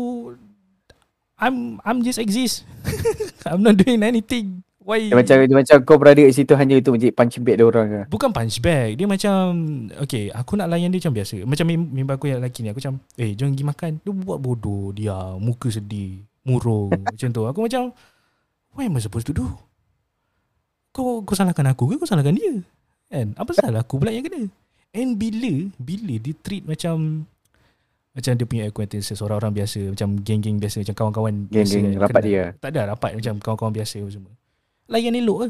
I'm 1.37 1.81
I'm 1.85 2.01
just 2.01 2.17
exist. 2.21 2.65
I'm 3.49 3.61
not 3.61 3.77
doing 3.77 4.01
anything. 4.01 4.65
Why? 4.87 5.11
Dia 5.11 5.19
macam 5.19 5.37
dia 5.43 5.57
macam 5.59 5.77
kau 5.83 5.99
berada 5.99 6.23
kat 6.23 6.31
situ 6.31 6.55
hanya 6.55 6.79
untuk 6.79 6.95
menjadi 6.95 7.11
punching 7.11 7.43
bag 7.43 7.59
dia 7.59 7.67
orang 7.67 7.87
ke. 7.91 8.01
Bukan 8.07 8.31
punch 8.31 8.63
bag. 8.63 8.95
Dia 8.95 9.07
macam 9.11 9.37
okay, 9.99 10.31
aku 10.31 10.55
nak 10.55 10.71
layan 10.71 10.95
dia 10.95 11.03
macam 11.03 11.15
biasa. 11.19 11.43
Macam 11.43 11.67
mem- 11.67 11.91
member 11.91 12.15
aku 12.15 12.31
yang 12.31 12.39
lelaki 12.39 12.63
ni 12.63 12.71
aku 12.71 12.79
macam, 12.79 13.03
"Eh, 13.19 13.35
jom 13.35 13.51
pergi 13.51 13.67
makan." 13.67 13.91
Dia 13.99 14.13
buat 14.15 14.39
bodoh, 14.39 14.95
dia 14.95 15.17
muka 15.43 15.75
sedih, 15.75 16.23
murung 16.47 16.95
macam 17.11 17.29
tu. 17.35 17.43
Aku 17.51 17.61
macam 17.67 17.91
What 18.77 18.93
am 18.93 18.97
I 18.97 19.01
supposed 19.01 19.25
to 19.27 19.33
do? 19.33 19.49
Kau 20.93 21.25
kau 21.25 21.33
salahkan 21.33 21.65
aku 21.73 21.89
ke 21.89 21.95
kau 21.97 22.05
salahkan 22.05 22.37
dia? 22.37 22.61
Kan? 23.09 23.33
Apa 23.33 23.57
salah 23.57 23.81
aku 23.81 23.97
pula 23.97 24.13
yang 24.13 24.29
kena? 24.29 24.53
And 24.97 25.21
bila 25.21 25.69
bila 25.77 26.17
dia 26.17 26.33
treat 26.41 26.65
macam 26.65 27.29
macam 28.17 28.33
dia 28.33 28.47
punya 28.49 28.65
acquaintances 28.65 29.21
orang-orang 29.21 29.61
biasa 29.61 29.93
macam 29.93 30.17
geng-geng 30.25 30.57
biasa 30.57 30.81
macam 30.81 30.97
kawan-kawan 30.97 31.35
biasa 31.53 31.77
Geng-geng 31.77 32.01
kan, 32.01 32.05
rapat 32.09 32.23
dia. 32.25 32.45
Tak 32.57 32.71
ada 32.73 32.97
rapat 32.97 33.13
macam 33.13 33.35
kawan-kawan 33.45 33.73
biasa 33.77 34.01
semua. 34.09 34.33
Layan 34.89 35.21
elok 35.21 35.39
ke? 35.45 35.49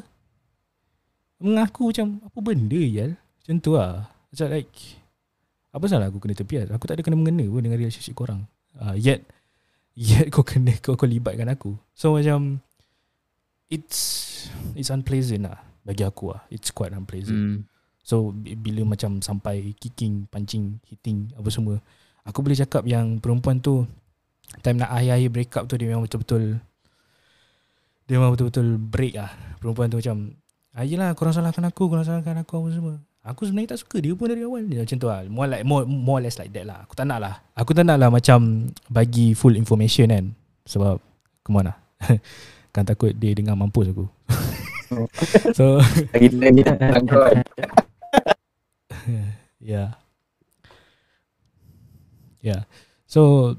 Mengaku 1.47 1.95
macam 1.95 2.07
apa 2.27 2.39
benda 2.43 2.83
ya? 2.83 3.07
Macam 3.15 3.55
tu 3.63 3.79
lah. 3.79 4.11
Macam 4.35 4.47
like 4.51 4.75
apa 5.71 5.85
salah 5.87 6.11
aku 6.11 6.19
kena 6.19 6.35
tepias? 6.35 6.67
Aku 6.75 6.91
tak 6.91 6.99
ada 6.99 7.07
kena 7.07 7.15
mengena 7.15 7.47
pun 7.47 7.63
dengan 7.63 7.79
relationship 7.79 8.19
korang. 8.19 8.51
Uh, 8.75 8.99
yet 8.99 9.23
yet 9.95 10.27
kau 10.35 10.43
kena 10.43 10.75
kau, 10.83 10.99
kau 10.99 11.07
libatkan 11.07 11.47
aku. 11.47 11.79
So 11.95 12.19
macam 12.19 12.59
it's 13.71 14.35
it's 14.75 14.91
unpleasant 14.91 15.47
lah 15.47 15.63
bagi 15.87 16.03
aku 16.03 16.35
lah. 16.35 16.43
It's 16.51 16.75
quite 16.75 16.91
unpleasant. 16.91 17.39
Hmm. 17.39 17.59
So 18.07 18.31
bi- 18.31 18.55
bila 18.55 18.87
macam 18.87 19.19
sampai 19.19 19.75
kicking, 19.83 20.31
punching, 20.31 20.79
hitting 20.87 21.35
apa 21.35 21.51
semua, 21.51 21.83
aku 22.23 22.39
boleh 22.39 22.55
cakap 22.55 22.87
yang 22.87 23.19
perempuan 23.19 23.59
tu 23.59 23.83
time 24.63 24.79
nak 24.79 24.95
akhir-akhir 24.95 25.29
break 25.35 25.51
up 25.59 25.67
tu 25.67 25.75
dia 25.75 25.91
memang 25.91 26.07
betul-betul 26.07 26.63
dia 28.07 28.15
memang 28.15 28.39
betul-betul 28.39 28.79
break 28.79 29.19
lah. 29.19 29.35
Perempuan 29.59 29.91
tu 29.91 29.99
macam 29.99 30.39
ah, 30.79 30.87
yelah 30.87 31.11
korang 31.19 31.35
salahkan 31.35 31.67
aku, 31.67 31.91
korang 31.91 32.07
salahkan 32.07 32.47
aku 32.47 32.63
apa 32.63 32.69
semua. 32.71 32.95
Aku 33.27 33.43
sebenarnya 33.43 33.75
tak 33.75 33.83
suka 33.83 33.99
dia 33.99 34.15
pun 34.15 34.31
dari 34.31 34.47
awal 34.47 34.63
dia 34.71 34.87
macam 34.87 34.97
tu 35.03 35.11
lah. 35.11 35.27
More 35.27 35.51
like 35.51 35.67
more, 35.67 35.83
more 35.83 36.23
or 36.23 36.31
less 36.31 36.39
like 36.39 36.55
that 36.55 36.63
lah. 36.63 36.87
Aku 36.87 36.95
tak 36.95 37.11
nak 37.11 37.19
lah. 37.19 37.35
Aku 37.59 37.75
tak 37.75 37.83
nak 37.83 37.99
lah 37.99 38.07
macam 38.07 38.71
bagi 38.87 39.35
full 39.35 39.59
information 39.59 40.15
kan. 40.15 40.31
Sebab 40.63 41.03
come 41.43 41.59
on 41.59 41.75
lah. 41.75 41.77
kan 42.75 42.87
takut 42.87 43.11
dia 43.19 43.35
dengar 43.35 43.59
mampus 43.59 43.91
aku. 43.91 44.07
so 45.59 45.83
Lagi 46.15 46.31
lagi 46.39 46.63
kau. 46.63 46.79
yeah. 49.61 49.97
Yeah. 52.45 52.69
So 53.07 53.55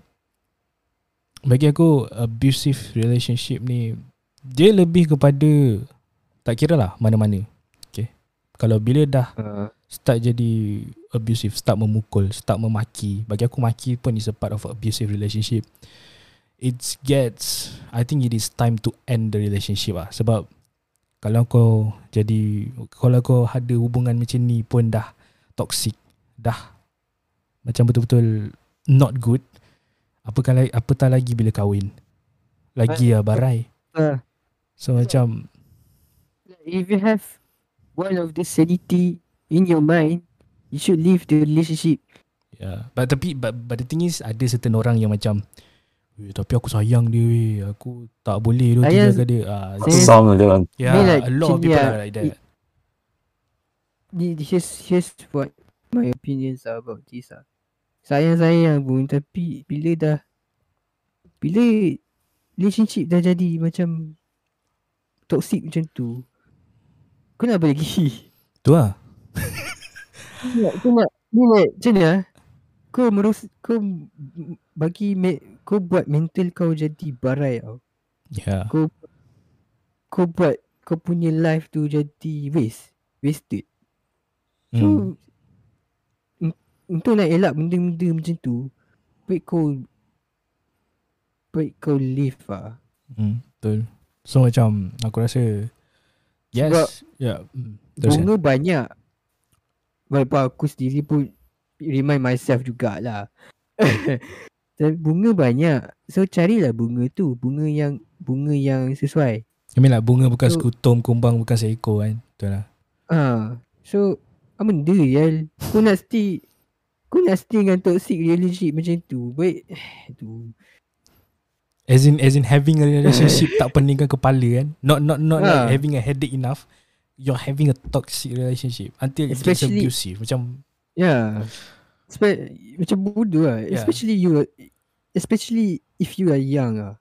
bagi 1.44 1.72
aku 1.72 2.08
abusive 2.12 2.96
relationship 2.96 3.64
ni 3.64 3.96
dia 4.44 4.72
lebih 4.72 5.16
kepada 5.16 5.84
tak 6.44 6.56
kira 6.56 6.80
lah 6.80 6.96
mana-mana. 7.00 7.44
Okay. 7.92 8.12
Kalau 8.56 8.80
bila 8.80 9.04
dah 9.04 9.28
Uh, 9.36 9.68
start 9.88 10.20
jadi 10.20 10.84
abusive, 11.16 11.56
start 11.56 11.80
memukul, 11.80 12.28
start 12.36 12.60
memaki. 12.60 13.24
Bagi 13.24 13.48
aku 13.48 13.64
maki 13.64 13.96
pun 13.96 14.20
is 14.20 14.28
a 14.28 14.36
part 14.36 14.52
of 14.52 14.68
abusive 14.68 15.08
relationship. 15.08 15.64
It 16.60 16.76
gets 17.06 17.78
I 17.94 18.04
think 18.04 18.28
it 18.28 18.34
is 18.36 18.52
time 18.52 18.76
to 18.84 18.92
end 19.08 19.32
the 19.32 19.40
relationship 19.40 19.96
lah 19.96 20.10
sebab 20.12 20.50
kalau 21.22 21.46
kau 21.46 21.94
jadi 22.10 22.70
kalau 22.94 23.22
kau 23.22 23.42
ada 23.46 23.76
hubungan 23.78 24.18
macam 24.18 24.42
ni 24.42 24.66
pun 24.66 24.90
dah 24.90 25.17
toxic, 25.58 25.98
dah 26.36 26.78
macam 27.62 27.84
betul-betul 27.84 28.54
not 28.88 29.18
good. 29.18 29.42
Apakah 30.24 30.54
lagi 30.54 30.70
apatah 30.72 31.10
lagi 31.10 31.34
bila 31.34 31.50
kahwin. 31.50 31.92
Lagi 32.72 33.12
lah 33.12 33.26
barai. 33.26 33.66
uh, 33.92 34.22
So 34.78 34.94
macam 34.94 35.50
if 36.64 36.86
you 36.88 37.00
have 37.00 37.24
one 37.98 38.16
of 38.16 38.38
the 38.38 38.46
sanity 38.46 39.18
in 39.50 39.66
your 39.66 39.82
mind, 39.82 40.22
you 40.70 40.78
should 40.78 41.00
leave 41.00 41.26
the 41.26 41.42
relationship. 41.42 41.98
Yeah. 42.56 42.88
But 42.94 43.10
tapi 43.10 43.34
but, 43.34 43.56
but 43.56 43.82
the 43.82 43.88
thing 43.88 44.06
is 44.06 44.22
ada 44.22 44.46
certain 44.46 44.74
orang 44.74 44.98
yang 44.98 45.10
macam 45.10 45.42
"Eh, 46.18 46.34
tapi 46.34 46.54
aku 46.54 46.70
sayang 46.70 47.10
dia 47.10 47.22
weh. 47.22 47.62
Aku 47.68 48.06
tak 48.22 48.38
boleh 48.40 48.74
tu 48.74 48.82
tinggalkan 48.84 49.28
dia. 49.28 49.42
Ah, 49.46 49.78
Sayang- 49.78 50.02
so, 50.02 50.06
Sama 50.06 50.32
dia 50.34 50.48
kan. 50.48 50.62
yeah, 50.78 50.94
mean 50.94 51.06
like 51.08 51.26
a 51.26 51.34
lot 51.34 51.50
of 51.50 51.60
people 51.60 51.78
ah, 51.78 51.90
are 51.92 52.02
like 52.02 52.14
that. 52.14 52.26
it- 52.30 52.40
Here's, 54.18 54.82
here's 54.90 55.14
what 55.30 55.54
my 55.94 56.10
opinions 56.10 56.66
are 56.66 56.82
about 56.82 57.06
this 57.06 57.30
ah. 57.30 57.46
Sayang-sayang 58.02 58.82
pun 58.82 59.06
tapi 59.06 59.62
bila 59.70 59.94
dah 59.94 60.18
bila 61.38 61.62
relationship 62.58 63.06
dah 63.06 63.22
jadi 63.22 63.62
macam 63.62 64.18
toxic 65.30 65.70
macam 65.70 65.86
tu 65.94 66.26
kau 67.38 67.46
nak 67.46 67.62
apa 67.62 67.70
lagi? 67.70 68.34
Tu 68.66 68.74
lah. 68.74 68.98
Kau 70.42 70.50
nak, 70.58 70.74
kau 70.82 70.90
nak 70.98 71.10
ni 71.30 71.42
macam 71.46 71.92
ni 71.94 72.02
ah. 72.02 72.20
Kau 72.90 73.14
merus 73.14 73.46
kau 73.62 73.78
bagi 74.74 75.14
me, 75.14 75.62
kau 75.62 75.78
buat 75.78 76.10
mental 76.10 76.50
kau 76.50 76.74
jadi 76.74 77.14
barai 77.14 77.62
tau. 77.62 77.78
Yeah. 78.34 78.66
Kau 78.74 78.90
kau 80.10 80.26
buat 80.26 80.58
kau 80.82 80.98
punya 80.98 81.30
life 81.30 81.70
tu 81.70 81.86
jadi 81.86 82.50
waste, 82.50 82.98
wasted. 83.22 83.70
So 84.78 84.86
Hmm. 84.86 85.12
un- 86.40 86.60
untuk 86.88 87.14
nak 87.14 87.28
elak 87.28 87.54
benda-benda 87.54 88.08
macam 88.14 88.36
tu, 88.38 88.56
baik 89.26 89.44
kau 89.44 89.82
baik 91.50 91.72
kau 91.80 91.98
live 91.98 92.38
lah. 92.48 92.78
Hmm. 93.12 93.42
Betul. 93.58 93.90
So 94.22 94.44
macam 94.44 94.94
aku 95.02 95.18
rasa 95.20 95.42
yes. 96.52 96.70
Sebab 96.70 96.88
yeah. 97.18 97.40
Terus 97.96 98.16
Bunga 98.16 98.36
banyak. 98.38 98.86
Walaupun 100.08 100.40
aku 100.40 100.66
sendiri 100.66 101.02
pun 101.02 101.28
remind 101.78 102.22
myself 102.22 102.62
jugalah. 102.62 103.28
Bunga 104.78 105.34
banyak. 105.34 105.80
So 106.06 106.24
carilah 106.24 106.70
bunga 106.70 107.10
tu, 107.10 107.34
bunga 107.34 107.66
yang 107.66 107.98
bunga 108.16 108.54
yang 108.54 108.94
sesuai. 108.94 109.42
I 109.74 109.80
mean 109.80 109.90
lah 109.90 110.00
bunga 110.00 110.30
bukan 110.30 110.48
So- 110.48 110.62
sekutum, 110.62 111.02
kumbang 111.02 111.36
bukan 111.36 111.58
seekor 111.58 112.06
kan. 112.06 112.22
Betul 112.32 112.50
lah. 112.54 112.66
Ah, 113.08 113.42
so 113.82 114.20
apa 114.58 114.66
benda 114.66 114.98
ya? 114.98 115.46
Kau 115.70 115.80
nak 115.80 116.02
stay 116.02 116.42
kau 117.08 117.22
nak 117.22 117.38
stay 117.38 117.62
dengan 117.62 117.80
toxic 117.80 118.18
relationship 118.18 118.74
macam 118.74 118.96
tu. 119.06 119.32
Baik 119.32 119.70
tu. 120.20 120.52
As 121.88 122.04
in 122.04 122.20
as 122.20 122.36
in 122.36 122.44
having 122.44 122.84
a 122.84 122.88
relationship 122.90 123.48
tak 123.62 123.72
peningkan 123.72 124.12
kepala 124.12 124.44
kan. 124.60 124.76
Not 124.82 125.00
not 125.00 125.22
not 125.22 125.40
Ah. 125.40 125.64
like 125.64 125.72
having 125.72 125.96
a 125.96 126.02
headache 126.02 126.34
enough. 126.34 126.68
You're 127.16 127.40
having 127.40 127.70
a 127.70 127.78
toxic 127.90 128.34
relationship 128.34 128.94
until 128.98 129.32
it 129.32 129.40
gets 129.40 129.64
abusive. 129.64 130.20
Macam 130.20 130.62
Yeah. 130.94 131.46
Spe- 132.06 132.52
macam 132.76 132.98
bodoh 133.04 133.46
lah. 133.46 133.62
Yeah. 133.64 133.78
Especially 133.78 134.14
you 134.14 134.44
especially 135.14 135.80
if 135.96 136.18
you 136.18 136.30
are 136.30 136.42
young 136.42 136.78
ah. 136.78 136.96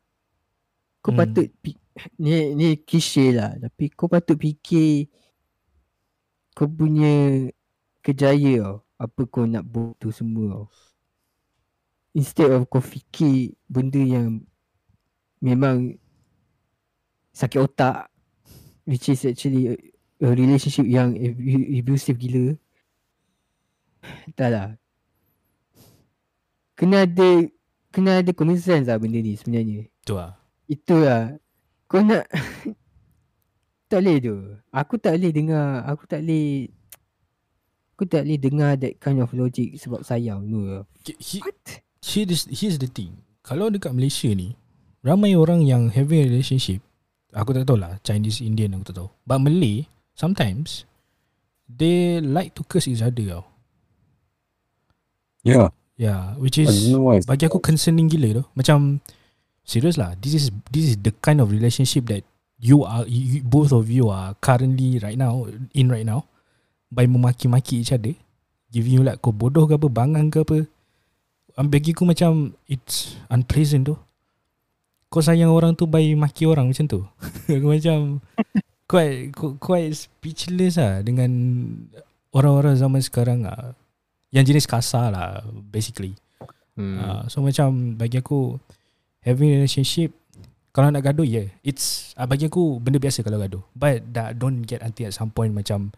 Kau 1.00 1.10
Hmm. 1.12 1.20
patut 1.20 1.48
pi- 1.58 1.78
ni 2.20 2.52
ni 2.52 2.76
klise 2.76 3.32
lah 3.32 3.56
tapi 3.56 3.88
kau 3.88 4.04
patut 4.04 4.36
fikir 4.36 5.08
kau 6.56 6.64
punya 6.64 7.46
kejaya 8.00 8.64
tau. 8.64 8.76
Apa 8.96 9.28
kau 9.28 9.44
nak 9.44 9.68
buat 9.68 9.92
tu 10.00 10.08
semua 10.08 10.64
tau. 10.64 10.66
Instead 12.16 12.48
of 12.48 12.64
kau 12.72 12.80
fikir 12.80 13.52
benda 13.68 14.00
yang 14.00 14.40
memang 15.44 16.00
sakit 17.36 17.60
otak 17.60 18.08
which 18.88 19.12
is 19.12 19.20
actually 19.28 19.68
a, 19.68 19.74
a 20.24 20.32
relationship 20.32 20.88
yang 20.88 21.12
abu- 21.12 21.76
abusive 21.76 22.16
gila. 22.16 22.56
Tak 24.32 24.48
lah. 24.48 24.68
Kena 26.72 27.04
ada 27.04 27.28
kena 27.92 28.24
ada 28.24 28.32
common 28.32 28.56
sense 28.56 28.88
lah 28.88 28.96
benda 28.96 29.20
ni 29.20 29.36
sebenarnya. 29.36 29.84
tu 30.08 30.16
lah. 30.16 30.40
Itulah. 30.64 31.36
Kau 31.84 32.00
nak 32.00 32.24
tak 33.86 34.02
boleh 34.02 34.16
tu. 34.18 34.36
Aku 34.70 34.94
tak 34.98 35.18
boleh 35.18 35.30
dengar, 35.30 35.66
aku 35.86 36.04
tak 36.04 36.20
boleh 36.22 36.68
aku 37.96 38.04
tak 38.04 38.28
boleh 38.28 38.36
dengar 38.36 38.70
that 38.76 38.94
kind 39.00 39.18
of 39.18 39.32
logic 39.32 39.78
sebab 39.80 40.04
sayang 40.04 40.44
tu. 40.46 40.84
He- 41.06 41.16
he- 41.18 41.42
What? 41.42 41.80
Here's, 42.06 42.46
here's 42.46 42.78
the 42.78 42.86
thing 42.86 43.18
Kalau 43.42 43.66
dekat 43.66 43.90
Malaysia 43.90 44.30
ni 44.30 44.54
Ramai 45.02 45.34
orang 45.34 45.66
yang 45.66 45.90
having 45.90 46.22
a 46.22 46.26
relationship 46.30 46.78
Aku 47.34 47.50
tak 47.50 47.66
tahu 47.66 47.82
lah 47.82 47.98
Chinese, 48.06 48.38
Indian 48.38 48.78
aku 48.78 48.94
tak 48.94 48.96
tahu 49.02 49.08
But 49.26 49.42
Malay 49.42 49.90
Sometimes 50.14 50.86
They 51.66 52.22
like 52.22 52.54
to 52.54 52.62
curse 52.62 52.86
each 52.86 53.02
other 53.02 53.26
tau 53.26 53.42
Yeah. 55.42 55.74
Yeah 55.96 56.34
Which 56.38 56.58
I 56.58 56.68
is 56.68 56.86
don't 56.86 56.94
know 56.94 57.02
why. 57.10 57.18
it's- 57.18 57.26
Bagi 57.26 57.46
aku 57.48 57.58
concerning 57.58 58.06
gila 58.06 58.42
tu 58.42 58.44
Macam 58.54 59.02
Serious 59.66 59.98
lah 59.98 60.14
This 60.18 60.38
is 60.38 60.44
This 60.70 60.94
is 60.94 60.96
the 61.00 61.10
kind 61.10 61.42
of 61.42 61.50
relationship 61.50 62.06
that 62.12 62.22
You 62.56 62.88
are 62.88 63.04
you, 63.04 63.44
Both 63.44 63.72
of 63.72 63.92
you 63.92 64.08
are 64.08 64.32
Currently 64.40 65.00
right 65.04 65.16
now 65.16 65.44
In 65.76 65.92
right 65.92 66.08
now 66.08 66.24
By 66.88 67.04
memaki-maki 67.04 67.84
each 67.84 67.92
other 67.92 68.16
Giving 68.72 69.00
you 69.00 69.04
like 69.04 69.20
Kau 69.20 69.32
bodoh 69.32 69.68
ke 69.68 69.76
apa 69.76 69.88
Bangang 69.92 70.32
ke 70.32 70.40
apa. 70.42 70.64
Um, 71.56 71.68
Bagi 71.68 71.92
aku 71.92 72.08
macam 72.08 72.56
It's 72.64 73.16
unpleasant 73.28 73.92
tu. 73.92 73.94
Kau 75.12 75.20
sayang 75.20 75.52
orang 75.52 75.76
tu 75.76 75.84
By 75.84 76.16
maki 76.16 76.48
orang 76.48 76.72
macam 76.72 76.88
tu. 76.88 77.00
Aku 77.52 77.68
macam 77.68 78.24
Quite 78.88 79.36
Quite 79.60 79.92
speechless 79.92 80.80
lah 80.80 81.04
Dengan 81.04 81.30
Orang-orang 82.32 82.76
zaman 82.76 83.00
sekarang 83.00 83.44
lah. 83.44 83.76
Yang 84.32 84.52
jenis 84.52 84.66
kasar 84.68 85.12
lah 85.12 85.44
Basically. 85.72 86.16
Hmm. 86.76 87.00
Uh, 87.00 87.22
so 87.32 87.40
macam 87.40 87.96
bagi 87.96 88.20
aku 88.20 88.60
having 89.24 89.48
a 89.48 89.64
relationship 89.64 90.12
kalau 90.76 90.92
nak 90.92 91.08
gaduh 91.08 91.24
yeah 91.24 91.48
it's 91.64 92.12
uh, 92.20 92.28
bagi 92.28 92.52
aku 92.52 92.76
benda 92.76 93.00
biasa 93.00 93.24
kalau 93.24 93.40
gaduh 93.40 93.64
but 93.72 94.04
that 94.12 94.36
don't 94.36 94.60
get 94.68 94.84
until 94.84 95.08
at 95.08 95.16
some 95.16 95.32
point 95.32 95.56
macam 95.56 95.88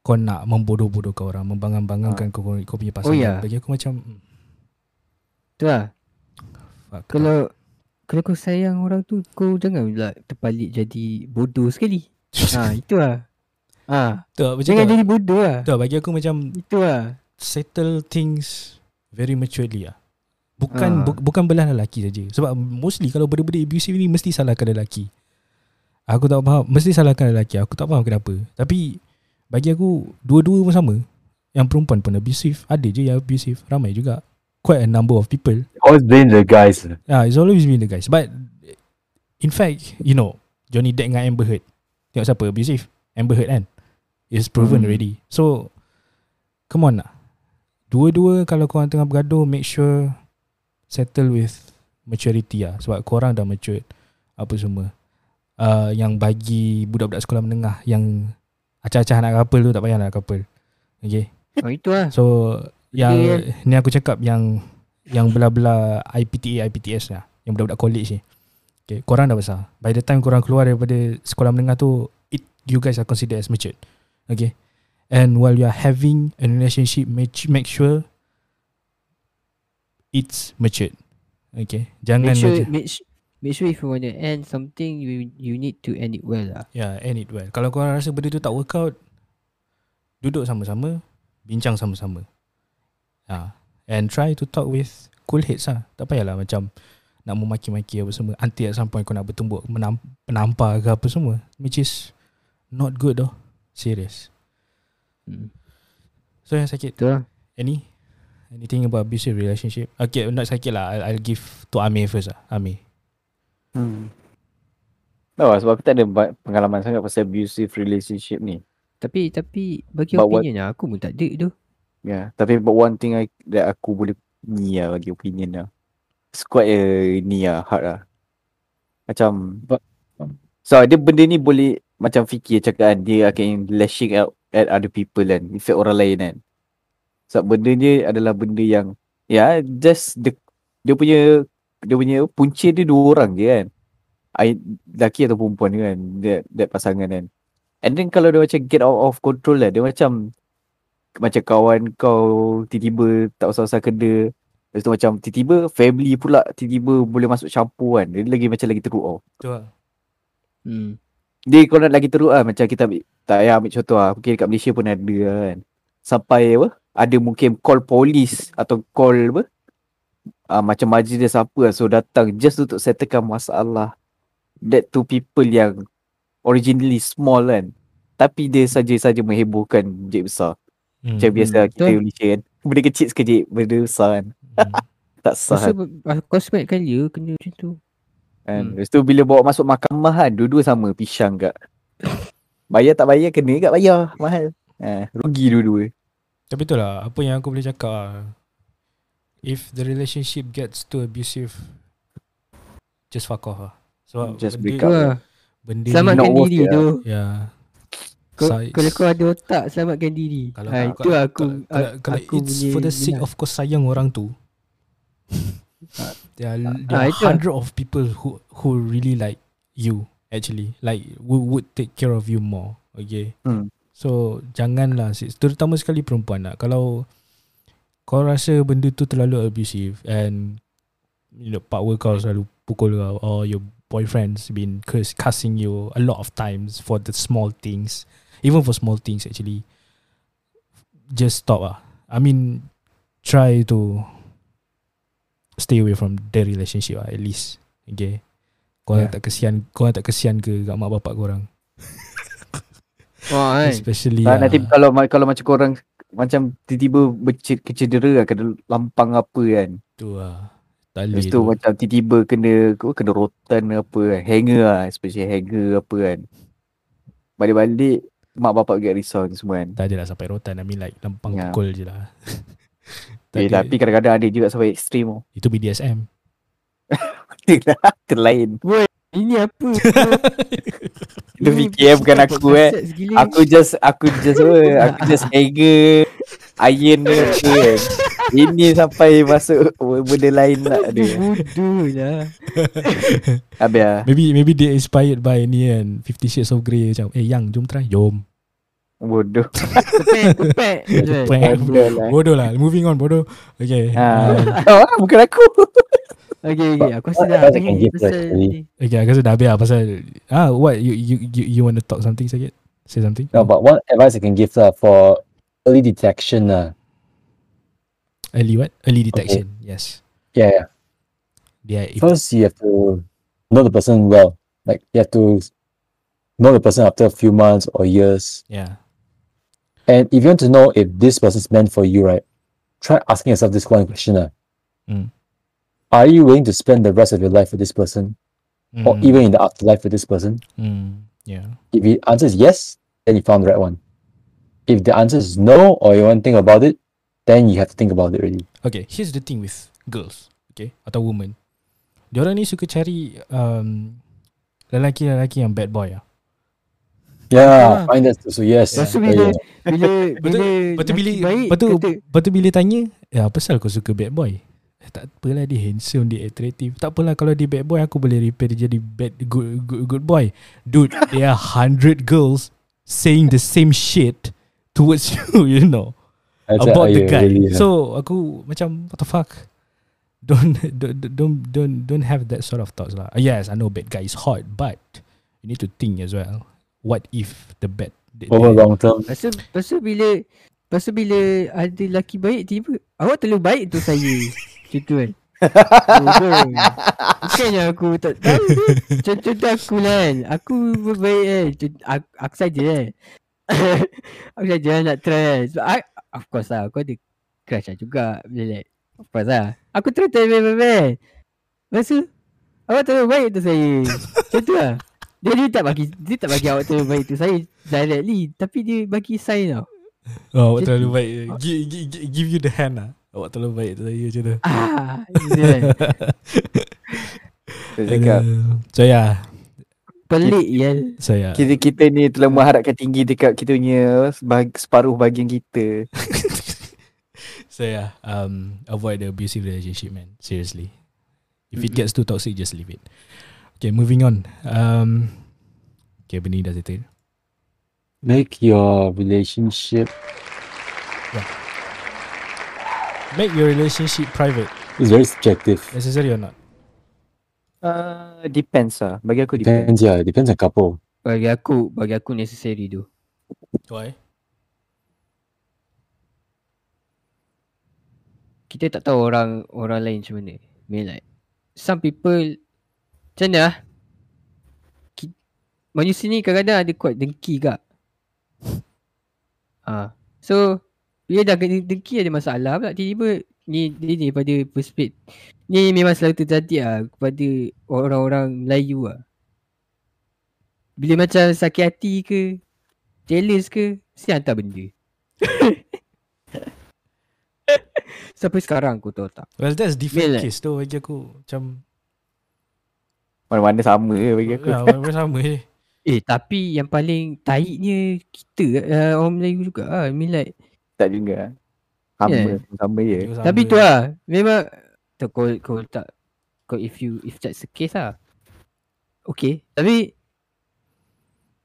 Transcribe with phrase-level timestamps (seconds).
[0.00, 3.44] kau nak membodoh-bodohkan orang membangang-bangangkan kau, kau punya pasangan ya.
[3.44, 4.18] bagi aku macam hmm,
[5.60, 5.92] tu lah.
[6.88, 7.52] fuck Kalau
[8.08, 12.08] kalau kau sayang orang tu kau jangan pula terbalik jadi bodoh sekali.
[12.56, 13.28] ha, itu lah.
[13.84, 15.56] Ha, tu macam jangan tu, jadi bodoh lah.
[15.60, 17.20] tu bagi aku macam Itu lah.
[17.36, 18.80] settle things
[19.12, 19.97] very maturely lah
[20.58, 21.04] bukan Ah.
[21.06, 25.06] bu, bukan belah lelaki saja sebab mostly kalau benda-benda abusive ni mesti salahkan lelaki
[26.04, 28.98] aku tak faham mesti salahkan lelaki aku tak faham kenapa tapi
[29.46, 30.94] bagi aku dua-dua pun sama
[31.54, 34.18] yang perempuan pun abusive ada je yang abusive ramai juga
[34.60, 36.84] quite a number of people Always blame the guys.
[37.06, 38.10] Yeah, it's always been the guys.
[38.10, 38.28] But
[39.40, 40.36] in fact, you know,
[40.68, 41.64] Johnny Depp dengan Amber Heard.
[42.12, 42.84] Tengok siapa abusive?
[43.16, 43.64] Amber Heard kan?
[44.28, 44.90] It's proven Hmm.
[44.90, 45.16] already.
[45.32, 45.72] So,
[46.68, 47.08] come on lah.
[47.88, 50.12] Dua-dua kalau korang tengah bergaduh, make sure
[50.88, 51.54] settle with
[52.08, 52.80] maturity lah.
[52.80, 53.84] Sebab korang dah mature.
[54.34, 54.90] Apa semua.
[55.58, 58.30] Uh, yang bagi budak-budak sekolah menengah yang
[58.82, 60.42] acah-acah nak couple tu tak payah nak couple.
[61.04, 61.30] Okay.
[61.60, 62.08] Oh, itu lah.
[62.14, 62.56] So
[62.94, 63.40] yang Betul.
[63.68, 64.64] ni aku cakap yang
[65.08, 68.20] yang belah-belah IPTA IPTS lah, yang budak-budak college ni.
[68.88, 69.68] Okay, korang dah besar.
[69.84, 73.52] By the time korang keluar daripada sekolah menengah tu, it you guys are considered as
[73.52, 73.76] matured.
[74.28, 74.56] Okay.
[75.08, 78.04] And while you are having a relationship, make, make sure
[80.12, 80.94] it's matured.
[81.54, 81.88] Okay.
[82.04, 82.88] Jangan Make sure, macam make,
[83.40, 86.44] make sure if you want to end something, you you need to end it well
[86.44, 86.64] lah.
[86.76, 87.48] Yeah, end it well.
[87.50, 88.94] Kalau korang rasa benda tu tak work out,
[90.20, 91.00] duduk sama-sama,
[91.48, 92.28] bincang sama-sama.
[93.28, 93.56] Ha.
[93.88, 95.88] And try to talk with cool heads lah.
[95.96, 96.68] Tak payahlah macam
[97.24, 98.36] nak memaki-maki apa semua.
[98.40, 99.96] Until at some point kau nak bertumbuk menam,
[100.28, 101.40] penampar ke apa semua.
[101.56, 102.12] Which is
[102.68, 103.32] not good though.
[103.72, 104.28] Serious.
[105.24, 105.52] Hmm.
[106.44, 107.20] So yang sakit, Itu lah.
[107.56, 107.87] any?
[108.48, 109.92] Anything about abusive relationship?
[110.00, 110.96] Okay, not sakit lah.
[110.96, 112.40] I'll, I'll give to Amir first lah.
[112.48, 112.80] Amir.
[113.76, 114.08] Hmm.
[115.36, 116.08] No, sebab aku tak ada
[116.42, 118.64] pengalaman sangat pasal abusive relationship ni.
[118.98, 121.48] Tapi tapi bagi But what- opinion lah, aku pun tak ada tu.
[122.06, 122.24] Ya, yeah.
[122.38, 124.14] tapi but one thing I, that aku boleh
[124.46, 125.66] ni lah bagi opinion lah.
[126.32, 126.80] It's quite a
[127.20, 128.00] ni lah, hard lah.
[129.04, 129.60] Macam,
[130.62, 134.88] so dia benda ni boleh macam fikir cakap kan, dia akan lashing out at other
[134.88, 136.34] people kan, effect orang lain kan.
[137.28, 138.96] Sebab benda ni adalah benda yang,
[139.28, 140.32] ya, yeah, just the,
[140.82, 141.44] dia punya,
[141.84, 143.66] dia punya punca dia dua orang je kan.
[144.38, 144.54] I,
[144.88, 147.24] lelaki atau perempuan kan, that, that pasangan kan.
[147.84, 150.34] And then kalau dia macam get out of control lah, dia macam
[151.18, 154.30] macam kawan kau tiba-tiba tak usah-usah kena
[154.68, 158.12] Lepas tu macam tiba-tiba family pula tiba-tiba boleh masuk campur kan.
[158.12, 159.18] Dia lagi macam lagi teruk tau.
[159.40, 159.64] Tu lah.
[160.68, 161.00] Hmm.
[161.48, 164.10] Dia kalau nak lagi teruk lah macam kita ambil, tak payah ambil contoh lah.
[164.12, 165.58] Mungkin dekat Malaysia pun ada lah kan.
[166.04, 166.68] Sampai apa,
[166.98, 169.42] ada mungkin call polis atau call apa,
[170.50, 171.72] uh, macam majlis apa lah.
[171.72, 173.94] So datang just untuk settlekan masalah.
[174.58, 175.86] That to people yang
[176.42, 177.70] originally small kan.
[178.18, 180.58] Tapi dia saja-saja menghebohkan je besar.
[180.98, 181.14] Hmm.
[181.14, 181.98] Macam biasa Hmm, kita betul.
[182.02, 182.40] Malaysia kan.
[182.66, 184.26] Benda kecil sekejap, benda besar kan.
[184.58, 184.74] Hmm.
[185.18, 186.22] Tak sah kan.
[186.30, 187.70] kau sebanyak kali ya kena macam tu.
[188.46, 188.62] kan.
[188.70, 188.74] hmm.
[188.78, 191.54] Lepas tu bila bawa masuk mahkamah kan, dua-dua sama pisang kak.
[192.72, 194.14] Bayar tak bayar kena kat bayar.
[194.18, 194.54] Mahal.
[194.78, 195.90] Ha, rugi dua-dua.
[196.48, 198.12] Tapi itulah apa yang aku boleh cakap lah.
[199.38, 201.54] If the relationship gets too abusive
[203.12, 203.74] just fuck off lah.
[204.08, 204.90] Sebab Just benda, break up.
[204.90, 205.12] lah.
[205.60, 206.84] benda Selamatkan diri it tu.
[207.04, 207.24] Ya.
[208.38, 210.54] Kau, Sa- kalau kau ada otak selamatkan diri.
[210.56, 213.18] Kalau ha, kau- itu kalau, aku kalau, kalau, kalau aku it's punya for the sake
[213.18, 213.24] minat.
[213.26, 214.32] of kau sayang orang tu.
[216.40, 217.28] there are, there are itu lah.
[217.36, 219.36] hundred of people who who really like
[219.76, 222.80] you actually like would, would take care of you more.
[222.96, 223.36] Okay.
[223.44, 223.68] Hmm.
[223.98, 225.10] So janganlah
[225.42, 226.54] terutama sekali perempuan lah.
[226.54, 227.02] Kalau
[228.06, 230.62] kau rasa benda tu terlalu abusive and
[231.34, 233.58] you know partner kau selalu pukul kau or your
[233.90, 238.06] boyfriends been curse, cussing you a lot of times for the small things,
[238.46, 239.66] even for small things actually,
[241.10, 241.82] just stop ah.
[242.06, 242.70] I mean,
[243.26, 244.06] try to
[245.58, 247.58] stay away from the relationship ah, at least.
[247.90, 248.22] Okay.
[248.86, 249.12] Korang Yeah.
[249.18, 251.50] tak kesian, korang tak kesian ke kat mak bapak korang?
[253.28, 253.70] Wah kan.
[253.70, 255.72] Especially Ah, ah, nanti kalau kalau macam korang
[256.08, 259.70] macam tiba-tiba berce- kecedera lah, kena lampang apa kan.
[259.94, 260.48] tu lah.
[260.90, 261.40] Boleh Lepas tu tu.
[261.44, 264.20] macam tiba-tiba kena kena rotan apa kan.
[264.24, 266.18] Hanger lah, especially hanger apa kan.
[267.36, 268.02] Balik-balik
[268.34, 269.74] mak bapak get risau ni semua kan.
[269.74, 270.56] Tak adalah sampai rotan.
[270.56, 271.50] I mean like lempang Ya.
[271.50, 272.08] pukul je lah.
[273.28, 273.60] Tak Eh, ada.
[273.60, 275.20] tapi kadang-kadang ada juga sampai ekstrim oh.
[275.32, 276.08] Itu BDSM.
[277.44, 278.56] Itu lain.
[279.18, 279.68] Ini apa?
[281.38, 282.70] Itu fikir bukan aku eh.
[283.18, 284.58] Aku just aku just apa?
[284.94, 286.06] Aku just hanger
[286.58, 287.78] iron ke apa kan.
[288.28, 291.02] Ini sampai masuk benda lain lah ada.
[291.18, 292.18] Bodoh lah.
[293.62, 293.98] Habis lah.
[294.06, 296.02] Maybe maybe they inspired by ni kan.
[296.06, 297.10] Fifty Shades of Grey macam.
[297.14, 297.86] Eh yang jom try.
[297.86, 298.22] Jom.
[298.98, 299.46] Bodoh.
[299.54, 300.78] Kepek, kepek.
[300.90, 301.50] Kepek.
[301.62, 302.08] Bodoh lah.
[302.10, 302.48] Bodoh lah.
[302.58, 303.22] Moving on bodoh.
[303.62, 303.94] Okay.
[303.94, 304.34] Ha.
[304.34, 305.42] Um, Oh, bukan aku.
[306.38, 306.92] Okay, okay.
[307.02, 308.50] Aku rasa What dah advice I can habis give pasal actually?
[308.78, 309.80] okay, aku rasa dah habis lah pasal
[310.30, 312.54] ah what you you you, you want to talk something sikit?
[312.86, 313.26] Say something?
[313.34, 315.18] No, but one advice I can give uh, for
[315.66, 316.48] early detection.
[316.48, 316.72] Uh,
[318.36, 318.70] Early what?
[318.86, 319.56] Early detection.
[319.64, 320.04] Yes.
[320.36, 320.66] yeah, yeah.
[321.64, 321.84] Yeah.
[321.88, 323.00] If, First, you have to
[323.50, 324.36] know the person well.
[324.68, 325.40] Like you have to
[326.38, 328.44] know the person after a few months or years.
[328.48, 328.76] yeah.
[329.88, 332.20] And if you want to know if this person's meant for you, right?
[332.84, 334.16] Try asking yourself this one question.
[334.16, 334.28] Uh,
[334.88, 335.12] Mm.
[335.88, 338.16] Are you willing to spend the rest of your life with this person,
[338.84, 340.44] or Mm, even in the afterlife with this person?
[340.60, 341.56] Mm, yeah.
[341.72, 342.76] If the answer is yes,
[343.08, 343.80] then you found the right one.
[344.68, 346.76] If the answer is no, or you want to think about it,
[347.24, 348.44] then you have to think about it really.
[348.60, 351.32] Okay, here's the thing with girls, okay, atau women.
[352.12, 353.96] Diorang ni suka cari um,
[354.68, 356.04] lelaki-lelaki yang bad boy ah.
[357.28, 357.92] Yeah, Ah.
[357.92, 358.72] find that so yes.
[358.72, 359.36] Lepas tu Yeah, bila- yeah.
[359.68, 360.38] Bila, Betul- bila
[360.72, 362.80] Lepas tu bila, lelaki baik, lepas tu, kata, lepas tu bila tanya,
[363.12, 364.40] ya apa pasal kau suka bad boy?
[364.92, 366.76] Tak apalah dia handsome, dia attractive.
[366.80, 370.04] Tak apalah kalau dia bad boy, aku boleh repair dia jadi bad good good, good
[370.04, 370.32] boy.
[370.64, 372.48] Dude, there are hundred girls
[372.88, 374.32] saying the same shit
[374.72, 375.92] towards you, you know.
[376.48, 377.28] That's about the guy.
[377.28, 377.58] really, yeah.
[377.60, 379.30] So aku macam what the fuck?
[380.24, 383.12] Don't don't don't don't don't have that sort of thoughts lah.
[383.16, 384.80] Yes, I know bad guy is hot, but
[385.44, 386.48] you need to think as well.
[386.80, 387.92] What if the bad
[388.26, 389.06] over long term.
[389.06, 390.18] Lepas tu bila
[390.66, 391.20] tu bila
[391.54, 394.02] ada lelaki baik tiba Awak terlalu baik tu saya
[394.68, 395.10] Macam tu kan.
[397.22, 398.66] Bukannya aku tak tahu tu.
[399.06, 400.16] Contoh aku lah kan.
[400.34, 400.54] Aku
[400.98, 401.46] baik kan.
[401.86, 402.86] Aku, aku saja kan.
[404.36, 405.40] Aku saja lah nak try kan.
[405.48, 405.80] Sebab I,
[406.12, 406.66] Of course lah.
[406.66, 406.94] Aku ada
[407.46, 408.06] crush lah juga.
[408.26, 409.54] Bila like Of course lah.
[409.72, 410.92] Aku try try baik baik.
[411.70, 412.00] Lepas tu
[412.68, 413.70] Awak terlalu baik tu saya.
[413.86, 414.72] Macam tu lah.
[415.18, 417.14] Dia, dia tak bagi Dia tak bagi awak terlalu baik tu.
[417.16, 418.20] Saya Directly.
[418.34, 419.64] Tapi dia bagi sign tau.
[420.34, 421.12] Oh, awak terlalu baik.
[421.40, 422.97] Give, give, give you the hand lah.
[423.18, 424.36] Awak terlalu baik tu saya macam tu.
[424.46, 425.60] Ah, kan.
[427.74, 428.20] Saya cakap.
[428.70, 429.10] So yeah,
[430.08, 430.72] Pelik ya.
[430.96, 431.36] so yeah.
[431.36, 435.84] kita kita ni telah mengharapkan tinggi dekat kita punya sebag- separuh bahagian kita.
[437.58, 440.14] So yeah, um, avoid the abusive relationship, man.
[440.22, 440.70] Seriously,
[441.50, 442.78] if it gets too toxic, just leave it.
[443.58, 444.30] Okay, moving on.
[444.46, 445.10] Um,
[446.06, 446.86] okay, benda ni dah settle.
[447.98, 449.90] Make your relationship
[453.16, 454.50] Make your relationship private.
[454.76, 455.64] is very subjective.
[455.72, 456.34] Necessary or not?
[457.64, 459.00] Uh, depends lah.
[459.00, 459.64] Bagi aku depends.
[459.64, 460.76] Depends, yeah, depends on couple.
[461.00, 462.84] Bagi aku, bagi aku necessary tu.
[463.72, 463.96] Why?
[468.48, 470.36] Kita tak tahu orang orang lain macam mana.
[470.36, 471.04] I mean like
[471.56, 472.36] some people
[473.16, 473.54] macam mana lah?
[475.76, 477.60] Manusia ni kadang-kadang ada kuat dengki kak.
[479.68, 480.64] Ah, so
[481.08, 484.92] bila dah kena dengki ada masalah pula tiba-tiba ni ni ni pada perspektif
[485.48, 487.28] ni memang selalu terjadi lah kepada
[487.72, 489.00] orang-orang Melayu lah.
[490.76, 492.20] Bila macam sakit hati ke
[493.08, 494.68] jealous ke mesti hantar benda.
[498.20, 499.26] Sampai sekarang aku tahu tak.
[499.40, 501.24] Well, that's different Well, case tu bagi aku.
[501.24, 501.64] Macam,
[503.28, 504.48] Mana-mana sama je bagi aku.
[504.48, 505.36] ya, mana sama je.
[505.88, 509.88] Eh tapi yang paling taiknya kita uh, orang Melayu juga lah.
[509.88, 510.36] I mean like
[510.78, 511.34] Tak juga.
[511.98, 512.38] Sama, Yeah.
[512.54, 513.00] sama je.
[513.10, 514.46] Sama Tapi tu lah Memang
[514.94, 515.90] tu, kau, kau tak
[516.46, 517.98] kau if you if that's the case lah
[519.02, 519.92] Okay Tapi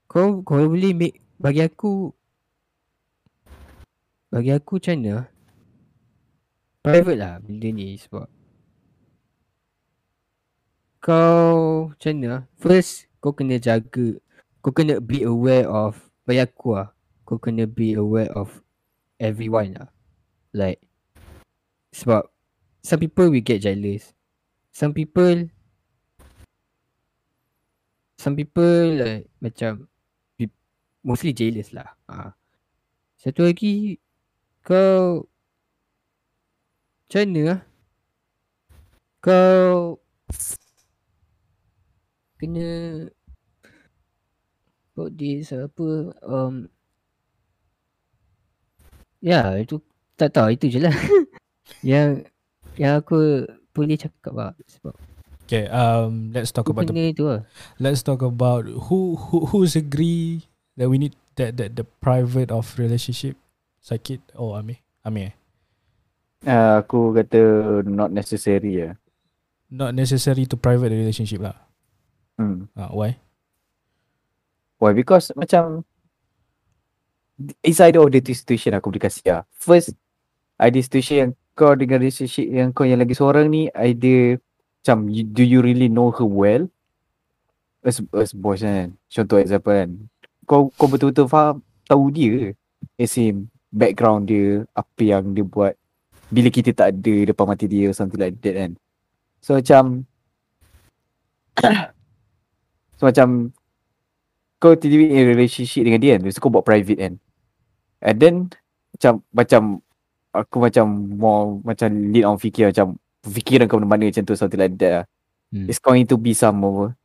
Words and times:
Kau 0.05 0.45
kau 0.45 0.61
boleh 0.69 0.93
make 0.93 1.17
Bagi 1.41 1.65
aku 1.65 2.13
Bagi 4.29 4.53
aku 4.53 4.77
macam 4.77 4.95
mana 5.01 5.15
Private 6.85 7.17
lah 7.19 7.33
benda 7.41 7.67
ni 7.73 7.97
sebab 7.97 8.29
kau 11.03 11.91
macam 11.91 12.13
mana? 12.15 12.47
First 12.55 13.11
kau 13.19 13.35
kena 13.35 13.59
jaga 13.59 14.15
Kau 14.63 14.71
kena 14.71 15.03
be 15.03 15.27
aware 15.27 15.67
of 15.67 15.99
Bagi 16.23 16.39
aku 16.39 16.79
lah 16.79 16.95
Kau 17.27 17.35
kena 17.35 17.67
be 17.67 17.99
aware 17.99 18.31
of 18.31 18.62
Everyone 19.23 19.79
lah. 19.79 19.89
Like 20.51 20.83
Sebab 21.95 22.27
Some 22.83 22.99
people 22.99 23.31
will 23.31 23.39
get 23.39 23.63
jealous. 23.63 24.11
Some 24.75 24.91
people 24.91 25.47
Some 28.19 28.35
people 28.35 28.99
like 28.99 29.31
Macam 29.39 29.87
Mostly 31.03 31.31
jealous 31.31 31.71
lah. 31.71 31.87
Ha. 32.11 32.35
Satu 33.15 33.47
lagi 33.47 33.95
Kau 34.59 35.31
Macam 37.07 37.23
mana 37.23 37.41
lah 37.47 37.59
Kau 39.23 40.03
kena 42.43 43.07
about 44.91 45.15
this 45.15 45.55
apa 45.55 46.11
um 46.27 46.67
ya 49.23 49.55
itu 49.55 49.79
tak 50.19 50.35
tahu 50.35 50.51
itu 50.51 50.67
je 50.67 50.79
lah 50.83 50.91
yang 51.81 52.27
yang 52.75 52.99
aku 52.99 53.47
boleh 53.71 53.95
cakap 53.95 54.33
lah 54.35 54.51
sebab 54.67 54.93
Okay, 55.43 55.67
um, 55.67 56.31
let's 56.31 56.55
talk 56.55 56.71
aku 56.71 56.71
about 56.71 56.87
the 56.87 57.11
itu 57.11 57.23
lah 57.27 57.43
let's 57.79 58.03
talk 58.03 58.23
about 58.23 58.67
who 58.87 59.15
who 59.15 59.47
who's 59.47 59.75
agree 59.75 60.47
that 60.79 60.87
we 60.91 60.99
need 60.99 61.15
that 61.39 61.55
that 61.59 61.75
the 61.79 61.83
private 62.03 62.51
of 62.51 62.67
relationship 62.79 63.39
sakit 63.83 64.19
oh 64.35 64.55
Amir 64.55 64.79
Amir 65.03 65.31
eh? 65.31 65.33
Uh, 66.43 66.83
aku 66.83 67.15
kata 67.15 67.39
not 67.87 68.11
necessary 68.11 68.83
ya. 68.83 68.99
not 69.71 69.95
necessary 69.95 70.43
to 70.43 70.59
private 70.59 70.91
the 70.91 70.99
relationship 70.99 71.39
lah 71.39 71.55
Hmm. 72.33 72.65
uh, 72.73 72.89
why 72.89 73.21
Why? 74.83 74.91
Because 74.91 75.31
macam 75.39 75.87
it's 77.61 77.81
either 77.81 78.01
of 78.01 78.11
the 78.13 78.21
two 78.21 78.35
situation 78.37 78.77
aku 78.77 78.93
boleh 78.93 79.03
kasih 79.09 79.25
lah. 79.25 79.43
First, 79.57 79.97
ada 80.57 80.77
situation 80.77 81.17
yang 81.17 81.31
kau 81.53 81.73
dengan 81.77 82.01
relationship 82.01 82.49
yang 82.49 82.73
kau 82.73 82.85
yang 82.85 83.01
lagi 83.01 83.13
seorang 83.13 83.49
ni 83.49 83.69
either 83.73 84.41
macam 84.83 85.07
you, 85.07 85.23
do 85.23 85.43
you 85.45 85.63
really 85.63 85.87
know 85.87 86.11
her 86.11 86.27
well? 86.27 86.67
As, 87.83 88.03
as 88.15 88.35
boys 88.35 88.63
kan. 88.63 88.95
Contoh 89.07 89.39
example 89.39 89.71
kan. 89.71 89.89
Kau 90.43 90.67
kau 90.75 90.91
betul-betul 90.91 91.31
faham 91.31 91.63
tahu 91.87 92.11
dia. 92.11 92.51
As 92.99 93.15
in 93.15 93.47
background 93.71 94.27
dia, 94.27 94.67
apa 94.75 95.01
yang 95.01 95.31
dia 95.31 95.47
buat. 95.47 95.79
Bila 96.27 96.51
kita 96.51 96.75
tak 96.75 96.99
ada 96.99 97.15
depan 97.31 97.45
mata 97.47 97.63
dia 97.63 97.87
or 97.87 97.95
something 97.95 98.19
like 98.19 98.35
that 98.43 98.55
kan. 98.59 98.71
So 99.39 99.55
macam 99.55 100.03
So 102.99 103.07
macam 103.07 103.55
kau 104.59 104.75
tiba-tiba 104.75 105.11
in 105.15 105.27
relationship 105.27 105.83
dengan 105.87 105.99
dia 105.99 106.19
kan. 106.19 106.27
Tu 106.27 106.39
kau 106.43 106.51
buat 106.51 106.67
private 106.67 106.99
kan. 106.99 107.13
And 108.03 108.19
then 108.19 108.35
macam 108.91 109.23
macam 109.31 109.61
aku 110.35 110.57
macam 110.59 110.85
more 111.15 111.63
macam 111.63 111.87
lead 112.11 112.27
on 112.27 112.35
fikir 112.35 112.75
macam 112.75 112.99
fikiran 113.23 113.71
kau 113.71 113.79
mana 113.79 114.11
macam 114.11 114.27
tu 114.27 114.35
something 114.35 114.59
like 114.59 114.75
that 114.75 114.91
lah. 114.91 115.05
Hmm. 115.55 115.71
It's 115.71 115.79
going 115.79 116.03
to 116.11 116.19
be 116.19 116.35
some 116.35 116.59
over 116.67 116.99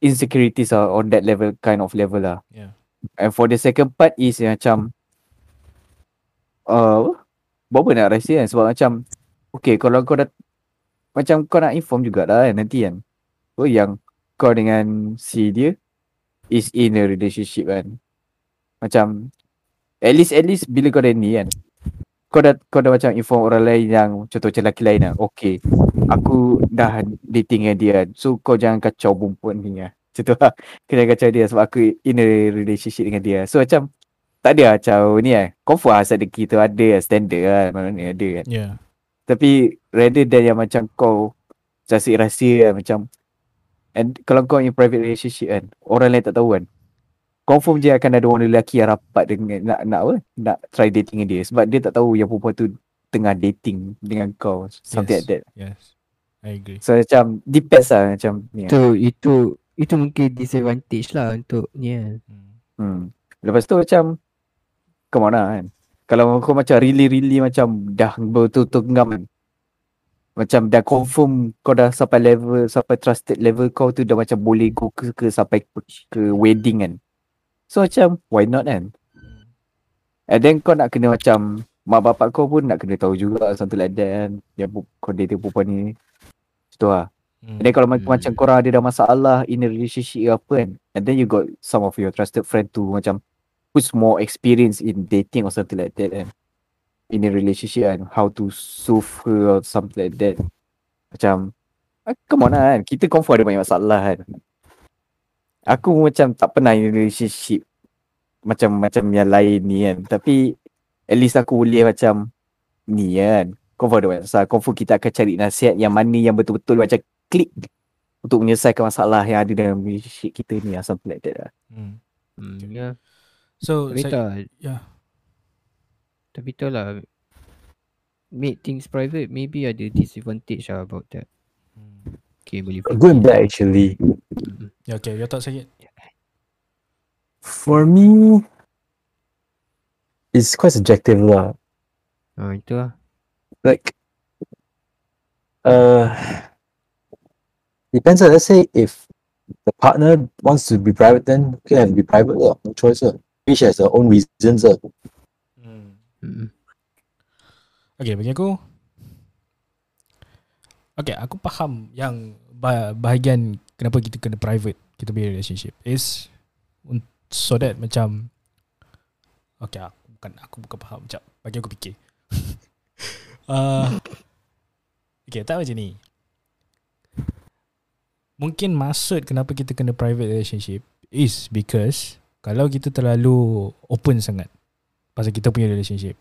insecurities 0.00 0.72
are 0.72 0.88
on 0.88 1.12
that 1.12 1.22
level 1.22 1.54
kind 1.60 1.84
of 1.84 1.92
level 1.92 2.24
lah. 2.24 2.40
Yeah. 2.50 2.72
And 3.20 3.30
for 3.30 3.46
the 3.46 3.60
second 3.60 3.94
part 3.94 4.16
is 4.16 4.40
yang 4.40 4.56
macam 4.56 4.92
uh, 6.66 7.14
buat 7.70 7.82
apa 7.86 7.90
nak 7.94 8.10
rahsia 8.16 8.42
kan 8.42 8.48
sebab 8.48 8.64
macam 8.72 8.90
okay 9.54 9.78
kalau 9.78 10.02
kau 10.02 10.18
dah 10.18 10.28
macam 11.14 11.44
kau 11.46 11.60
nak 11.60 11.76
inform 11.76 12.02
jugalah 12.02 12.48
kan 12.48 12.56
nanti 12.56 12.88
kan. 12.88 13.04
Oh 13.60 13.68
yang 13.68 14.00
kau 14.40 14.56
dengan 14.56 15.14
si 15.20 15.52
dia 15.52 15.76
is 16.48 16.72
in 16.74 16.96
a 16.96 17.04
relationship 17.06 17.68
kan. 17.68 18.00
Macam 18.80 19.30
at 20.00 20.12
least 20.16 20.32
at 20.32 20.44
least 20.48 20.64
bila 20.66 20.88
kau 20.88 21.04
dah 21.04 21.12
ni 21.12 21.36
kan 21.36 21.48
kau 22.30 22.40
dah 22.46 22.54
kau 22.70 22.78
dah 22.78 22.94
macam 22.94 23.10
inform 23.10 23.42
orang 23.50 23.62
lain 23.66 23.86
yang 23.90 24.10
contoh 24.30 24.48
macam 24.54 24.62
lelaki 24.62 24.82
lain 24.86 25.00
lah. 25.02 25.14
Okay. 25.18 25.58
Aku 26.06 26.62
dah 26.70 27.02
dating 27.26 27.66
dengan 27.66 27.76
dia 27.76 27.90
kan. 28.02 28.08
So 28.14 28.38
kau 28.38 28.54
jangan 28.54 28.78
kacau 28.78 29.18
perempuan 29.18 29.58
ni 29.58 29.82
lah. 29.82 29.90
Macam 30.10 30.22
tu 30.26 30.34
lah. 30.38 30.52
Kau 30.86 30.94
jangan 30.94 31.08
kacau 31.14 31.28
dia 31.30 31.44
sebab 31.46 31.62
aku 31.66 31.78
in 32.06 32.18
a 32.22 32.26
relationship 32.54 33.06
dengan 33.06 33.22
dia. 33.22 33.38
So 33.50 33.58
macam 33.58 33.90
tak 34.42 34.52
ada 34.56 34.62
lah 34.62 34.74
macam 34.78 34.98
ni 35.22 35.30
lah. 35.34 35.46
Confirm 35.66 35.92
lah 35.98 36.02
sadar 36.06 36.30
kita 36.30 36.54
ada 36.58 36.86
lah 36.94 37.00
standard 37.02 37.42
lah. 37.42 37.66
Mana 37.74 37.88
ni 37.90 38.06
ada 38.06 38.28
kan. 38.42 38.46
yeah 38.46 38.70
Tapi 39.26 39.78
rather 39.90 40.22
than 40.26 40.42
yang 40.54 40.58
macam 40.58 40.86
kau 40.94 41.34
Rasik 41.90 42.22
rahsia 42.22 42.70
kan 42.70 42.72
macam 42.78 42.98
And 43.98 44.14
kalau 44.22 44.46
kau 44.46 44.62
in 44.62 44.70
private 44.70 45.02
relationship 45.02 45.50
kan 45.50 45.64
Orang 45.82 46.14
lain 46.14 46.22
tak 46.22 46.38
tahu 46.38 46.54
kan 46.54 46.70
Confirm 47.50 47.82
je 47.82 47.90
akan 47.90 48.10
ada 48.14 48.26
orang 48.30 48.46
lelaki 48.46 48.78
yang 48.78 48.94
rapat 48.94 49.26
dengan 49.26 49.58
nak, 49.74 49.80
nak 49.82 50.00
apa? 50.06 50.14
Nak 50.38 50.56
try 50.70 50.86
dating 50.86 51.18
dengan 51.18 51.28
dia. 51.34 51.42
Sebab 51.42 51.66
dia 51.66 51.82
tak 51.82 51.98
tahu 51.98 52.14
yang 52.14 52.30
perempuan 52.30 52.54
tu 52.54 52.66
Tengah 53.10 53.34
dating 53.34 53.98
dengan 53.98 54.30
kau. 54.38 54.70
Something 54.70 55.18
Yes. 55.18 55.26
like 55.26 55.30
that. 55.34 55.42
yes. 55.58 55.82
I 56.46 56.62
agree. 56.62 56.78
So 56.78 56.94
macam 56.94 57.42
Depends 57.42 57.90
lah 57.90 58.14
macam 58.14 58.32
ni 58.54 58.64
kan. 58.64 58.70
itu 58.70 58.82
itu 58.96 59.32
itu 59.74 59.94
mungkin 59.98 60.26
disadvantage 60.30 61.10
lah 61.10 61.34
untuk 61.34 61.66
ni 61.74 61.98
kan 61.98 62.22
hmm. 62.22 62.50
hmm. 62.78 63.00
Lepas 63.42 63.66
tu 63.66 63.74
macam 63.74 64.02
Come 65.10 65.26
on 65.26 65.34
lah 65.34 65.44
kan? 65.58 65.66
Kalau 66.06 66.38
kau 66.38 66.54
macam 66.54 66.78
really-really 66.78 67.42
macam 67.42 67.82
Dah 67.98 68.14
betul-betul 68.14 68.94
ngam 68.94 69.08
kan? 69.10 69.22
Macam 70.38 70.60
dah 70.70 70.82
confirm 70.86 71.50
Kau 71.66 71.74
dah 71.74 71.90
sampai 71.90 72.22
level 72.22 72.70
Sampai 72.70 72.94
trusted 72.94 73.42
level 73.42 73.74
kau 73.74 73.90
tu 73.90 74.06
Dah 74.06 74.14
macam 74.14 74.38
boleh 74.38 74.70
go 74.70 74.94
ke, 74.94 75.10
ke 75.10 75.34
Sampai 75.34 75.66
ke, 75.66 75.82
ke 76.14 76.22
wedding 76.30 76.86
kan 76.86 76.94
So 77.70 77.86
macam 77.86 78.18
Why 78.26 78.50
not 78.50 78.66
kan? 78.66 78.90
And 80.26 80.40
then 80.42 80.58
kau 80.58 80.74
nak 80.74 80.90
kena 80.90 81.14
macam 81.14 81.62
Mak 81.86 82.02
bapak 82.02 82.34
kau 82.34 82.50
pun 82.50 82.66
nak 82.66 82.82
kena 82.82 82.98
tahu 82.98 83.14
juga 83.14 83.54
Something 83.54 83.78
like 83.78 83.94
that 83.94 84.10
kan? 84.10 84.30
Yang 84.58 84.82
kau 84.98 85.14
dating 85.14 85.38
perempuan 85.38 85.66
ni 85.70 85.86
Itu 86.74 86.90
lah. 86.90 87.06
Hmm. 87.46 87.62
And 87.62 87.64
then 87.64 87.72
kalau 87.72 87.86
Hmm. 87.86 88.02
hmm. 88.02 88.10
macam 88.10 88.30
korang 88.34 88.58
ada 88.58 88.68
dah 88.74 88.82
masalah 88.82 89.38
In 89.46 89.62
a 89.62 89.70
relationship 89.70 90.18
ke 90.18 90.30
apa 90.34 90.52
kan? 90.66 90.70
And 90.98 91.02
then 91.06 91.14
you 91.14 91.30
got 91.30 91.46
some 91.62 91.86
of 91.86 91.94
your 91.94 92.10
trusted 92.10 92.42
friend 92.42 92.66
tu 92.74 92.90
Macam 92.90 93.22
Who's 93.70 93.94
more 93.94 94.18
experience 94.18 94.82
in 94.82 95.06
dating 95.06 95.46
or 95.46 95.54
something 95.54 95.78
like 95.78 95.94
that 95.94 96.10
kan? 96.10 96.26
In 97.06 97.22
a 97.22 97.30
relationship 97.30 97.86
kan? 97.86 98.10
How 98.10 98.34
to 98.34 98.50
soothe 98.50 99.06
her 99.22 99.38
or 99.46 99.58
something 99.62 100.10
like 100.10 100.18
that. 100.18 100.42
Macam 101.14 101.54
ah, 102.02 102.18
Come 102.26 102.50
on 102.50 102.58
lah 102.58 102.74
kan? 102.74 102.80
Kita 102.82 103.06
confirm 103.06 103.38
ada 103.38 103.46
banyak 103.46 103.62
masalah 103.62 104.02
kan 104.02 104.26
Aku 105.66 105.92
macam 106.08 106.32
tak 106.32 106.48
pernah 106.56 106.72
in 106.72 106.88
relationship 106.88 107.64
Macam 108.40 108.80
macam 108.80 109.04
yang 109.12 109.28
lain 109.28 109.60
ni 109.64 109.84
kan. 109.84 109.96
Tapi 110.06 110.56
At 111.10 111.16
least 111.18 111.36
aku 111.36 111.64
boleh 111.64 111.84
macam 111.84 112.32
Ni 112.88 113.20
kan. 113.20 113.54
Confirm 113.76 113.98
ada 114.00 114.08
banyak 114.08 114.24
masalah. 114.24 114.46
Confirm 114.48 114.74
kita 114.76 114.92
akan 114.96 115.10
cari 115.12 115.34
nasihat 115.36 115.74
Yang 115.76 115.92
mana 115.92 116.18
yang 116.18 116.36
betul-betul 116.36 116.76
macam 116.80 116.98
Klik 117.28 117.50
Untuk 118.24 118.40
menyelesaikan 118.40 118.88
masalah 118.88 119.22
Yang 119.24 119.40
ada 119.44 119.52
dalam 119.56 119.78
relationship 119.84 120.32
kita 120.32 120.60
ni 120.64 120.76
lah 120.76 120.84
Something 120.84 121.10
like 121.12 121.22
that 121.24 121.36
lah. 121.36 121.50
Hmm. 121.68 122.00
hmm, 122.40 122.58
ya. 122.72 122.88
So 123.60 123.92
tapi 123.92 124.00
saya, 124.00 124.12
tak. 124.12 124.28
yeah. 124.56 124.80
tapi 126.32 126.56
tu 126.56 126.72
lah 126.72 126.96
make 128.32 128.62
things 128.62 128.86
private 128.86 129.28
maybe 129.28 129.66
ada 129.66 129.84
disadvantage 129.90 130.70
lah 130.70 130.86
about 130.86 131.04
that. 131.12 131.26
Okay 132.50 132.66
boleh 132.66 132.82
Good 132.82 133.14
and 133.14 133.22
bad 133.22 133.46
actually. 133.46 133.94
yeah, 134.90 134.98
okay 134.98 135.14
your 135.14 135.30
thoughts 135.30 135.46
Syed 135.46 135.70
For 137.40 137.86
me, 137.86 138.42
it's 140.34 140.58
quite 140.58 140.74
subjective 140.74 141.22
lah. 141.22 141.54
ah 142.34 142.50
itu 142.52 142.74
lah 142.74 142.92
Like, 143.64 143.92
uh, 145.64 146.10
depends. 147.94 148.20
lah. 148.20 148.34
Let's 148.34 148.44
say 148.50 148.68
if 148.76 149.06
the 149.64 149.72
partner 149.80 150.28
wants 150.44 150.66
to 150.68 150.76
be 150.76 150.92
private, 150.92 151.24
then 151.24 151.56
can 151.64 151.76
have 151.80 151.90
to 151.92 151.96
be 151.96 152.04
private 152.04 152.36
lah. 152.36 152.56
No 152.66 152.72
choice 152.76 153.00
lah. 153.00 153.16
Each 153.48 153.64
has 153.64 153.80
their 153.80 153.88
own 153.94 154.08
reasons 154.10 154.64
lah. 154.68 154.76
hmm. 155.60 155.96
hmm. 156.20 156.48
Okay, 158.00 158.16
bagi 158.16 158.32
aku 158.32 158.69
Okay, 161.00 161.16
aku 161.16 161.40
faham 161.40 161.88
yang 161.96 162.36
bah- 162.52 162.92
bahagian 162.92 163.56
kenapa 163.80 164.04
kita 164.04 164.20
kena 164.20 164.36
private 164.36 164.76
kita 165.00 165.16
punya 165.16 165.32
relationship 165.32 165.72
is 165.88 166.28
so 167.32 167.56
that 167.56 167.78
macam 167.80 168.28
Okay, 169.60 169.76
aku 169.76 170.16
bukan 170.16 170.32
aku 170.40 170.56
bukan 170.64 170.78
faham 170.80 171.00
macam 171.04 171.20
bagi 171.44 171.56
aku 171.60 171.68
fikir. 171.76 171.92
uh, 173.44 173.92
okay, 175.28 175.44
tak 175.44 175.60
macam 175.60 175.76
ni. 175.76 176.00
Mungkin 178.40 178.72
maksud 178.72 179.28
kenapa 179.28 179.52
kita 179.52 179.76
kena 179.76 179.92
private 179.92 180.32
relationship 180.32 180.80
is 181.12 181.44
because 181.52 182.16
kalau 182.40 182.72
kita 182.72 182.88
terlalu 182.88 183.68
open 183.92 184.16
sangat 184.24 184.48
pasal 185.12 185.28
kita 185.28 185.52
punya 185.52 185.68
relationship 185.68 186.16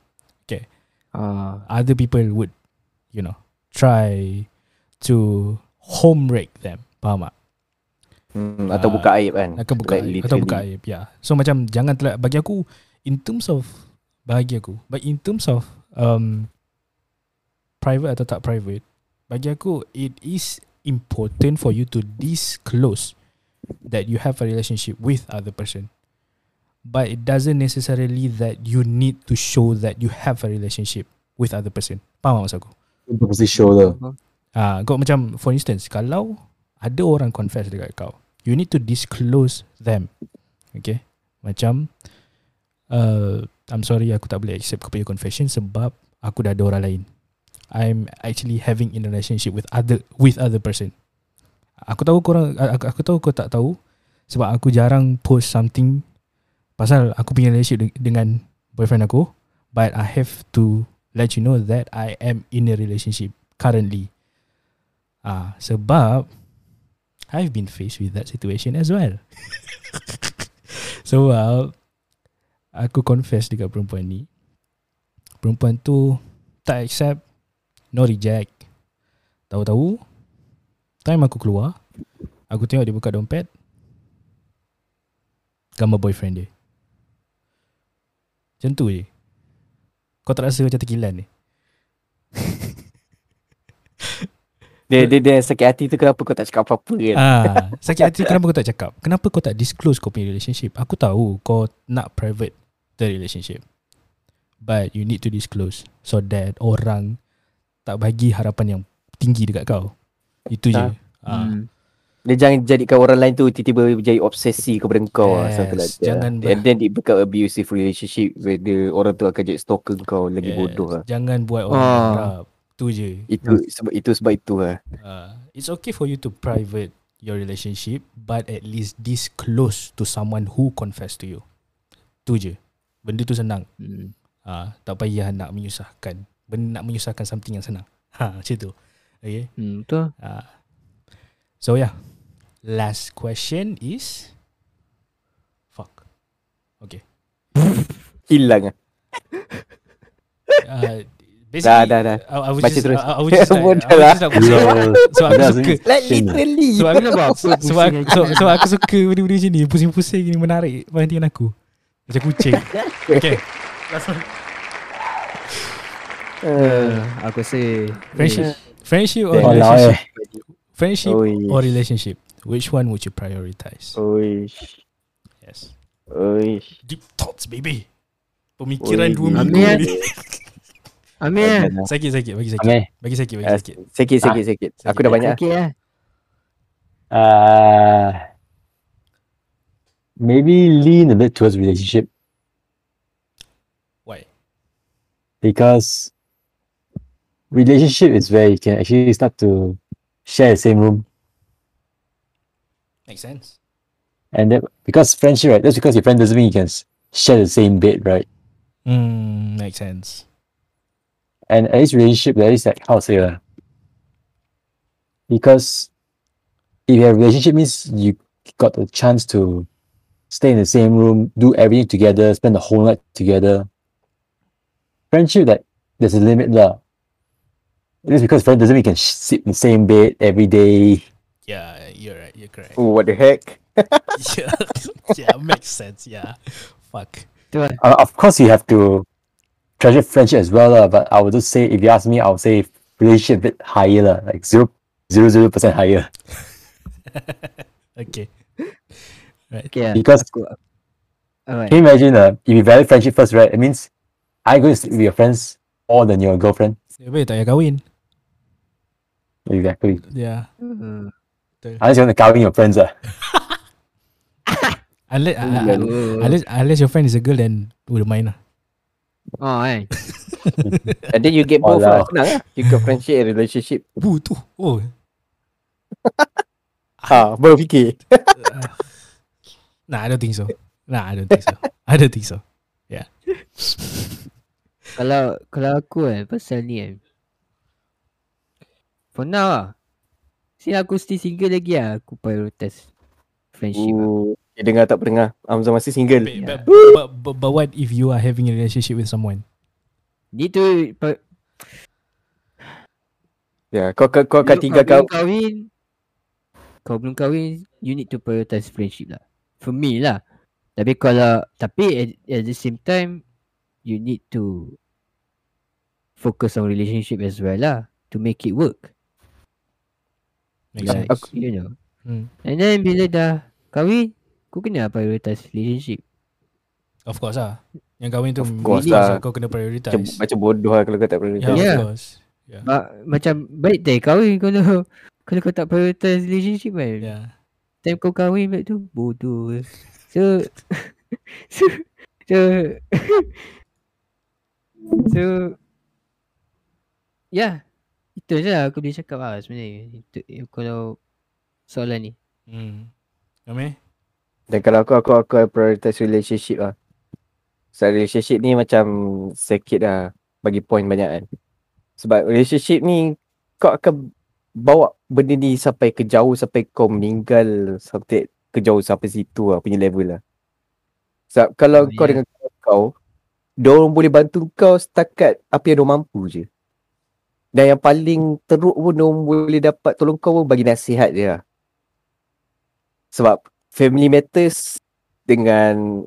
ah 1.13 1.65
other 1.65 1.97
people 1.97 2.21
would 2.29 2.53
you 3.09 3.21
know 3.25 3.33
try 3.73 4.45
to 5.05 5.57
home 5.79 6.27
wreck 6.27 6.51
them. 6.61 6.83
Faham 6.99 7.27
tak? 7.27 7.35
Hmm, 8.29 8.69
atau 8.69 8.87
Ah, 8.87 8.93
buka 8.93 9.09
aib 9.17 9.33
kan. 9.33 9.51
Akan 9.57 9.75
buka 9.79 9.93
Like, 9.97 10.05
aib 10.05 10.21
Atau 10.21 10.37
buka 10.37 10.57
literally. 10.61 10.77
aib 10.77 10.81
Ya 10.85 10.99
So 11.17 11.33
macam 11.33 11.65
Jangan 11.65 11.97
telah 11.97 12.13
Bagi 12.13 12.37
aku 12.37 12.61
In 13.01 13.17
terms 13.17 13.49
of 13.49 13.65
Bagi 14.21 14.61
aku 14.61 14.77
But 14.85 15.01
in 15.01 15.17
terms 15.17 15.49
of 15.49 15.65
um, 15.97 16.45
Private 17.81 18.13
atau 18.13 18.25
tak 18.29 18.45
private 18.45 18.85
Bagi 19.25 19.49
aku 19.49 19.81
It 19.97 20.13
is 20.21 20.61
important 20.85 21.57
For 21.57 21.73
you 21.73 21.89
to 21.89 22.05
disclose 22.05 23.17
That 23.81 24.05
you 24.05 24.21
have 24.21 24.37
a 24.37 24.45
relationship 24.45 25.01
With 25.01 25.25
other 25.25 25.49
person 25.49 25.89
But 26.85 27.09
it 27.09 27.25
doesn't 27.25 27.57
necessarily 27.57 28.29
That 28.29 28.61
you 28.61 28.85
need 28.85 29.25
to 29.25 29.33
show 29.33 29.73
That 29.73 30.05
you 30.05 30.13
have 30.13 30.45
a 30.45 30.49
relationship 30.53 31.09
With 31.33 31.49
other 31.49 31.73
person 31.73 31.97
Faham 32.21 32.45
tak 32.45 32.45
maksud 32.45 32.57
aku 32.61 32.69
Itu 33.09 33.25
mesti 33.25 33.47
show 33.49 33.73
lah. 33.73 33.97
Ah, 34.57 34.81
kau 34.81 34.97
macam 34.97 35.37
for 35.37 35.53
instance 35.53 35.85
kalau 35.85 36.33
ada 36.81 37.01
orang 37.05 37.29
confess 37.29 37.69
dekat 37.69 37.93
kau, 37.93 38.17
you 38.47 38.57
need 38.57 38.71
to 38.73 38.81
disclose 38.81 39.61
them. 39.77 40.09
Okay? 40.73 41.05
Macam 41.45 41.91
uh, 42.89 43.45
I'm 43.69 43.85
sorry 43.85 44.09
aku 44.09 44.25
tak 44.25 44.41
boleh 44.41 44.57
accept 44.57 44.81
kau 44.81 44.89
punya 44.89 45.05
confession 45.05 45.45
sebab 45.45 45.93
aku 46.25 46.45
dah 46.45 46.57
ada 46.57 46.63
orang 46.65 46.81
lain. 46.81 47.01
I'm 47.69 48.09
actually 48.25 48.57
having 48.57 48.97
in 48.97 49.05
a 49.05 49.09
relationship 49.13 49.53
with 49.53 49.69
other 49.69 50.01
with 50.17 50.41
other 50.41 50.57
person. 50.57 50.89
Aku 51.85 52.01
tahu 52.01 52.19
korang 52.25 52.57
aku, 52.57 52.85
aku 52.89 53.01
tahu 53.05 53.17
kau 53.21 53.33
tak 53.33 53.53
tahu 53.53 53.77
sebab 54.25 54.49
aku 54.49 54.73
jarang 54.73 55.21
post 55.21 55.53
something 55.53 56.01
pasal 56.73 57.13
aku 57.17 57.37
punya 57.37 57.53
relationship 57.53 57.93
de- 57.93 57.97
dengan 57.97 58.41
boyfriend 58.73 59.05
aku 59.05 59.29
but 59.69 59.93
I 59.93 60.05
have 60.05 60.41
to 60.57 60.89
let 61.13 61.37
you 61.37 61.41
know 61.45 61.61
that 61.61 61.89
I 61.93 62.17
am 62.17 62.45
in 62.49 62.69
a 62.69 62.75
relationship 62.77 63.33
currently. 63.61 64.09
Ah, 65.19 65.55
sebab 65.59 66.25
I've 67.29 67.53
been 67.53 67.67
faced 67.67 67.99
with 67.99 68.15
that 68.15 68.31
situation 68.31 68.73
as 68.73 68.89
well. 68.89 69.19
so 71.09 71.29
uh, 71.29 71.69
aku 72.73 73.03
confess 73.03 73.51
dekat 73.51 73.69
perempuan 73.69 74.07
ni. 74.07 74.25
Perempuan 75.39 75.77
tu 75.79 76.17
tak 76.63 76.87
accept, 76.87 77.21
no 77.93 78.03
reject. 78.07 78.51
Tahu-tahu 79.51 79.99
time 81.03 81.21
aku 81.25 81.37
keluar, 81.41 81.77
aku 82.49 82.65
tengok 82.65 82.85
dia 82.85 82.95
buka 82.95 83.13
dompet 83.13 83.47
gambar 85.79 85.99
boyfriend 85.99 86.43
dia. 86.43 86.47
Macam 88.59 88.75
tu 88.75 88.91
je. 88.91 89.07
Kau 90.27 90.35
tak 90.35 90.51
rasa 90.51 90.67
macam 90.67 90.75
terkilan 90.83 91.23
ni? 91.23 91.25
Dia, 94.89 95.05
dia, 95.05 95.19
dia 95.21 95.37
sakit 95.37 95.65
hati 95.65 95.83
tu 95.85 95.95
kenapa 95.95 96.17
kau 96.17 96.33
tak 96.33 96.49
cakap 96.49 96.65
apa-apa 96.65 96.93
kan? 96.97 97.15
Ah, 97.15 97.43
sakit 97.77 98.03
hati 98.03 98.19
kenapa 98.25 98.43
kau 98.43 98.57
tak 98.57 98.67
cakap? 98.67 98.91
Kenapa 98.99 99.25
kau 99.29 99.37
tak 99.39 99.53
disclose 99.53 100.01
kau 100.01 100.09
punya 100.09 100.25
relationship? 100.27 100.73
Aku 100.75 100.97
tahu 100.97 101.37
kau 101.39 101.69
nak 101.85 102.17
private 102.17 102.57
the 102.97 103.05
relationship. 103.05 103.61
But 104.57 104.91
you 104.91 105.05
need 105.05 105.21
to 105.21 105.29
disclose 105.29 105.85
so 106.01 106.17
that 106.19 106.57
orang 106.57 107.21
tak 107.85 108.01
bagi 108.01 108.33
harapan 108.33 108.65
yang 108.67 108.81
tinggi 109.15 109.45
dekat 109.45 109.69
kau. 109.69 109.93
Itu 110.49 110.73
je. 110.73 110.81
Ah. 110.81 110.91
Ah. 111.21 111.45
Hmm. 111.45 111.69
Dia 112.19 112.35
jangan 112.35 112.67
jadikan 112.67 112.97
orang 112.97 113.15
lain 113.17 113.33
tu 113.33 113.47
tiba-tiba 113.47 113.95
jadi 113.95 114.19
obsesi 114.19 114.75
kepada 114.75 114.99
kau 115.07 115.39
Yes, 115.39 115.55
lah. 115.55 115.87
jangan 116.03 116.41
ber- 116.41 116.49
And 116.49 116.59
then 116.61 116.81
it 116.81 116.91
become 116.91 117.15
abusive 117.15 117.69
relationship 117.69 118.35
where 118.35 118.57
the 118.57 118.89
orang 118.89 119.15
tu 119.15 119.23
akan 119.23 119.39
jadi 119.39 119.55
stalker 119.55 119.95
kau 120.01 120.27
lagi 120.27 120.49
Yes. 120.49 120.57
bodoh 120.57 120.89
lah. 120.91 121.03
Jangan 121.05 121.45
buat 121.45 121.63
orang 121.63 121.77
Ah. 121.79 122.09
harap. 122.11 122.45
Tu 122.79 122.95
je. 122.95 123.09
Itu 123.27 123.59
sebab 123.67 123.91
itu 123.91 124.09
sebab 124.15 124.31
itu 124.31 124.55
lah. 124.55 124.79
Uh, 125.03 125.35
it's 125.51 125.67
okay 125.67 125.91
for 125.91 126.07
you 126.07 126.15
to 126.15 126.31
private 126.31 126.95
your 127.19 127.35
relationship 127.35 127.99
but 128.15 128.47
at 128.47 128.63
least 128.63 128.95
disclose 128.95 129.91
to 129.99 130.07
someone 130.07 130.47
who 130.55 130.71
confess 130.79 131.19
to 131.19 131.27
you. 131.27 131.43
Tu 132.23 132.39
je. 132.39 132.53
Benda 133.03 133.27
tu 133.27 133.35
senang. 133.35 133.67
Hmm. 133.75 134.15
Ah, 134.47 134.79
tak 134.87 135.03
payah 135.03 135.35
nak 135.35 135.51
menyusahkan. 135.51 136.23
Benda 136.47 136.79
nak 136.79 136.87
menyusahkan 136.87 137.27
something 137.27 137.59
yang 137.59 137.65
senang. 137.67 137.83
Ha, 138.19 138.41
macam 138.41 138.55
tu. 138.57 138.71
Okay. 139.21 139.51
Hmm, 139.53 139.85
betul. 139.85 140.15
Ah. 140.17 140.47
So 141.59 141.75
yeah. 141.75 141.93
Last 142.63 143.15
question 143.15 143.75
is 143.79 144.35
fuck. 145.71 146.07
Okay. 146.83 147.03
Hilang 148.31 148.71
lah. 148.71 148.75
Uh, 150.67 151.03
Dah, 151.07 151.18
basically, 151.49 151.89
dah, 151.89 151.99
dah. 152.05 152.17
I, 152.29 152.35
I 152.39 152.51
was 152.53 152.61
Baca 152.61 152.73
just, 152.73 152.85
terus. 152.85 152.99
I, 153.01 153.11
I 153.17 153.21
was 153.21 153.31
just 153.33 153.51
like, 153.53 153.61
I 153.61 153.65
was 153.65 153.81
lah. 153.89 154.13
just 154.13 154.21
like, 154.21 154.33
so 155.17 155.21
aku 155.25 155.37
Dah, 155.37 155.49
suka 155.51 155.73
Like 155.83 156.03
literally. 156.07 156.71
So 156.77 156.83
aku 156.85 156.99
Nak 157.01 157.13
buat 157.13 157.29
pusing 157.33 157.75
lagi? 157.75 157.99
so, 158.13 158.19
so 158.37 158.43
aku 158.45 158.65
suka 158.69 158.97
benda-benda 159.09 159.35
macam 159.35 159.49
ni 159.51 159.61
Pusing-pusing 159.65 160.23
ni 160.25 160.37
menarik 160.37 160.75
perhatian 160.87 161.25
aku 161.25 161.49
Macam 162.05 162.21
kucing 162.29 162.53
Okay 163.17 163.35
Last 163.89 164.07
one 164.07 164.21
Uh, 166.39 167.03
aku 167.19 167.43
rasa 167.43 167.59
Friendship 168.15 168.55
Friendship 168.79 169.27
or 169.27 169.35
Yeah. 169.35 169.51
Relationship 169.51 169.91
eh. 169.91 169.99
Friendship 170.71 171.11
Oi. 171.11 171.31
or 171.51 171.59
relationship 171.59 172.15
Which 172.47 172.71
one 172.71 172.87
would 172.89 173.03
you 173.03 173.11
prioritize 173.11 173.99
Oi. 173.99 174.47
Yes 175.43 175.75
Oi. 176.07 176.63
Deep 176.87 177.03
thoughts 177.19 177.43
baby 177.43 177.91
Pemikiran 178.55 179.11
Oi. 179.11 179.15
dua 179.19 179.29
minggu 179.35 179.51
Amir. 179.59 179.79
Ni 181.19 181.27
Amir. 181.27 181.67
Sakit-sakit 181.83 182.33
Bagi 182.35 182.49
sakit 182.55 182.63
Amir. 182.63 182.83
Bagi 183.03 183.15
sakit 183.19 183.35
Bagi 183.35 183.47
Ah, 183.47 183.57
sakit 183.59 183.75
Sikit 183.91 184.17
sikit 184.23 184.43
sikit. 184.47 184.71
Aku 184.87 185.03
dah 185.03 185.11
banyak. 185.11 185.35
Okey 185.35 185.51
lah. 185.51 185.69
Uh, 187.09 188.13
maybe 190.19 190.69
lean 190.69 191.09
a 191.09 191.15
bit 191.17 191.33
towards 191.33 191.57
relationship 191.57 192.05
Why 194.05 194.29
because 195.41 196.11
relationship 197.49 198.11
is 198.13 198.29
where 198.29 198.49
you 198.49 198.59
can 198.61 198.77
actually 198.77 199.11
start 199.13 199.33
to 199.41 199.73
share 200.21 200.53
the 200.53 200.61
same 200.61 200.77
room 200.77 201.05
Makes 203.07 203.21
sense 203.25 203.57
and 204.31 204.51
that 204.51 204.61
because 204.85 205.15
friendship 205.17 205.49
right 205.49 205.63
that's 205.65 205.73
because 205.81 205.95
your 205.95 206.05
friend 206.05 206.19
doesn't 206.19 206.37
mean 206.37 206.53
you 206.53 206.61
can 206.61 206.69
share 207.09 207.41
the 207.41 207.49
same 207.49 207.81
bed 207.81 208.05
right 208.05 208.29
Hmm 208.85 209.57
Makes 209.57 209.81
sense 209.81 210.28
and 211.49 211.67
at 211.67 211.75
least 211.75 211.93
relationship 211.93 212.35
that 212.35 212.53
is 212.53 212.65
like 212.65 212.85
how 212.87 212.95
to 212.95 213.01
say 213.01 213.17
uh, 213.17 213.37
because 215.27 215.89
if 216.87 216.95
you 216.95 217.03
have 217.03 217.15
a 217.15 217.19
relationship 217.19 217.55
means 217.55 217.89
you 217.93 218.17
got 218.57 218.73
the 218.73 218.85
chance 218.87 219.25
to 219.25 219.65
stay 220.29 220.51
in 220.51 220.57
the 220.57 220.65
same 220.65 220.95
room 220.95 221.31
do 221.37 221.53
everything 221.55 221.87
together 221.87 222.33
spend 222.33 222.55
the 222.55 222.59
whole 222.59 222.85
night 222.85 223.01
together. 223.13 223.67
Friendship 225.09 225.47
that 225.47 225.65
there's 225.97 226.13
a 226.13 226.19
limit 226.19 226.51
lah. 226.51 226.77
It 228.05 228.13
is 228.13 228.21
because 228.21 228.43
friend 228.43 228.59
doesn't 228.59 228.73
mean 228.73 228.85
you 228.85 228.91
can 228.93 228.95
sh- 228.95 229.17
sit 229.17 229.41
in 229.41 229.51
the 229.51 229.57
same 229.57 229.85
bed 229.85 230.15
every 230.19 230.47
day. 230.47 231.03
Yeah 231.45 231.89
You're 231.93 232.17
right 232.17 232.35
You're 232.35 232.47
correct. 232.49 232.73
Oh, 232.77 232.93
what 232.93 233.05
the 233.05 233.15
heck? 233.15 233.59
Yeah 234.37 234.53
Yeah 235.17 235.37
makes 235.41 235.67
sense 235.67 236.05
Yeah. 236.05 236.35
Fuck. 236.93 237.25
Uh, 237.53 237.69
of 237.97 238.13
course 238.13 238.39
you 238.39 238.49
have 238.49 238.65
to 238.67 239.05
treasure 239.79 240.03
friendship 240.03 240.39
as 240.39 240.51
well 240.51 240.71
lah, 240.71 240.87
but 240.87 241.07
I 241.11 241.23
would 241.23 241.33
just 241.33 241.49
say 241.49 241.65
if 241.65 241.81
you 241.81 241.89
ask 241.89 242.05
me 242.05 242.19
I 242.19 242.27
would 242.29 242.43
say 242.43 242.67
relationship 242.99 243.39
a 243.39 243.41
bit 243.49 243.55
higher 243.63 244.03
lah, 244.03 244.19
like 244.27 244.45
zero 244.45 244.69
zero 245.11 245.29
zero 245.31 245.49
percent 245.49 245.73
higher 245.73 246.07
Okay 248.03 248.27
Okey 249.49 249.81
lah. 249.81 249.93
because 249.95 250.21
Aku, 250.27 250.45
Alright. 251.49 251.73
Can 251.73 251.81
you 251.81 251.89
imagine 251.89 252.13
uh, 252.13 252.37
if 252.45 252.53
you 252.53 252.61
value 252.61 252.85
friendship 252.85 253.17
first, 253.17 253.33
right? 253.33 253.49
It 253.49 253.57
means 253.57 253.89
I 254.45 254.61
going 254.61 254.77
to 254.77 254.77
sleep 254.77 254.93
with 254.93 255.01
your 255.01 255.17
friends 255.17 255.57
more 255.89 256.05
than 256.05 256.21
your 256.21 256.37
girlfriend. 256.37 256.77
Tapi 256.93 257.25
tak 257.25 257.41
payah 257.41 257.47
kahwin 257.47 257.81
Exactly. 259.49 259.97
Yeah 260.13 260.51
Hmm. 260.61 261.09
Unless 261.59 261.97
you 261.99 262.03
want 262.07 262.15
to 262.15 262.19
kawin 262.19 262.39
your 262.39 262.55
friends, 262.55 262.79
uh. 262.79 262.87
Unless, 265.11 265.35
uh, 265.41 265.43
uh, 265.43 266.23
unless, 266.23 266.43
unless 266.47 266.79
your 266.79 266.87
friend 266.87 267.03
is 267.03 267.17
a 267.17 267.19
girl 267.19 267.35
Then 267.35 267.73
Boleh 267.83 268.07
main 268.07 268.31
lah 268.31 268.37
Oh 269.37 269.61
kan. 269.61 269.85
And 271.13 271.21
then 271.21 271.33
you 271.37 271.45
get 271.45 271.61
both 271.61 271.85
lah. 271.85 272.07
Senang 272.09 272.25
lah. 272.25 272.41
You 272.57 272.63
got 272.65 272.81
friendship 272.81 273.21
and 273.21 273.27
relationship. 273.37 273.85
Bu 273.93 274.17
tu 274.17 274.33
Oh 274.57 274.81
Ha, 277.09 277.37
baru 277.37 277.55
fikir. 277.59 277.99
Nah 279.89 280.05
I 280.05 280.07
don't 280.13 280.21
think 280.21 280.37
so 280.37 280.45
Nah 280.85 281.09
I 281.09 281.17
don't 281.17 281.25
think 281.25 281.41
so 281.41 281.57
I 281.89 281.97
don't 281.97 282.13
think 282.13 282.29
so 282.29 282.45
Kalau 284.97 285.37
kalau 285.53 285.71
aku 285.77 286.09
kan 286.09 286.25
pasal 286.25 286.65
ni 286.65 286.81
kan. 286.81 286.97
For 289.13 289.25
now 289.25 289.47
lah. 289.49 289.67
Si 290.57 290.73
aku 290.73 290.97
still 290.97 291.21
single 291.21 291.53
lagi 291.53 291.77
lah. 291.77 292.01
Aku 292.01 292.17
prioritize 292.17 292.89
friendship 293.53 293.93
lah. 293.95 294.33
Ooh, 294.59 294.61
dia 294.61 294.67
dengar 294.67 294.83
tak 294.85 294.99
dengar. 294.99 295.31
Hamzah 295.47 295.71
masih 295.71 295.95
single. 295.95 296.19
but, 296.43 296.67
but, 296.67 296.67
but, 296.67 297.07
but, 297.15 297.35
but 297.39 297.51
what 297.53 297.69
if 297.71 297.89
you 297.89 298.11
are 298.11 298.19
having 298.19 298.51
a 298.51 298.53
relationship 298.53 298.99
with 298.99 299.07
someone 299.07 299.47
Ni 300.29 300.45
tu 300.45 300.59
per- 300.93 301.23
Ya, 303.69 303.93
kau 303.93 304.09
kau, 304.09 304.25
kau 304.25 304.41
akan 304.41 304.57
You- 304.57 304.63
tinggal 304.65 304.83
kau 304.83 304.89
kau. 304.89 304.99
belum 304.99 305.13
kahwin 305.13 305.53
kau 306.81 306.95
belum 306.97 307.13
kahwin 307.13 307.49
you 307.79 307.93
need 307.93 308.09
to 308.09 308.17
prioritize 308.17 308.65
friendship 308.67 309.13
lah 309.13 309.21
for 309.61 309.69
me 309.69 310.01
lah 310.01 310.25
tapi 310.73 310.97
kalau 310.97 311.45
tapi 311.55 311.85
at, 311.95 312.09
at 312.25 312.41
the 312.43 312.55
same 312.57 312.81
time 312.81 313.21
you 313.85 314.01
need 314.01 314.25
to 314.27 314.73
focus 316.17 316.57
on 316.57 316.65
relationship 316.65 317.21
as 317.21 317.37
well 317.37 317.55
lah 317.55 317.85
to 318.09 318.17
make 318.17 318.41
it 318.43 318.57
work 318.57 318.89
Make 320.73 320.89
Ya, 320.89 321.05
sense. 321.05 321.29
you 321.31 321.53
know 321.53 321.69
Hmm. 322.01 322.25
and 322.41 322.57
then 322.57 322.81
bila 322.81 323.05
dah 323.05 323.31
kahwin 323.69 324.15
kau 324.49 324.59
kena 324.59 324.87
prioritize 324.87 325.47
relationship 325.49 325.99
Of 327.03 327.17
course 327.17 327.35
lah. 327.35 327.57
Yang 327.97 328.09
kahwin 328.11 328.31
tu 328.31 328.41
Of 328.41 328.49
course 328.59 328.85
lah. 328.85 329.17
kau 329.17 329.29
kena 329.29 329.45
Macam, 329.45 329.55
prioritize. 329.55 330.15
macam 330.15 330.35
bodoh 330.37 330.71
lah 330.71 330.81
kalau 330.83 330.95
kau 330.95 331.05
tak 331.05 331.15
Yeah, 331.15 331.23
prioritize. 331.23 331.57
Yeah. 331.57 331.71
of 331.71 331.79
course. 331.81 332.03
Yeah. 332.45 332.61
Ma- 332.63 332.89
macam 333.07 333.33
baik 333.49 333.77
deh 333.81 333.97
kahwin 333.97 334.35
kalau 334.37 334.83
kalau 335.25 335.39
kau 335.39 335.51
tak 335.51 335.65
prioritize 335.65 336.21
relationship 336.23 336.71
kan 336.71 336.99
Yeah. 336.99 337.23
time 337.79 337.97
kau 337.97 338.11
kahwin 338.11 338.47
pula 338.47 338.61
tu 338.61 338.75
bodoh 338.91 339.55
so 340.09 340.41
so 341.49 341.63
so 342.25 342.37
so 345.13 345.21
ya 347.29 347.61
itu 348.11 348.33
je 348.35 348.49
lah 348.49 348.67
aku 348.67 348.79
boleh 348.79 348.91
cakap 348.91 349.17
lah 349.17 349.37
sebenarnya 349.37 349.95
itu, 349.95 350.19
kalau 350.49 350.97
soalan 351.63 352.01
ni 352.01 352.11
Hmm. 352.43 352.89
Ame? 353.45 353.77
Dan 354.49 354.59
kalau 354.65 354.81
aku 354.81 354.97
aku 354.97 355.11
aku 355.13 355.45
prioritize 355.53 356.01
relationship 356.01 356.57
lah. 356.57 356.73
So 357.69 357.85
relationship 357.85 358.41
ni 358.41 358.57
macam 358.57 358.85
sikit 359.37 359.79
lah 359.85 359.99
bagi 360.41 360.59
point 360.65 360.89
banyak 360.89 361.09
kan. 361.09 361.23
Sebab 362.01 362.25
relationship 362.25 362.81
ni 362.81 363.13
kau 363.61 363.77
akan 363.77 364.09
bawa 364.57 364.89
benda 365.05 365.37
ni 365.37 365.53
sampai 365.53 365.93
ke 365.93 366.01
jauh 366.01 366.33
sampai 366.33 366.65
kau 366.65 366.89
meninggal 366.89 367.77
sampai 367.77 368.25
ke 368.49 368.59
jauh 368.59 368.81
sampai 368.81 369.05
situ 369.05 369.53
lah 369.53 369.61
punya 369.61 369.77
level 369.77 370.17
lah. 370.17 370.21
Sebab 371.29 371.53
kalau 371.53 371.85
Oh, 371.85 371.93
kau 371.93 372.09
ya. 372.09 372.17
dengan 372.17 372.25
kau, 372.57 372.83
diorang 373.53 373.93
boleh 373.93 374.09
bantu 374.09 374.49
kau 374.57 374.81
setakat 374.81 375.37
apa 375.53 375.65
yang 375.69 375.85
diorang 375.85 376.01
mampu 376.01 376.25
je. 376.25 376.43
Dan 377.53 377.77
yang 377.77 377.81
paling 377.81 378.41
teruk 378.49 378.73
pun 378.73 378.93
diorang 378.97 379.21
boleh 379.29 379.61
dapat 379.61 379.93
tolong 379.93 380.17
kau 380.17 380.41
pun 380.41 380.45
bagi 380.49 380.65
nasihat 380.65 381.13
je 381.13 381.37
lah. 381.37 381.41
Sebab 383.13 383.41
family 383.79 384.11
matters 384.11 384.75
dengan 385.23 386.03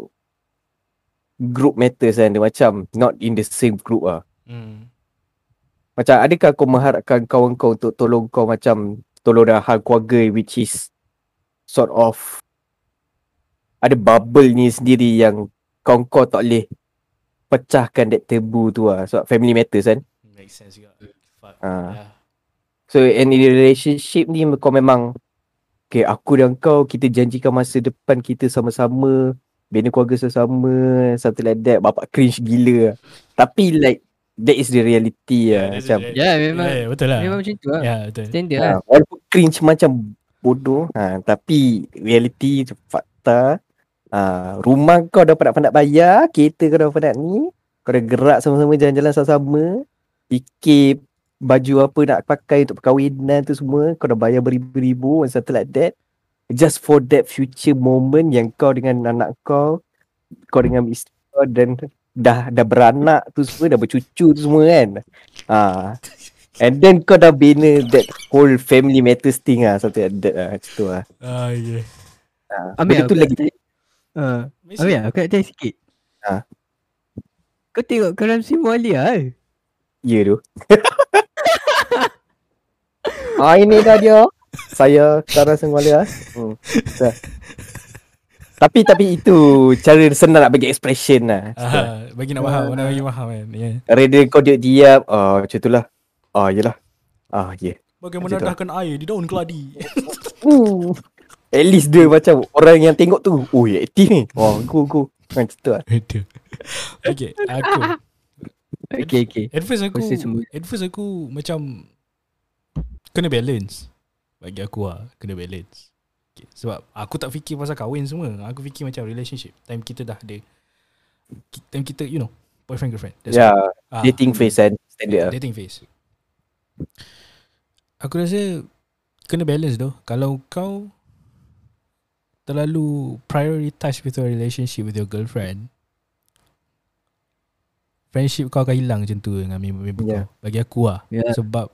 group 1.40 1.80
matters 1.80 2.20
kan 2.20 2.28
dia 2.28 2.44
macam 2.44 2.84
not 2.92 3.16
in 3.16 3.32
the 3.32 3.40
same 3.40 3.80
group 3.80 4.04
lah. 4.04 4.20
Hmm. 4.44 4.92
Macam 5.96 6.20
adakah 6.20 6.52
kau 6.52 6.68
mengharapkan 6.68 7.24
kawan 7.24 7.56
kau 7.56 7.72
untuk 7.72 7.96
tolong 7.96 8.28
kau 8.28 8.44
macam 8.44 9.00
tolong 9.24 9.48
dalam 9.48 9.64
hal 9.64 9.80
keluarga 9.80 10.20
which 10.28 10.60
is 10.60 10.92
sort 11.64 11.88
of 11.96 12.44
ada 13.80 13.96
bubble 13.96 14.52
ni 14.52 14.68
sendiri 14.68 15.16
yang 15.16 15.48
kawan 15.80 16.04
kau 16.04 16.28
tak 16.28 16.44
boleh 16.44 16.68
pecahkan 17.48 18.12
that 18.12 18.28
tabu 18.28 18.68
tu 18.68 18.92
lah. 18.92 19.08
Sebab 19.08 19.24
family 19.24 19.56
matters 19.56 19.88
kan. 19.88 20.04
Make 20.36 20.52
sense 20.52 20.76
juga. 20.76 20.92
Fuck. 21.40 21.56
Ah. 21.64 21.92
Yeah. 21.96 22.10
So 22.92 23.00
in 23.00 23.32
a 23.32 23.36
relationship 23.40 24.28
ni 24.28 24.44
kau 24.60 24.68
memang 24.68 25.16
Okay 25.92 26.08
aku 26.08 26.40
dan 26.40 26.56
kau 26.56 26.88
kita 26.88 27.04
janjikan 27.04 27.52
masa 27.52 27.76
depan 27.76 28.24
kita 28.24 28.48
sama-sama 28.48 29.36
Bina 29.68 29.92
keluarga 29.92 30.16
sama-sama 30.16 30.72
Something 31.20 31.44
like 31.52 31.60
that. 31.68 31.84
Bapak 31.84 32.08
cringe 32.08 32.40
gila. 32.40 32.96
Tapi 33.36 33.76
like 33.76 34.00
That 34.40 34.56
is 34.56 34.72
the 34.72 34.80
reality 34.80 35.52
Yeah, 35.52 35.68
lah 35.68 35.76
that's 35.76 35.84
Macam 35.92 35.98
the 36.00 36.16
ya 36.16 36.30
memang. 36.40 36.64
Yeah, 36.64 36.72
yeah, 36.80 36.88
betul 36.88 37.08
lah. 37.12 37.20
memang 37.20 37.38
macam 37.44 37.54
tu 37.60 37.68
lah 37.68 37.82
Ya, 37.84 37.96
betul. 38.08 38.24
standard 38.32 38.56
ha, 38.56 38.64
lah 38.64 38.76
Walaupun 38.88 39.18
cringe 39.28 39.58
macam 39.60 39.90
bodoh 40.40 40.82
ha, 40.96 41.20
Tapi 41.20 41.58
reality 41.92 42.52
fakta 42.88 43.60
ha, 44.08 44.20
Rumah 44.64 44.96
kau 45.12 45.28
dah 45.28 45.36
penat-penat 45.36 45.76
bayar 45.76 46.32
Kereta 46.32 46.72
kau 46.72 46.80
dah 46.80 46.88
penat 46.88 47.14
ni 47.20 47.52
Kau 47.84 47.92
dah 47.92 48.00
gerak 48.00 48.38
sama-sama 48.40 48.72
jalan-jalan 48.80 49.12
sama-sama 49.12 49.64
Fikir 50.32 51.04
baju 51.42 51.74
apa 51.90 52.00
nak 52.06 52.20
pakai 52.22 52.62
untuk 52.64 52.78
perkahwinan 52.78 53.42
tu 53.42 53.58
semua 53.58 53.98
Kau 53.98 54.06
dah 54.06 54.14
bayar 54.14 54.38
beribu-ribu 54.38 55.26
and 55.26 55.30
something 55.34 55.58
like 55.58 55.68
that 55.74 55.98
Just 56.46 56.78
for 56.78 57.02
that 57.10 57.26
future 57.26 57.74
moment 57.74 58.30
yang 58.30 58.54
kau 58.54 58.70
dengan 58.70 59.02
anak 59.10 59.34
kau 59.42 59.82
Kau 60.54 60.62
dengan 60.62 60.86
isteri 60.86 61.10
kau 61.34 61.42
dan 61.44 61.74
dah 62.14 62.46
dah 62.52 62.64
beranak 62.64 63.26
tu 63.34 63.42
semua 63.42 63.74
Dah 63.74 63.78
bercucu 63.80 64.30
tu 64.30 64.38
semua 64.38 64.62
kan 64.70 64.88
ha. 65.50 65.60
And 66.62 66.78
then 66.78 67.02
kau 67.02 67.18
dah 67.18 67.34
bina 67.34 67.82
that 67.90 68.06
whole 68.30 68.54
family 68.62 69.02
matters 69.02 69.42
thing 69.42 69.66
lah 69.66 69.82
Something 69.82 70.06
like 70.06 70.18
that 70.22 70.34
lah 70.38 70.48
Macam 70.54 70.70
tu 70.78 70.84
lah 70.86 71.02
Ah, 71.18 71.50
yeah. 71.50 71.84
Ambil 72.78 73.02
Benda 73.02 73.10
tu 73.10 73.16
lagi 73.18 73.34
Ah, 74.12 74.46
Ambil 74.78 74.98
aku 75.10 75.16
nak 75.18 75.28
tanya 75.32 75.44
sikit 75.44 75.74
Ha. 76.22 76.46
Kau 77.74 77.82
tengok 77.82 78.14
Karam 78.14 78.46
Simualia 78.46 79.10
eh? 79.18 79.34
Ya 80.02 80.20
tu 80.26 80.36
Ah 83.42 83.58
ini 83.58 83.82
dah 83.82 83.98
dia 83.98 84.26
Saya 84.74 85.22
Kara 85.26 85.54
Senguala 85.54 86.02
hmm. 86.34 86.54
dah. 86.98 87.14
Tapi 88.62 88.86
tapi 88.86 89.04
itu 89.18 89.38
cara 89.82 89.98
senang 90.14 90.46
nak 90.46 90.52
bagi 90.54 90.70
expression 90.70 91.26
lah 91.26 91.50
Ah, 91.58 92.06
bagi 92.14 92.34
nak 92.34 92.46
faham, 92.46 92.62
mana 92.70 92.86
bagi 92.86 93.02
faham 93.02 93.26
kan. 93.30 93.46
Yeah. 93.50 93.74
Rather 93.90 94.22
kau 94.30 94.42
diam-diam 94.42 95.00
Ah 95.10 95.42
macam 95.42 95.58
tu 95.58 95.70
lah 95.70 95.84
Ah 96.34 96.48
yelah 96.50 96.76
Ah 97.30 97.54
yeah 97.58 97.78
Bagaimana 97.98 98.34
Macam 98.34 98.38
tu. 98.42 98.46
dahkan 98.50 98.68
air 98.82 98.94
di 98.98 99.06
daun 99.06 99.26
keladi. 99.30 99.78
uh. 100.50 100.90
At 101.54 101.66
least 101.66 101.94
dia 101.94 102.10
macam 102.10 102.42
Orang 102.50 102.82
yang 102.82 102.98
tengok 102.98 103.22
tu 103.22 103.46
Oh 103.50 103.64
ya 103.70 103.82
aktif 103.82 104.10
ni 104.10 104.26
Oh 104.34 104.58
go 104.66 104.82
go 104.82 105.00
Macam 105.30 105.46
tu 105.62 105.70
lah 105.70 105.82
okay, 107.06 107.30
aku. 107.46 107.80
Okay 108.92 109.24
okay 109.24 109.46
At 109.48 109.64
first 109.64 109.82
aku, 109.82 109.98
at 110.52 110.64
first 110.68 110.84
aku 110.84 111.32
macam 111.32 111.88
kena 113.16 113.32
balance. 113.32 113.88
Bagi 114.42 114.60
aku 114.60 114.88
lah, 114.88 115.08
kena 115.16 115.38
balance. 115.38 115.92
Okay. 116.32 116.48
Sebab 116.56 116.80
aku 116.96 117.14
tak 117.20 117.30
fikir 117.30 117.60
pasal 117.60 117.76
kahwin 117.76 118.08
semua. 118.08 118.32
Aku 118.48 118.64
fikir 118.64 118.88
macam 118.88 119.04
relationship. 119.04 119.52
Time 119.68 119.84
kita 119.84 120.02
dah 120.02 120.16
ada. 120.16 120.36
Time 121.68 121.84
kita, 121.84 122.08
you 122.08 122.20
know, 122.20 122.32
boyfriend 122.64 122.92
girlfriend. 122.92 123.16
That's 123.24 123.36
Ya 123.36 123.52
all. 123.52 123.72
Ah, 123.92 124.02
Dating 124.04 124.32
phase 124.32 124.56
kan 124.56 124.72
Standard 124.88 125.28
lah 125.28 125.32
Dating 125.32 125.52
phase. 125.52 125.84
Aku 128.00 128.16
rasa 128.18 128.64
kena 129.28 129.44
balance 129.44 129.76
tu. 129.80 129.92
Kalau 130.04 130.40
kau 130.48 130.88
terlalu 132.42 133.16
prioritize 133.30 134.02
with 134.02 134.18
your 134.18 134.26
relationship 134.26 134.82
with 134.84 134.98
your 134.98 135.06
girlfriend, 135.06 135.71
friendship 138.12 138.52
kau 138.52 138.62
akan 138.62 138.76
hilang 138.76 139.00
macam 139.02 139.18
tu 139.18 139.40
dengan 139.40 139.56
member-member 139.56 140.04
Yeah. 140.04 140.24
kau. 140.28 140.44
Bagi 140.44 140.58
aku 140.60 140.80
lah. 140.86 141.00
Ya. 141.08 141.24
Sebab, 141.32 141.66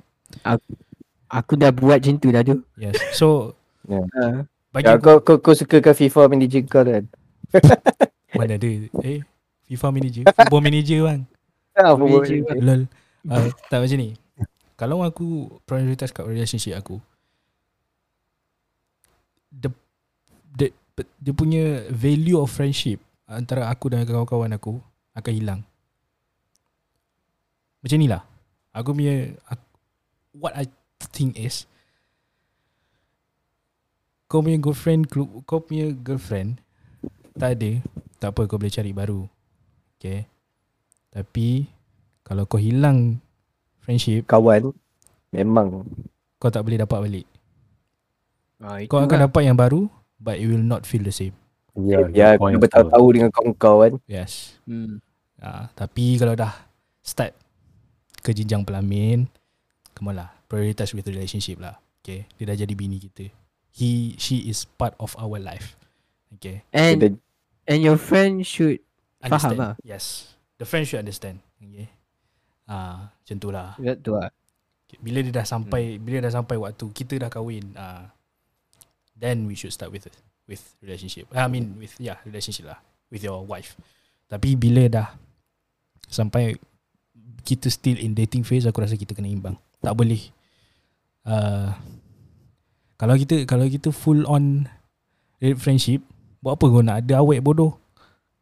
Aku 1.29 1.61
dah 1.61 1.69
buat 1.69 2.01
macam 2.01 2.17
tu 2.17 2.33
dah 2.33 2.41
tu 2.41 2.65
yes. 2.81 2.97
So, 3.13 3.53
uh, 3.91 4.49
bagi 4.73 4.89
ya, 4.89 4.97
aku, 4.97 5.05
kau, 5.05 5.17
kau, 5.21 5.37
kau 5.45 5.55
sukakan 5.57 5.93
FIFA 5.93 6.23
manager 6.33 6.63
kau 6.65 6.85
kan 6.89 7.05
mana 8.39 8.57
ada. 8.57 8.69
Eh, 9.05 9.21
FIFA 9.69 9.89
manager. 9.93 10.25
Football 10.33 10.63
manager 10.65 10.99
bang. 11.05 11.21
Ah, 11.77 11.93
Manager 11.97 12.45
football 12.45 12.61
Lol. 12.65 12.83
Uh, 13.29 13.49
tak 13.69 13.79
macam 13.85 13.99
ni. 14.01 14.11
Kalau 14.79 15.03
aku 15.03 15.59
prioritize 15.67 16.15
kat 16.15 16.25
relationship 16.25 16.79
aku, 16.79 17.03
the, 19.51 19.69
the, 20.55 20.71
dia 21.19 21.33
punya 21.35 21.89
value 21.91 22.39
of 22.39 22.49
friendship 22.49 23.03
antara 23.29 23.69
aku 23.69 23.91
dan 23.93 24.07
kawan-kawan 24.07 24.55
aku 24.55 24.81
akan 25.13 25.33
hilang. 25.35 25.61
Macam 27.81 27.99
ni 27.99 28.09
lah. 28.11 28.23
Aku 28.75 28.95
punya, 28.95 29.35
aku, 29.47 29.65
what 30.35 30.55
I 30.55 30.67
think 31.15 31.39
is, 31.39 31.67
kau 34.29 34.45
punya 34.45 34.61
girlfriend, 34.61 35.09
kau 35.09 35.25
kau 35.43 35.65
punya 35.65 35.91
girlfriend 35.95 36.61
tak 37.39 37.55
ada, 37.59 37.81
tak 38.19 38.35
apa 38.35 38.45
kau 38.45 38.59
boleh 38.59 38.75
cari 38.75 38.93
baru. 38.93 39.25
Okay. 39.99 40.27
Tapi 41.15 41.67
kalau 42.23 42.45
kau 42.45 42.61
hilang 42.61 43.19
friendship, 43.81 44.29
Kawan 44.29 44.75
Memang 45.29 45.85
kau 46.41 46.49
tak 46.49 46.65
boleh 46.65 46.81
dapat 46.81 46.99
balik. 47.05 47.27
ah, 48.63 48.81
Kau 48.89 49.03
akan 49.03 49.29
dapat 49.29 49.43
yang 49.45 49.59
baru 49.59 49.89
but 50.17 50.41
it 50.41 50.47
will 50.49 50.63
not 50.63 50.85
feel 50.89 51.05
the 51.05 51.13
same. 51.13 51.35
Yeah, 51.79 52.11
Ya 52.11 52.35
good 52.35 52.43
point 52.43 52.55
kau 52.55 52.59
as 52.59 52.65
bertahu-tahu 52.69 53.07
dengan 53.15 53.31
kawan-kawan 53.31 53.93
kan 54.03 54.11
Yes. 54.11 54.59
hmm. 54.67 54.99
Ah, 55.39 55.71
tapi 55.79 56.19
kalau 56.19 56.35
dah 56.35 56.51
start 57.03 57.31
ke 58.21 58.35
jenjang 58.35 58.67
pelamin, 58.67 59.31
come 59.95 60.15
on 60.15 60.25
lah. 60.25 60.31
Prioritize 60.49 60.93
with 60.97 61.09
relationship 61.09 61.61
lah. 61.61 61.77
Okay. 62.01 62.25
Dia 62.41 62.55
dah 62.55 62.57
jadi 62.57 62.73
bini 62.73 62.97
kita. 62.99 63.29
He, 63.73 64.17
she 64.17 64.49
is 64.49 64.65
part 64.65 64.97
of 64.99 65.15
our 65.21 65.39
life. 65.39 65.77
Okay. 66.39 66.65
And 66.73 67.21
and 67.69 67.79
your 67.85 68.01
friend 68.01 68.45
should 68.45 68.81
Understand. 69.19 69.59
Faham 69.59 69.59
lah. 69.59 69.73
Yes. 69.83 70.35
The 70.59 70.67
friend 70.67 70.87
should 70.87 71.03
understand. 71.03 71.43
Okay. 71.59 71.91
Ah, 72.71 73.11
macam 73.11 73.37
tu 73.39 73.49
lah. 73.51 73.75
Tu 73.79 74.13
lah 74.15 74.31
Bila 75.03 75.21
dia 75.21 75.35
dah 75.35 75.45
sampai 75.45 76.01
bila 76.01 76.25
dah 76.25 76.33
sampai 76.33 76.57
waktu 76.57 76.87
kita 76.97 77.21
dah 77.21 77.29
kahwin, 77.29 77.77
uh, 77.77 78.09
then 79.13 79.45
we 79.45 79.53
should 79.53 79.75
start 79.75 79.93
with 79.93 80.09
with 80.49 80.65
relationship. 80.81 81.29
I 81.37 81.45
mean 81.45 81.77
with 81.77 81.93
yeah, 82.01 82.17
relationship 82.25 82.73
lah 82.73 82.81
with 83.13 83.21
your 83.21 83.45
wife. 83.45 83.77
Tapi 84.33 84.57
bila 84.57 84.89
dah 84.89 85.09
sampai 86.09 86.57
kita 87.45 87.69
still 87.69 87.99
in 87.99 88.15
dating 88.15 88.43
phase, 88.43 88.67
aku 88.67 88.83
rasa 88.83 88.99
kita 88.99 89.15
kena 89.15 89.31
imbang. 89.31 89.57
Tak 89.79 89.95
boleh 89.95 90.21
uh, 91.29 91.71
kalau 92.99 93.15
kita 93.15 93.47
kalau 93.47 93.67
kita 93.71 93.95
full 93.95 94.27
on 94.27 94.67
friendship, 95.63 96.03
buat 96.43 96.59
apa 96.59 96.65
kau 96.67 96.83
nak 96.83 96.99
ada 97.07 97.23
awet 97.23 97.45
bodoh? 97.45 97.79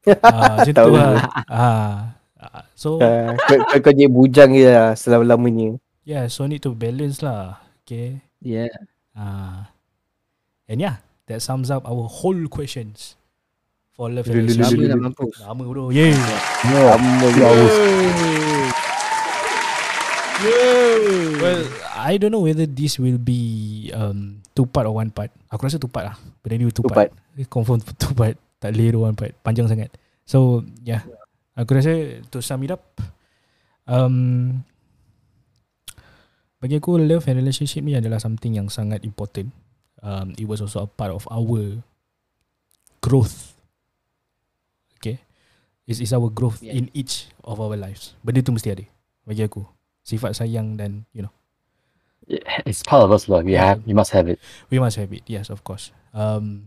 Ah, 0.22 0.62
macam 0.62 0.70
tu 0.70 0.94
lah. 0.94 1.18
Ah, 1.50 2.14
ah, 2.38 2.62
so 2.78 3.02
Uh, 3.02 3.34
kau, 3.50 3.82
kau, 3.82 3.90
jadi 3.90 4.06
bujang 4.06 4.54
je 4.54 4.70
lah 4.70 4.94
selama-lamanya. 4.94 5.82
yeah, 6.06 6.30
so 6.30 6.46
need 6.46 6.62
to 6.62 6.70
balance 6.78 7.26
lah. 7.26 7.58
Okay. 7.82 8.22
Yeah. 8.38 8.70
Ah, 9.18 9.74
and 10.70 10.78
yeah, 10.78 11.02
that 11.26 11.42
sums 11.42 11.74
up 11.74 11.82
our 11.82 12.06
whole 12.06 12.46
questions 12.46 13.18
for 13.98 14.06
love 14.06 14.30
and 14.30 14.46
relationship. 14.46 14.78
Lama 14.78 14.94
nak 14.94 15.00
mampus. 15.10 15.34
Lama 15.42 15.62
bro. 15.66 15.90
Yeah. 15.90 16.14
Lama 16.70 17.26
two 17.34 18.45
hours. 20.40 21.40
Well, 21.40 21.62
I 21.96 22.16
don't 22.16 22.32
know 22.32 22.44
whether 22.44 22.66
this 22.66 22.98
will 22.98 23.18
be 23.18 23.40
um 23.92 24.40
two 24.52 24.66
part 24.66 24.86
or 24.86 24.94
one 24.96 25.10
part. 25.10 25.30
Aku 25.48 25.66
rasa 25.66 25.80
two 25.80 25.90
part 25.90 26.12
lah. 26.12 26.16
Benda 26.44 26.60
ni 26.60 26.68
two, 26.70 26.84
Two 26.84 26.92
part. 26.92 27.10
Eh, 27.36 27.46
Confirm 27.48 27.80
two 27.96 28.12
part. 28.12 28.36
Tak 28.56 28.72
boleh 28.72 28.92
dua 28.92 29.12
one 29.12 29.16
part. 29.16 29.32
Panjang 29.44 29.68
sangat. 29.68 29.92
So, 30.24 30.64
yeah. 30.82 31.04
Aku 31.56 31.72
rasa 31.72 32.20
to 32.28 32.44
sum 32.44 32.60
it 32.68 32.72
up, 32.72 32.84
um, 33.88 34.60
bagi 36.60 36.76
aku 36.76 37.00
love 37.00 37.24
and 37.24 37.40
relationship 37.40 37.80
ni 37.80 37.96
adalah 37.96 38.20
something 38.20 38.52
yang 38.52 38.68
sangat 38.68 39.00
important. 39.08 39.48
Um, 40.04 40.36
it 40.36 40.44
was 40.44 40.60
also 40.60 40.84
a 40.84 40.88
part 40.90 41.16
of 41.16 41.24
our 41.32 41.80
growth. 43.00 43.56
Okay. 45.00 45.16
It's, 45.88 45.96
it's 46.04 46.12
our 46.12 46.28
growth 46.28 46.60
Yeah. 46.60 46.76
in 46.76 46.92
each 46.92 47.32
of 47.40 47.56
our 47.56 47.72
lives. 47.72 48.12
Benda 48.20 48.44
tu 48.44 48.52
mesti 48.52 48.76
ada. 48.76 48.84
Bagi 49.24 49.40
aku. 49.40 49.64
Sifat 50.06 50.38
sayang 50.38 50.78
dan, 50.78 51.02
you 51.10 51.26
know, 51.26 51.34
It's 52.66 52.82
part 52.82 53.06
of 53.06 53.14
us, 53.14 53.30
lah. 53.30 53.42
We 53.42 53.54
have, 53.54 53.86
we 53.86 53.94
must 53.94 54.10
have 54.10 54.26
it. 54.26 54.42
We 54.66 54.82
must 54.82 54.98
have 54.98 55.14
it. 55.14 55.22
Yes, 55.30 55.46
of 55.46 55.62
course. 55.62 55.94
Um, 56.10 56.66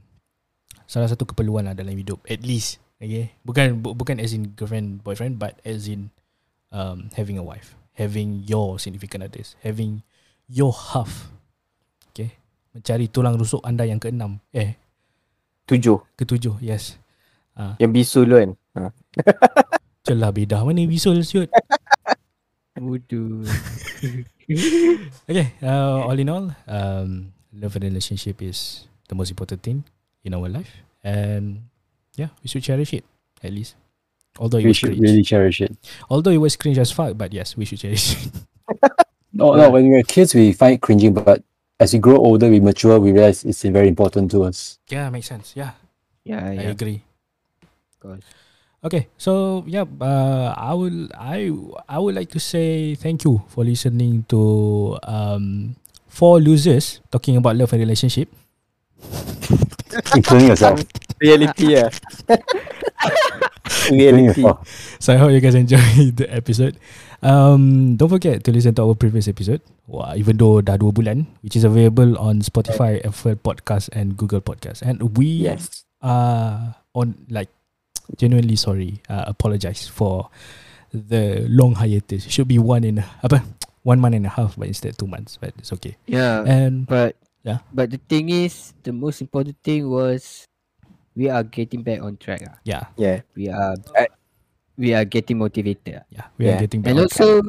salah 0.88 1.11
satu 1.11 1.28
keperluan 1.28 1.68
lah 1.68 1.76
dalam 1.76 1.99
hidup. 1.99 2.24
At 2.32 2.48
least. 2.48 2.80
Okay. 2.95 3.36
Bukan 3.44 3.84
bu- 3.84 3.91
bukan 3.91 4.24
as 4.24 4.32
in 4.32 4.56
girlfriend, 4.56 5.03
boyfriend, 5.03 5.36
but 5.36 5.60
as 5.68 5.91
in 5.91 6.16
um, 6.72 7.11
having 7.20 7.36
a 7.36 7.44
wife. 7.44 7.76
Having 7.99 8.48
your 8.48 8.80
significant 8.80 9.28
others. 9.28 9.60
Having 9.60 10.07
your 10.48 10.72
half. 10.72 11.28
Okay. 12.16 12.40
Mencari 12.72 13.11
tulang 13.11 13.36
rusuk 13.36 13.60
anda 13.68 13.84
yang 13.84 13.99
keenam. 13.99 14.40
Eh, 14.56 14.80
Tujuh. 15.68 15.99
ketujuh. 16.16 16.56
Yes. 16.64 16.95
Yang 17.84 17.91
bisul 17.91 18.32
kan. 18.32 18.49
Ha. 18.80 18.82
Celah 20.07 20.32
bedah 20.32 20.64
mana 20.64 20.88
bisul 20.88 21.20
siut. 21.28 21.52
Bodoh. 22.90 23.45
Okay. 25.30 25.53
Uh, 25.61 26.02
all 26.10 26.18
in 26.18 26.30
all, 26.30 26.49
um, 26.68 27.32
love 27.53 27.76
and 27.76 27.84
relationship 27.86 28.41
is 28.41 28.88
the 29.07 29.14
most 29.16 29.30
important 29.30 29.61
thing 29.61 29.84
in 30.24 30.34
our 30.34 30.49
life. 30.49 30.70
And 31.03 31.70
yeah, 32.16 32.30
we 32.41 32.49
should 32.49 32.64
cherish 32.64 32.94
it 32.94 33.06
at 33.44 33.53
least. 33.53 33.76
Although 34.40 34.57
it 34.57 34.64
We 34.66 34.70
was 34.74 34.78
should 34.78 34.90
cringe. 34.98 35.02
really 35.02 35.22
cherish 35.24 35.61
it. 35.61 35.76
Although 36.10 36.32
it 36.32 36.41
was 36.41 36.56
cringe 36.56 36.78
as 36.80 36.91
fuck, 36.91 37.18
but 37.18 37.32
yes, 37.34 37.56
we 37.57 37.66
should 37.66 37.80
cherish 37.80 38.16
it. 38.26 38.32
No, 39.32 39.56
Yeah. 39.56 39.70
no. 39.70 39.70
When 39.70 39.84
we 39.86 39.91
were 39.95 40.02
kids, 40.03 40.34
we 40.34 40.52
find 40.53 40.74
it 40.76 40.82
cringing, 40.82 41.14
but 41.14 41.44
as 41.80 41.94
we 41.94 41.99
grow 41.99 42.18
older, 42.18 42.49
we 42.49 42.60
mature, 42.60 42.99
we 42.99 43.11
realize 43.11 43.45
it's 43.45 43.61
very 43.61 43.88
important 43.88 44.32
to 44.32 44.44
us. 44.44 44.80
yeah, 44.90 45.07
makes 45.11 45.28
sense. 45.30 45.53
Yeah, 45.56 45.72
Yeah, 46.26 46.41
I 46.44 46.53
yeah. 46.53 46.61
agree. 46.74 47.03
Of 47.61 47.99
course. 48.02 48.26
Okay, 48.80 49.11
so 49.19 49.64
yeah, 49.68 49.84
uh, 49.99 50.56
I 50.56 50.72
will 50.72 51.11
I 51.11 51.51
I 51.84 51.99
would 51.99 52.15
like 52.15 52.31
to 52.31 52.39
say 52.39 52.95
thank 52.95 53.27
you 53.27 53.43
for 53.51 53.68
listening 53.68 54.23
to 54.31 54.95
um 55.03 55.76
four 56.07 56.39
losers 56.39 57.03
talking 57.11 57.35
about 57.35 57.60
love 57.60 57.76
and 57.76 57.84
relationship. 57.84 58.31
including 60.15 60.47
yourself. 60.56 60.80
Reality 61.19 61.76
lah. 61.76 61.91
including 63.91 64.31
Reality. 64.31 64.41
yourself. 64.47 64.64
So 64.99 65.14
I 65.14 65.18
hope 65.19 65.31
you 65.31 65.41
guys 65.43 65.56
enjoyed 65.56 66.15
the 66.19 66.27
episode. 66.31 66.80
Um, 67.19 67.95
don't 67.99 68.07
forget 68.10 68.43
to 68.47 68.51
listen 68.51 68.76
to 68.80 68.84
our 68.88 68.95
previous 68.95 69.27
episode. 69.27 69.60
Wah, 69.91 70.15
even 70.15 70.39
though 70.39 70.64
dah 70.64 70.80
dua 70.80 70.91
bulan, 70.95 71.27
which 71.43 71.56
is 71.60 71.68
available 71.68 72.15
on 72.15 72.39
Spotify, 72.39 73.03
Apple 73.03 73.35
Podcast, 73.35 73.91
and 73.91 74.15
Google 74.15 74.39
Podcast. 74.39 74.80
And 74.88 75.19
we 75.19 75.51
Yes. 75.51 75.84
are 75.99 76.80
on 76.95 77.27
like 77.27 77.51
genuinely 78.18 78.56
sorry. 78.56 79.02
Uh, 79.10 79.26
apologize 79.27 79.88
for 79.88 80.30
the 80.94 81.45
long 81.49 81.76
hiatus. 81.76 82.26
It 82.26 82.31
should 82.31 82.48
be 82.49 82.57
one 82.57 82.84
in 82.84 83.03
apa 83.22 83.44
one 83.84 83.99
month 84.02 84.15
and 84.15 84.26
a 84.26 84.34
half, 84.34 84.57
but 84.57 84.68
instead 84.68 84.98
two 84.98 85.07
months. 85.07 85.38
But 85.38 85.53
it's 85.57 85.72
okay. 85.77 85.98
Yeah. 86.07 86.44
And 86.48 86.88
But 86.88 87.15
Yeah. 87.40 87.64
But 87.72 87.90
the 87.95 88.02
thing 88.03 88.27
is, 88.30 88.76
the 88.84 88.91
most 88.91 89.23
important 89.23 89.56
thing 89.64 89.88
was 89.88 90.44
we 91.15 91.31
are 91.31 91.41
getting 91.44 91.88
back 91.88 92.03
on 92.03 92.19
track. 92.19 92.44
ah. 92.44 92.60
yeah, 92.68 92.91
Yeah. 92.99 93.23
We 93.31 93.48
are 93.48 93.80
I- 93.95 94.11
we 94.76 94.91
are 94.95 95.07
getting 95.07 95.40
motivated. 95.40 96.03
ah. 96.03 96.06
yeah, 96.11 96.27
we 96.36 96.52
are 96.52 96.60
getting 96.60 96.84
back. 96.84 96.91
And 96.91 96.99
on 96.99 97.07
also 97.07 97.48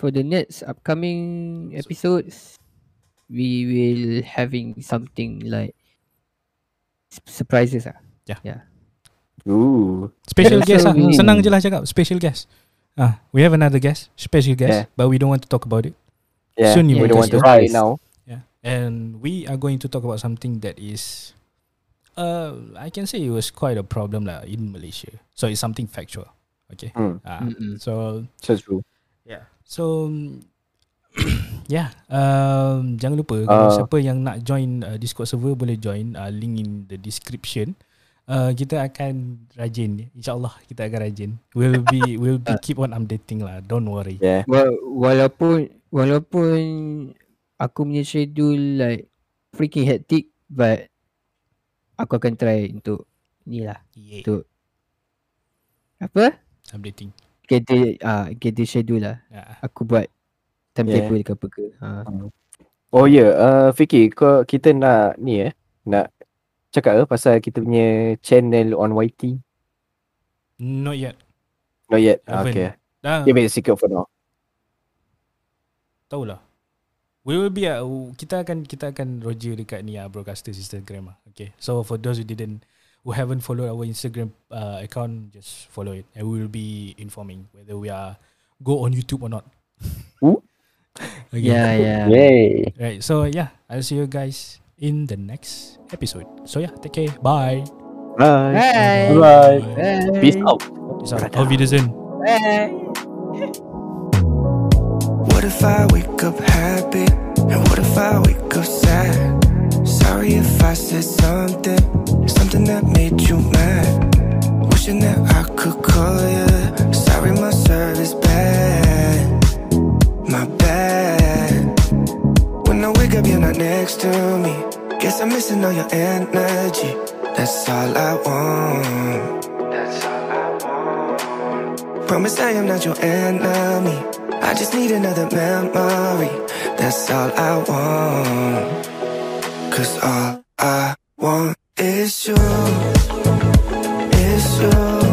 for 0.00 0.08
the 0.10 0.24
next 0.24 0.64
upcoming 0.64 1.72
episodes, 1.76 2.56
we 3.28 3.68
will 3.68 4.24
having 4.24 4.80
something 4.80 5.44
like 5.44 5.76
s- 7.12 7.20
surprises. 7.28 7.84
Ah. 7.84 8.00
Ooh. 9.44 10.08
Special 10.24 10.62
guest 10.62 10.86
lah. 10.86 10.94
we- 10.94 11.12
Senang 11.12 11.42
je 11.42 11.50
lah 11.50 11.60
cakap. 11.60 11.84
Special 11.84 12.16
guest. 12.16 12.46
Ah, 12.94 13.18
we 13.34 13.42
have 13.42 13.50
another 13.50 13.82
guest, 13.82 14.06
special 14.14 14.54
guest, 14.54 14.86
Yeah. 14.86 14.94
but 14.94 15.10
we 15.10 15.18
don't 15.18 15.28
want 15.28 15.42
to 15.42 15.50
talk 15.50 15.66
about 15.66 15.82
it. 15.82 15.98
Yeah. 16.54 16.70
Soon 16.72 16.86
you 16.86 17.02
we 17.02 17.10
will 17.10 17.18
don't 17.18 17.26
want 17.26 17.34
to 17.34 17.42
it 17.42 17.74
now. 17.74 17.98
Yeah, 18.22 18.46
and 18.62 19.18
we 19.18 19.50
are 19.50 19.58
going 19.58 19.82
to 19.82 19.90
talk 19.90 20.06
about 20.06 20.22
something 20.22 20.62
that 20.62 20.78
is, 20.78 21.34
uh, 22.14 22.54
I 22.78 22.94
can 22.94 23.10
say 23.10 23.18
it 23.18 23.34
was 23.34 23.50
quite 23.50 23.74
a 23.74 23.82
problem 23.82 24.30
lah 24.30 24.46
in 24.46 24.70
Malaysia. 24.70 25.10
So 25.34 25.50
it's 25.50 25.58
something 25.58 25.90
factual. 25.90 26.30
Okay. 26.70 26.94
Hmm. 26.94 27.18
Ah, 27.26 27.42
Mm-mm. 27.42 27.82
so 27.82 28.22
So 28.38 28.54
true. 28.54 28.86
yeah. 29.26 29.50
So 29.66 30.06
yeah. 31.66 31.90
Um, 32.06 32.94
jangan 32.98 33.18
lupa 33.18 33.42
kalau 33.42 33.68
Uh, 33.70 33.74
siapa 33.74 33.96
yang 33.98 34.22
nak 34.22 34.42
join 34.42 34.82
uh, 34.82 34.96
Discord 34.96 35.26
server 35.26 35.54
boleh 35.54 35.74
join. 35.74 36.14
Uh, 36.14 36.30
link 36.30 36.58
in 36.58 36.86
the 36.86 36.94
description. 36.94 37.74
Uh, 38.24 38.56
kita 38.56 38.80
akan 38.80 39.44
rajin. 39.52 40.08
InsyaAllah 40.16 40.56
kita 40.64 40.88
akan 40.88 41.00
rajin. 41.04 41.30
We'll 41.52 41.84
be 41.84 42.16
We'll 42.16 42.40
be 42.40 42.56
keep 42.64 42.80
on 42.80 42.96
updating 42.96 43.44
lah. 43.44 43.60
Don't 43.60 43.84
worry. 43.84 44.16
Yeah. 44.16 44.48
Wa- 44.48 44.80
walaupun 44.80 45.68
walaupun 45.92 46.56
aku 47.60 47.78
punya 47.84 48.00
schedule 48.00 48.80
like 48.80 49.12
freaking 49.52 49.84
hectic 49.84 50.32
but 50.48 50.88
aku 52.00 52.16
akan 52.16 52.32
try 52.40 52.64
untuk 52.72 53.04
ni 53.44 53.68
lah. 53.68 53.84
Yeah. 53.92 54.24
Tu. 54.24 54.40
apa? 56.00 56.40
Updating. 56.72 57.12
Gather 57.44 58.00
ah 58.00 58.08
uh, 58.08 58.26
gather 58.40 58.64
schedule 58.64 59.04
lah. 59.04 59.16
Yeah. 59.28 59.60
aku 59.60 59.84
buat 59.84 60.08
timetable 60.72 61.20
ke 61.20 61.32
apa 61.36 61.46
ke. 61.52 61.64
Ha 61.80 61.88
Oh 62.94 63.10
ya, 63.10 63.26
yeah. 63.26 63.30
uh, 63.34 63.68
Fikir 63.74 64.14
kau 64.14 64.46
kita 64.46 64.70
nak 64.70 65.18
ni 65.18 65.42
eh, 65.42 65.52
nak 65.82 66.14
cakap 66.74 66.92
ke 66.98 67.04
pasal 67.06 67.38
kita 67.38 67.62
punya 67.62 68.18
channel 68.18 68.74
on 68.74 68.98
YT? 68.98 69.38
Not 70.58 70.98
yet 70.98 71.14
Not 71.90 72.00
yet. 72.02 72.18
Haven't. 72.26 72.54
Okay. 72.56 72.68
Dah 73.04 73.22
Keep 73.22 73.36
it 73.36 73.52
secret 73.52 73.76
for 73.76 73.86
now. 73.86 74.08
Tahulah 76.08 76.40
We 77.24 77.38
will 77.38 77.52
be 77.52 77.68
uh, 77.68 77.84
Kita 78.16 78.42
akan 78.42 78.66
Kita 78.66 78.90
akan 78.90 79.22
Roger 79.22 79.56
dekat 79.56 79.86
ni 79.86 79.96
uh, 79.96 80.08
Broadcasters 80.10 80.58
Instagram 80.58 81.12
lah 81.12 81.16
Okay 81.32 81.52
So 81.60 81.84
for 81.86 81.96
those 81.96 82.20
who 82.20 82.26
didn't 82.26 82.64
Who 83.04 83.12
haven't 83.12 83.44
followed 83.44 83.68
our 83.68 83.84
Instagram 83.84 84.32
uh, 84.48 84.80
account 84.84 85.32
Just 85.32 85.68
follow 85.72 85.92
it 85.92 86.08
And 86.16 86.28
we 86.28 86.40
will 86.40 86.52
be 86.52 86.96
informing 86.96 87.48
Whether 87.52 87.76
we 87.76 87.88
are 87.88 88.16
Go 88.60 88.84
on 88.84 88.96
YouTube 88.96 89.24
or 89.24 89.30
not 89.32 89.44
Ooh. 90.24 90.40
okay. 91.34 91.42
yeah 91.42 91.74
yeah 91.74 92.02
Yay. 92.06 92.70
Right 92.78 92.98
so 93.02 93.26
yeah 93.26 93.52
I'll 93.66 93.82
see 93.82 93.98
you 93.98 94.06
guys 94.06 94.63
In 94.84 95.06
the 95.08 95.16
next 95.16 95.78
episode 95.96 96.28
So 96.44 96.60
yeah 96.60 96.68
Take 96.84 96.92
care 96.92 97.08
Bye 97.24 97.64
Bye. 98.20 98.52
bye 98.52 99.16
Bye. 99.16 99.60
bye 100.12 100.20
Peace 100.20 100.36
out. 100.44 100.60
Peace 101.00 101.12
out 101.16 101.32
Auf 101.36 101.48
Wiedersehen 101.48 101.88
bye 102.20 102.68
What 105.32 105.44
if 105.44 105.64
I 105.64 105.86
wake 105.92 106.22
up 106.24 106.38
happy? 106.38 107.04
And 107.48 107.60
what 107.68 107.78
if 107.78 107.96
I 107.98 108.18
wake 108.20 108.56
up 108.56 108.64
sad? 108.64 109.44
Sorry 109.86 110.34
if 110.34 110.62
I 110.62 110.74
said 110.74 111.04
something, 111.04 111.78
something 112.28 112.64
that 112.64 112.84
made 112.84 113.20
you 113.20 113.36
mad. 113.38 114.14
Wishing 114.72 115.00
that 115.00 115.18
I 115.36 115.42
could 115.56 115.82
call 115.82 116.16
you. 116.20 116.92
Sorry, 116.94 117.32
my 117.32 117.50
service 117.50 118.14
bad. 118.14 119.44
My 120.28 120.46
bad. 120.56 121.78
When 122.66 122.82
I 122.84 122.88
wake 122.96 123.14
up, 123.14 123.26
you're 123.26 123.40
not 123.40 123.56
next 123.56 124.00
to 124.00 124.08
me. 124.38 124.54
Guess 125.04 125.20
I'm 125.20 125.28
missing 125.28 125.62
all 125.62 125.70
your 125.70 125.86
energy. 125.92 126.96
That's 127.36 127.68
all 127.68 127.94
I 127.94 128.14
want. 128.24 129.42
That's 129.70 130.04
all 130.06 130.30
I 130.32 130.48
want. 130.64 132.08
Promise 132.08 132.40
I 132.40 132.52
am 132.52 132.66
not 132.66 132.86
your 132.86 132.98
enemy. 132.98 133.98
I 134.40 134.54
just 134.54 134.72
need 134.72 134.92
another 134.92 135.28
memory. 135.30 136.30
That's 136.78 137.10
all 137.10 137.30
I 137.36 137.52
want. 137.68 138.86
Cause 139.74 140.02
all 140.02 140.42
I 140.58 140.94
want 141.18 141.58
is 141.76 142.26
you. 142.26 142.36
Is 144.24 144.60
you. 144.62 145.03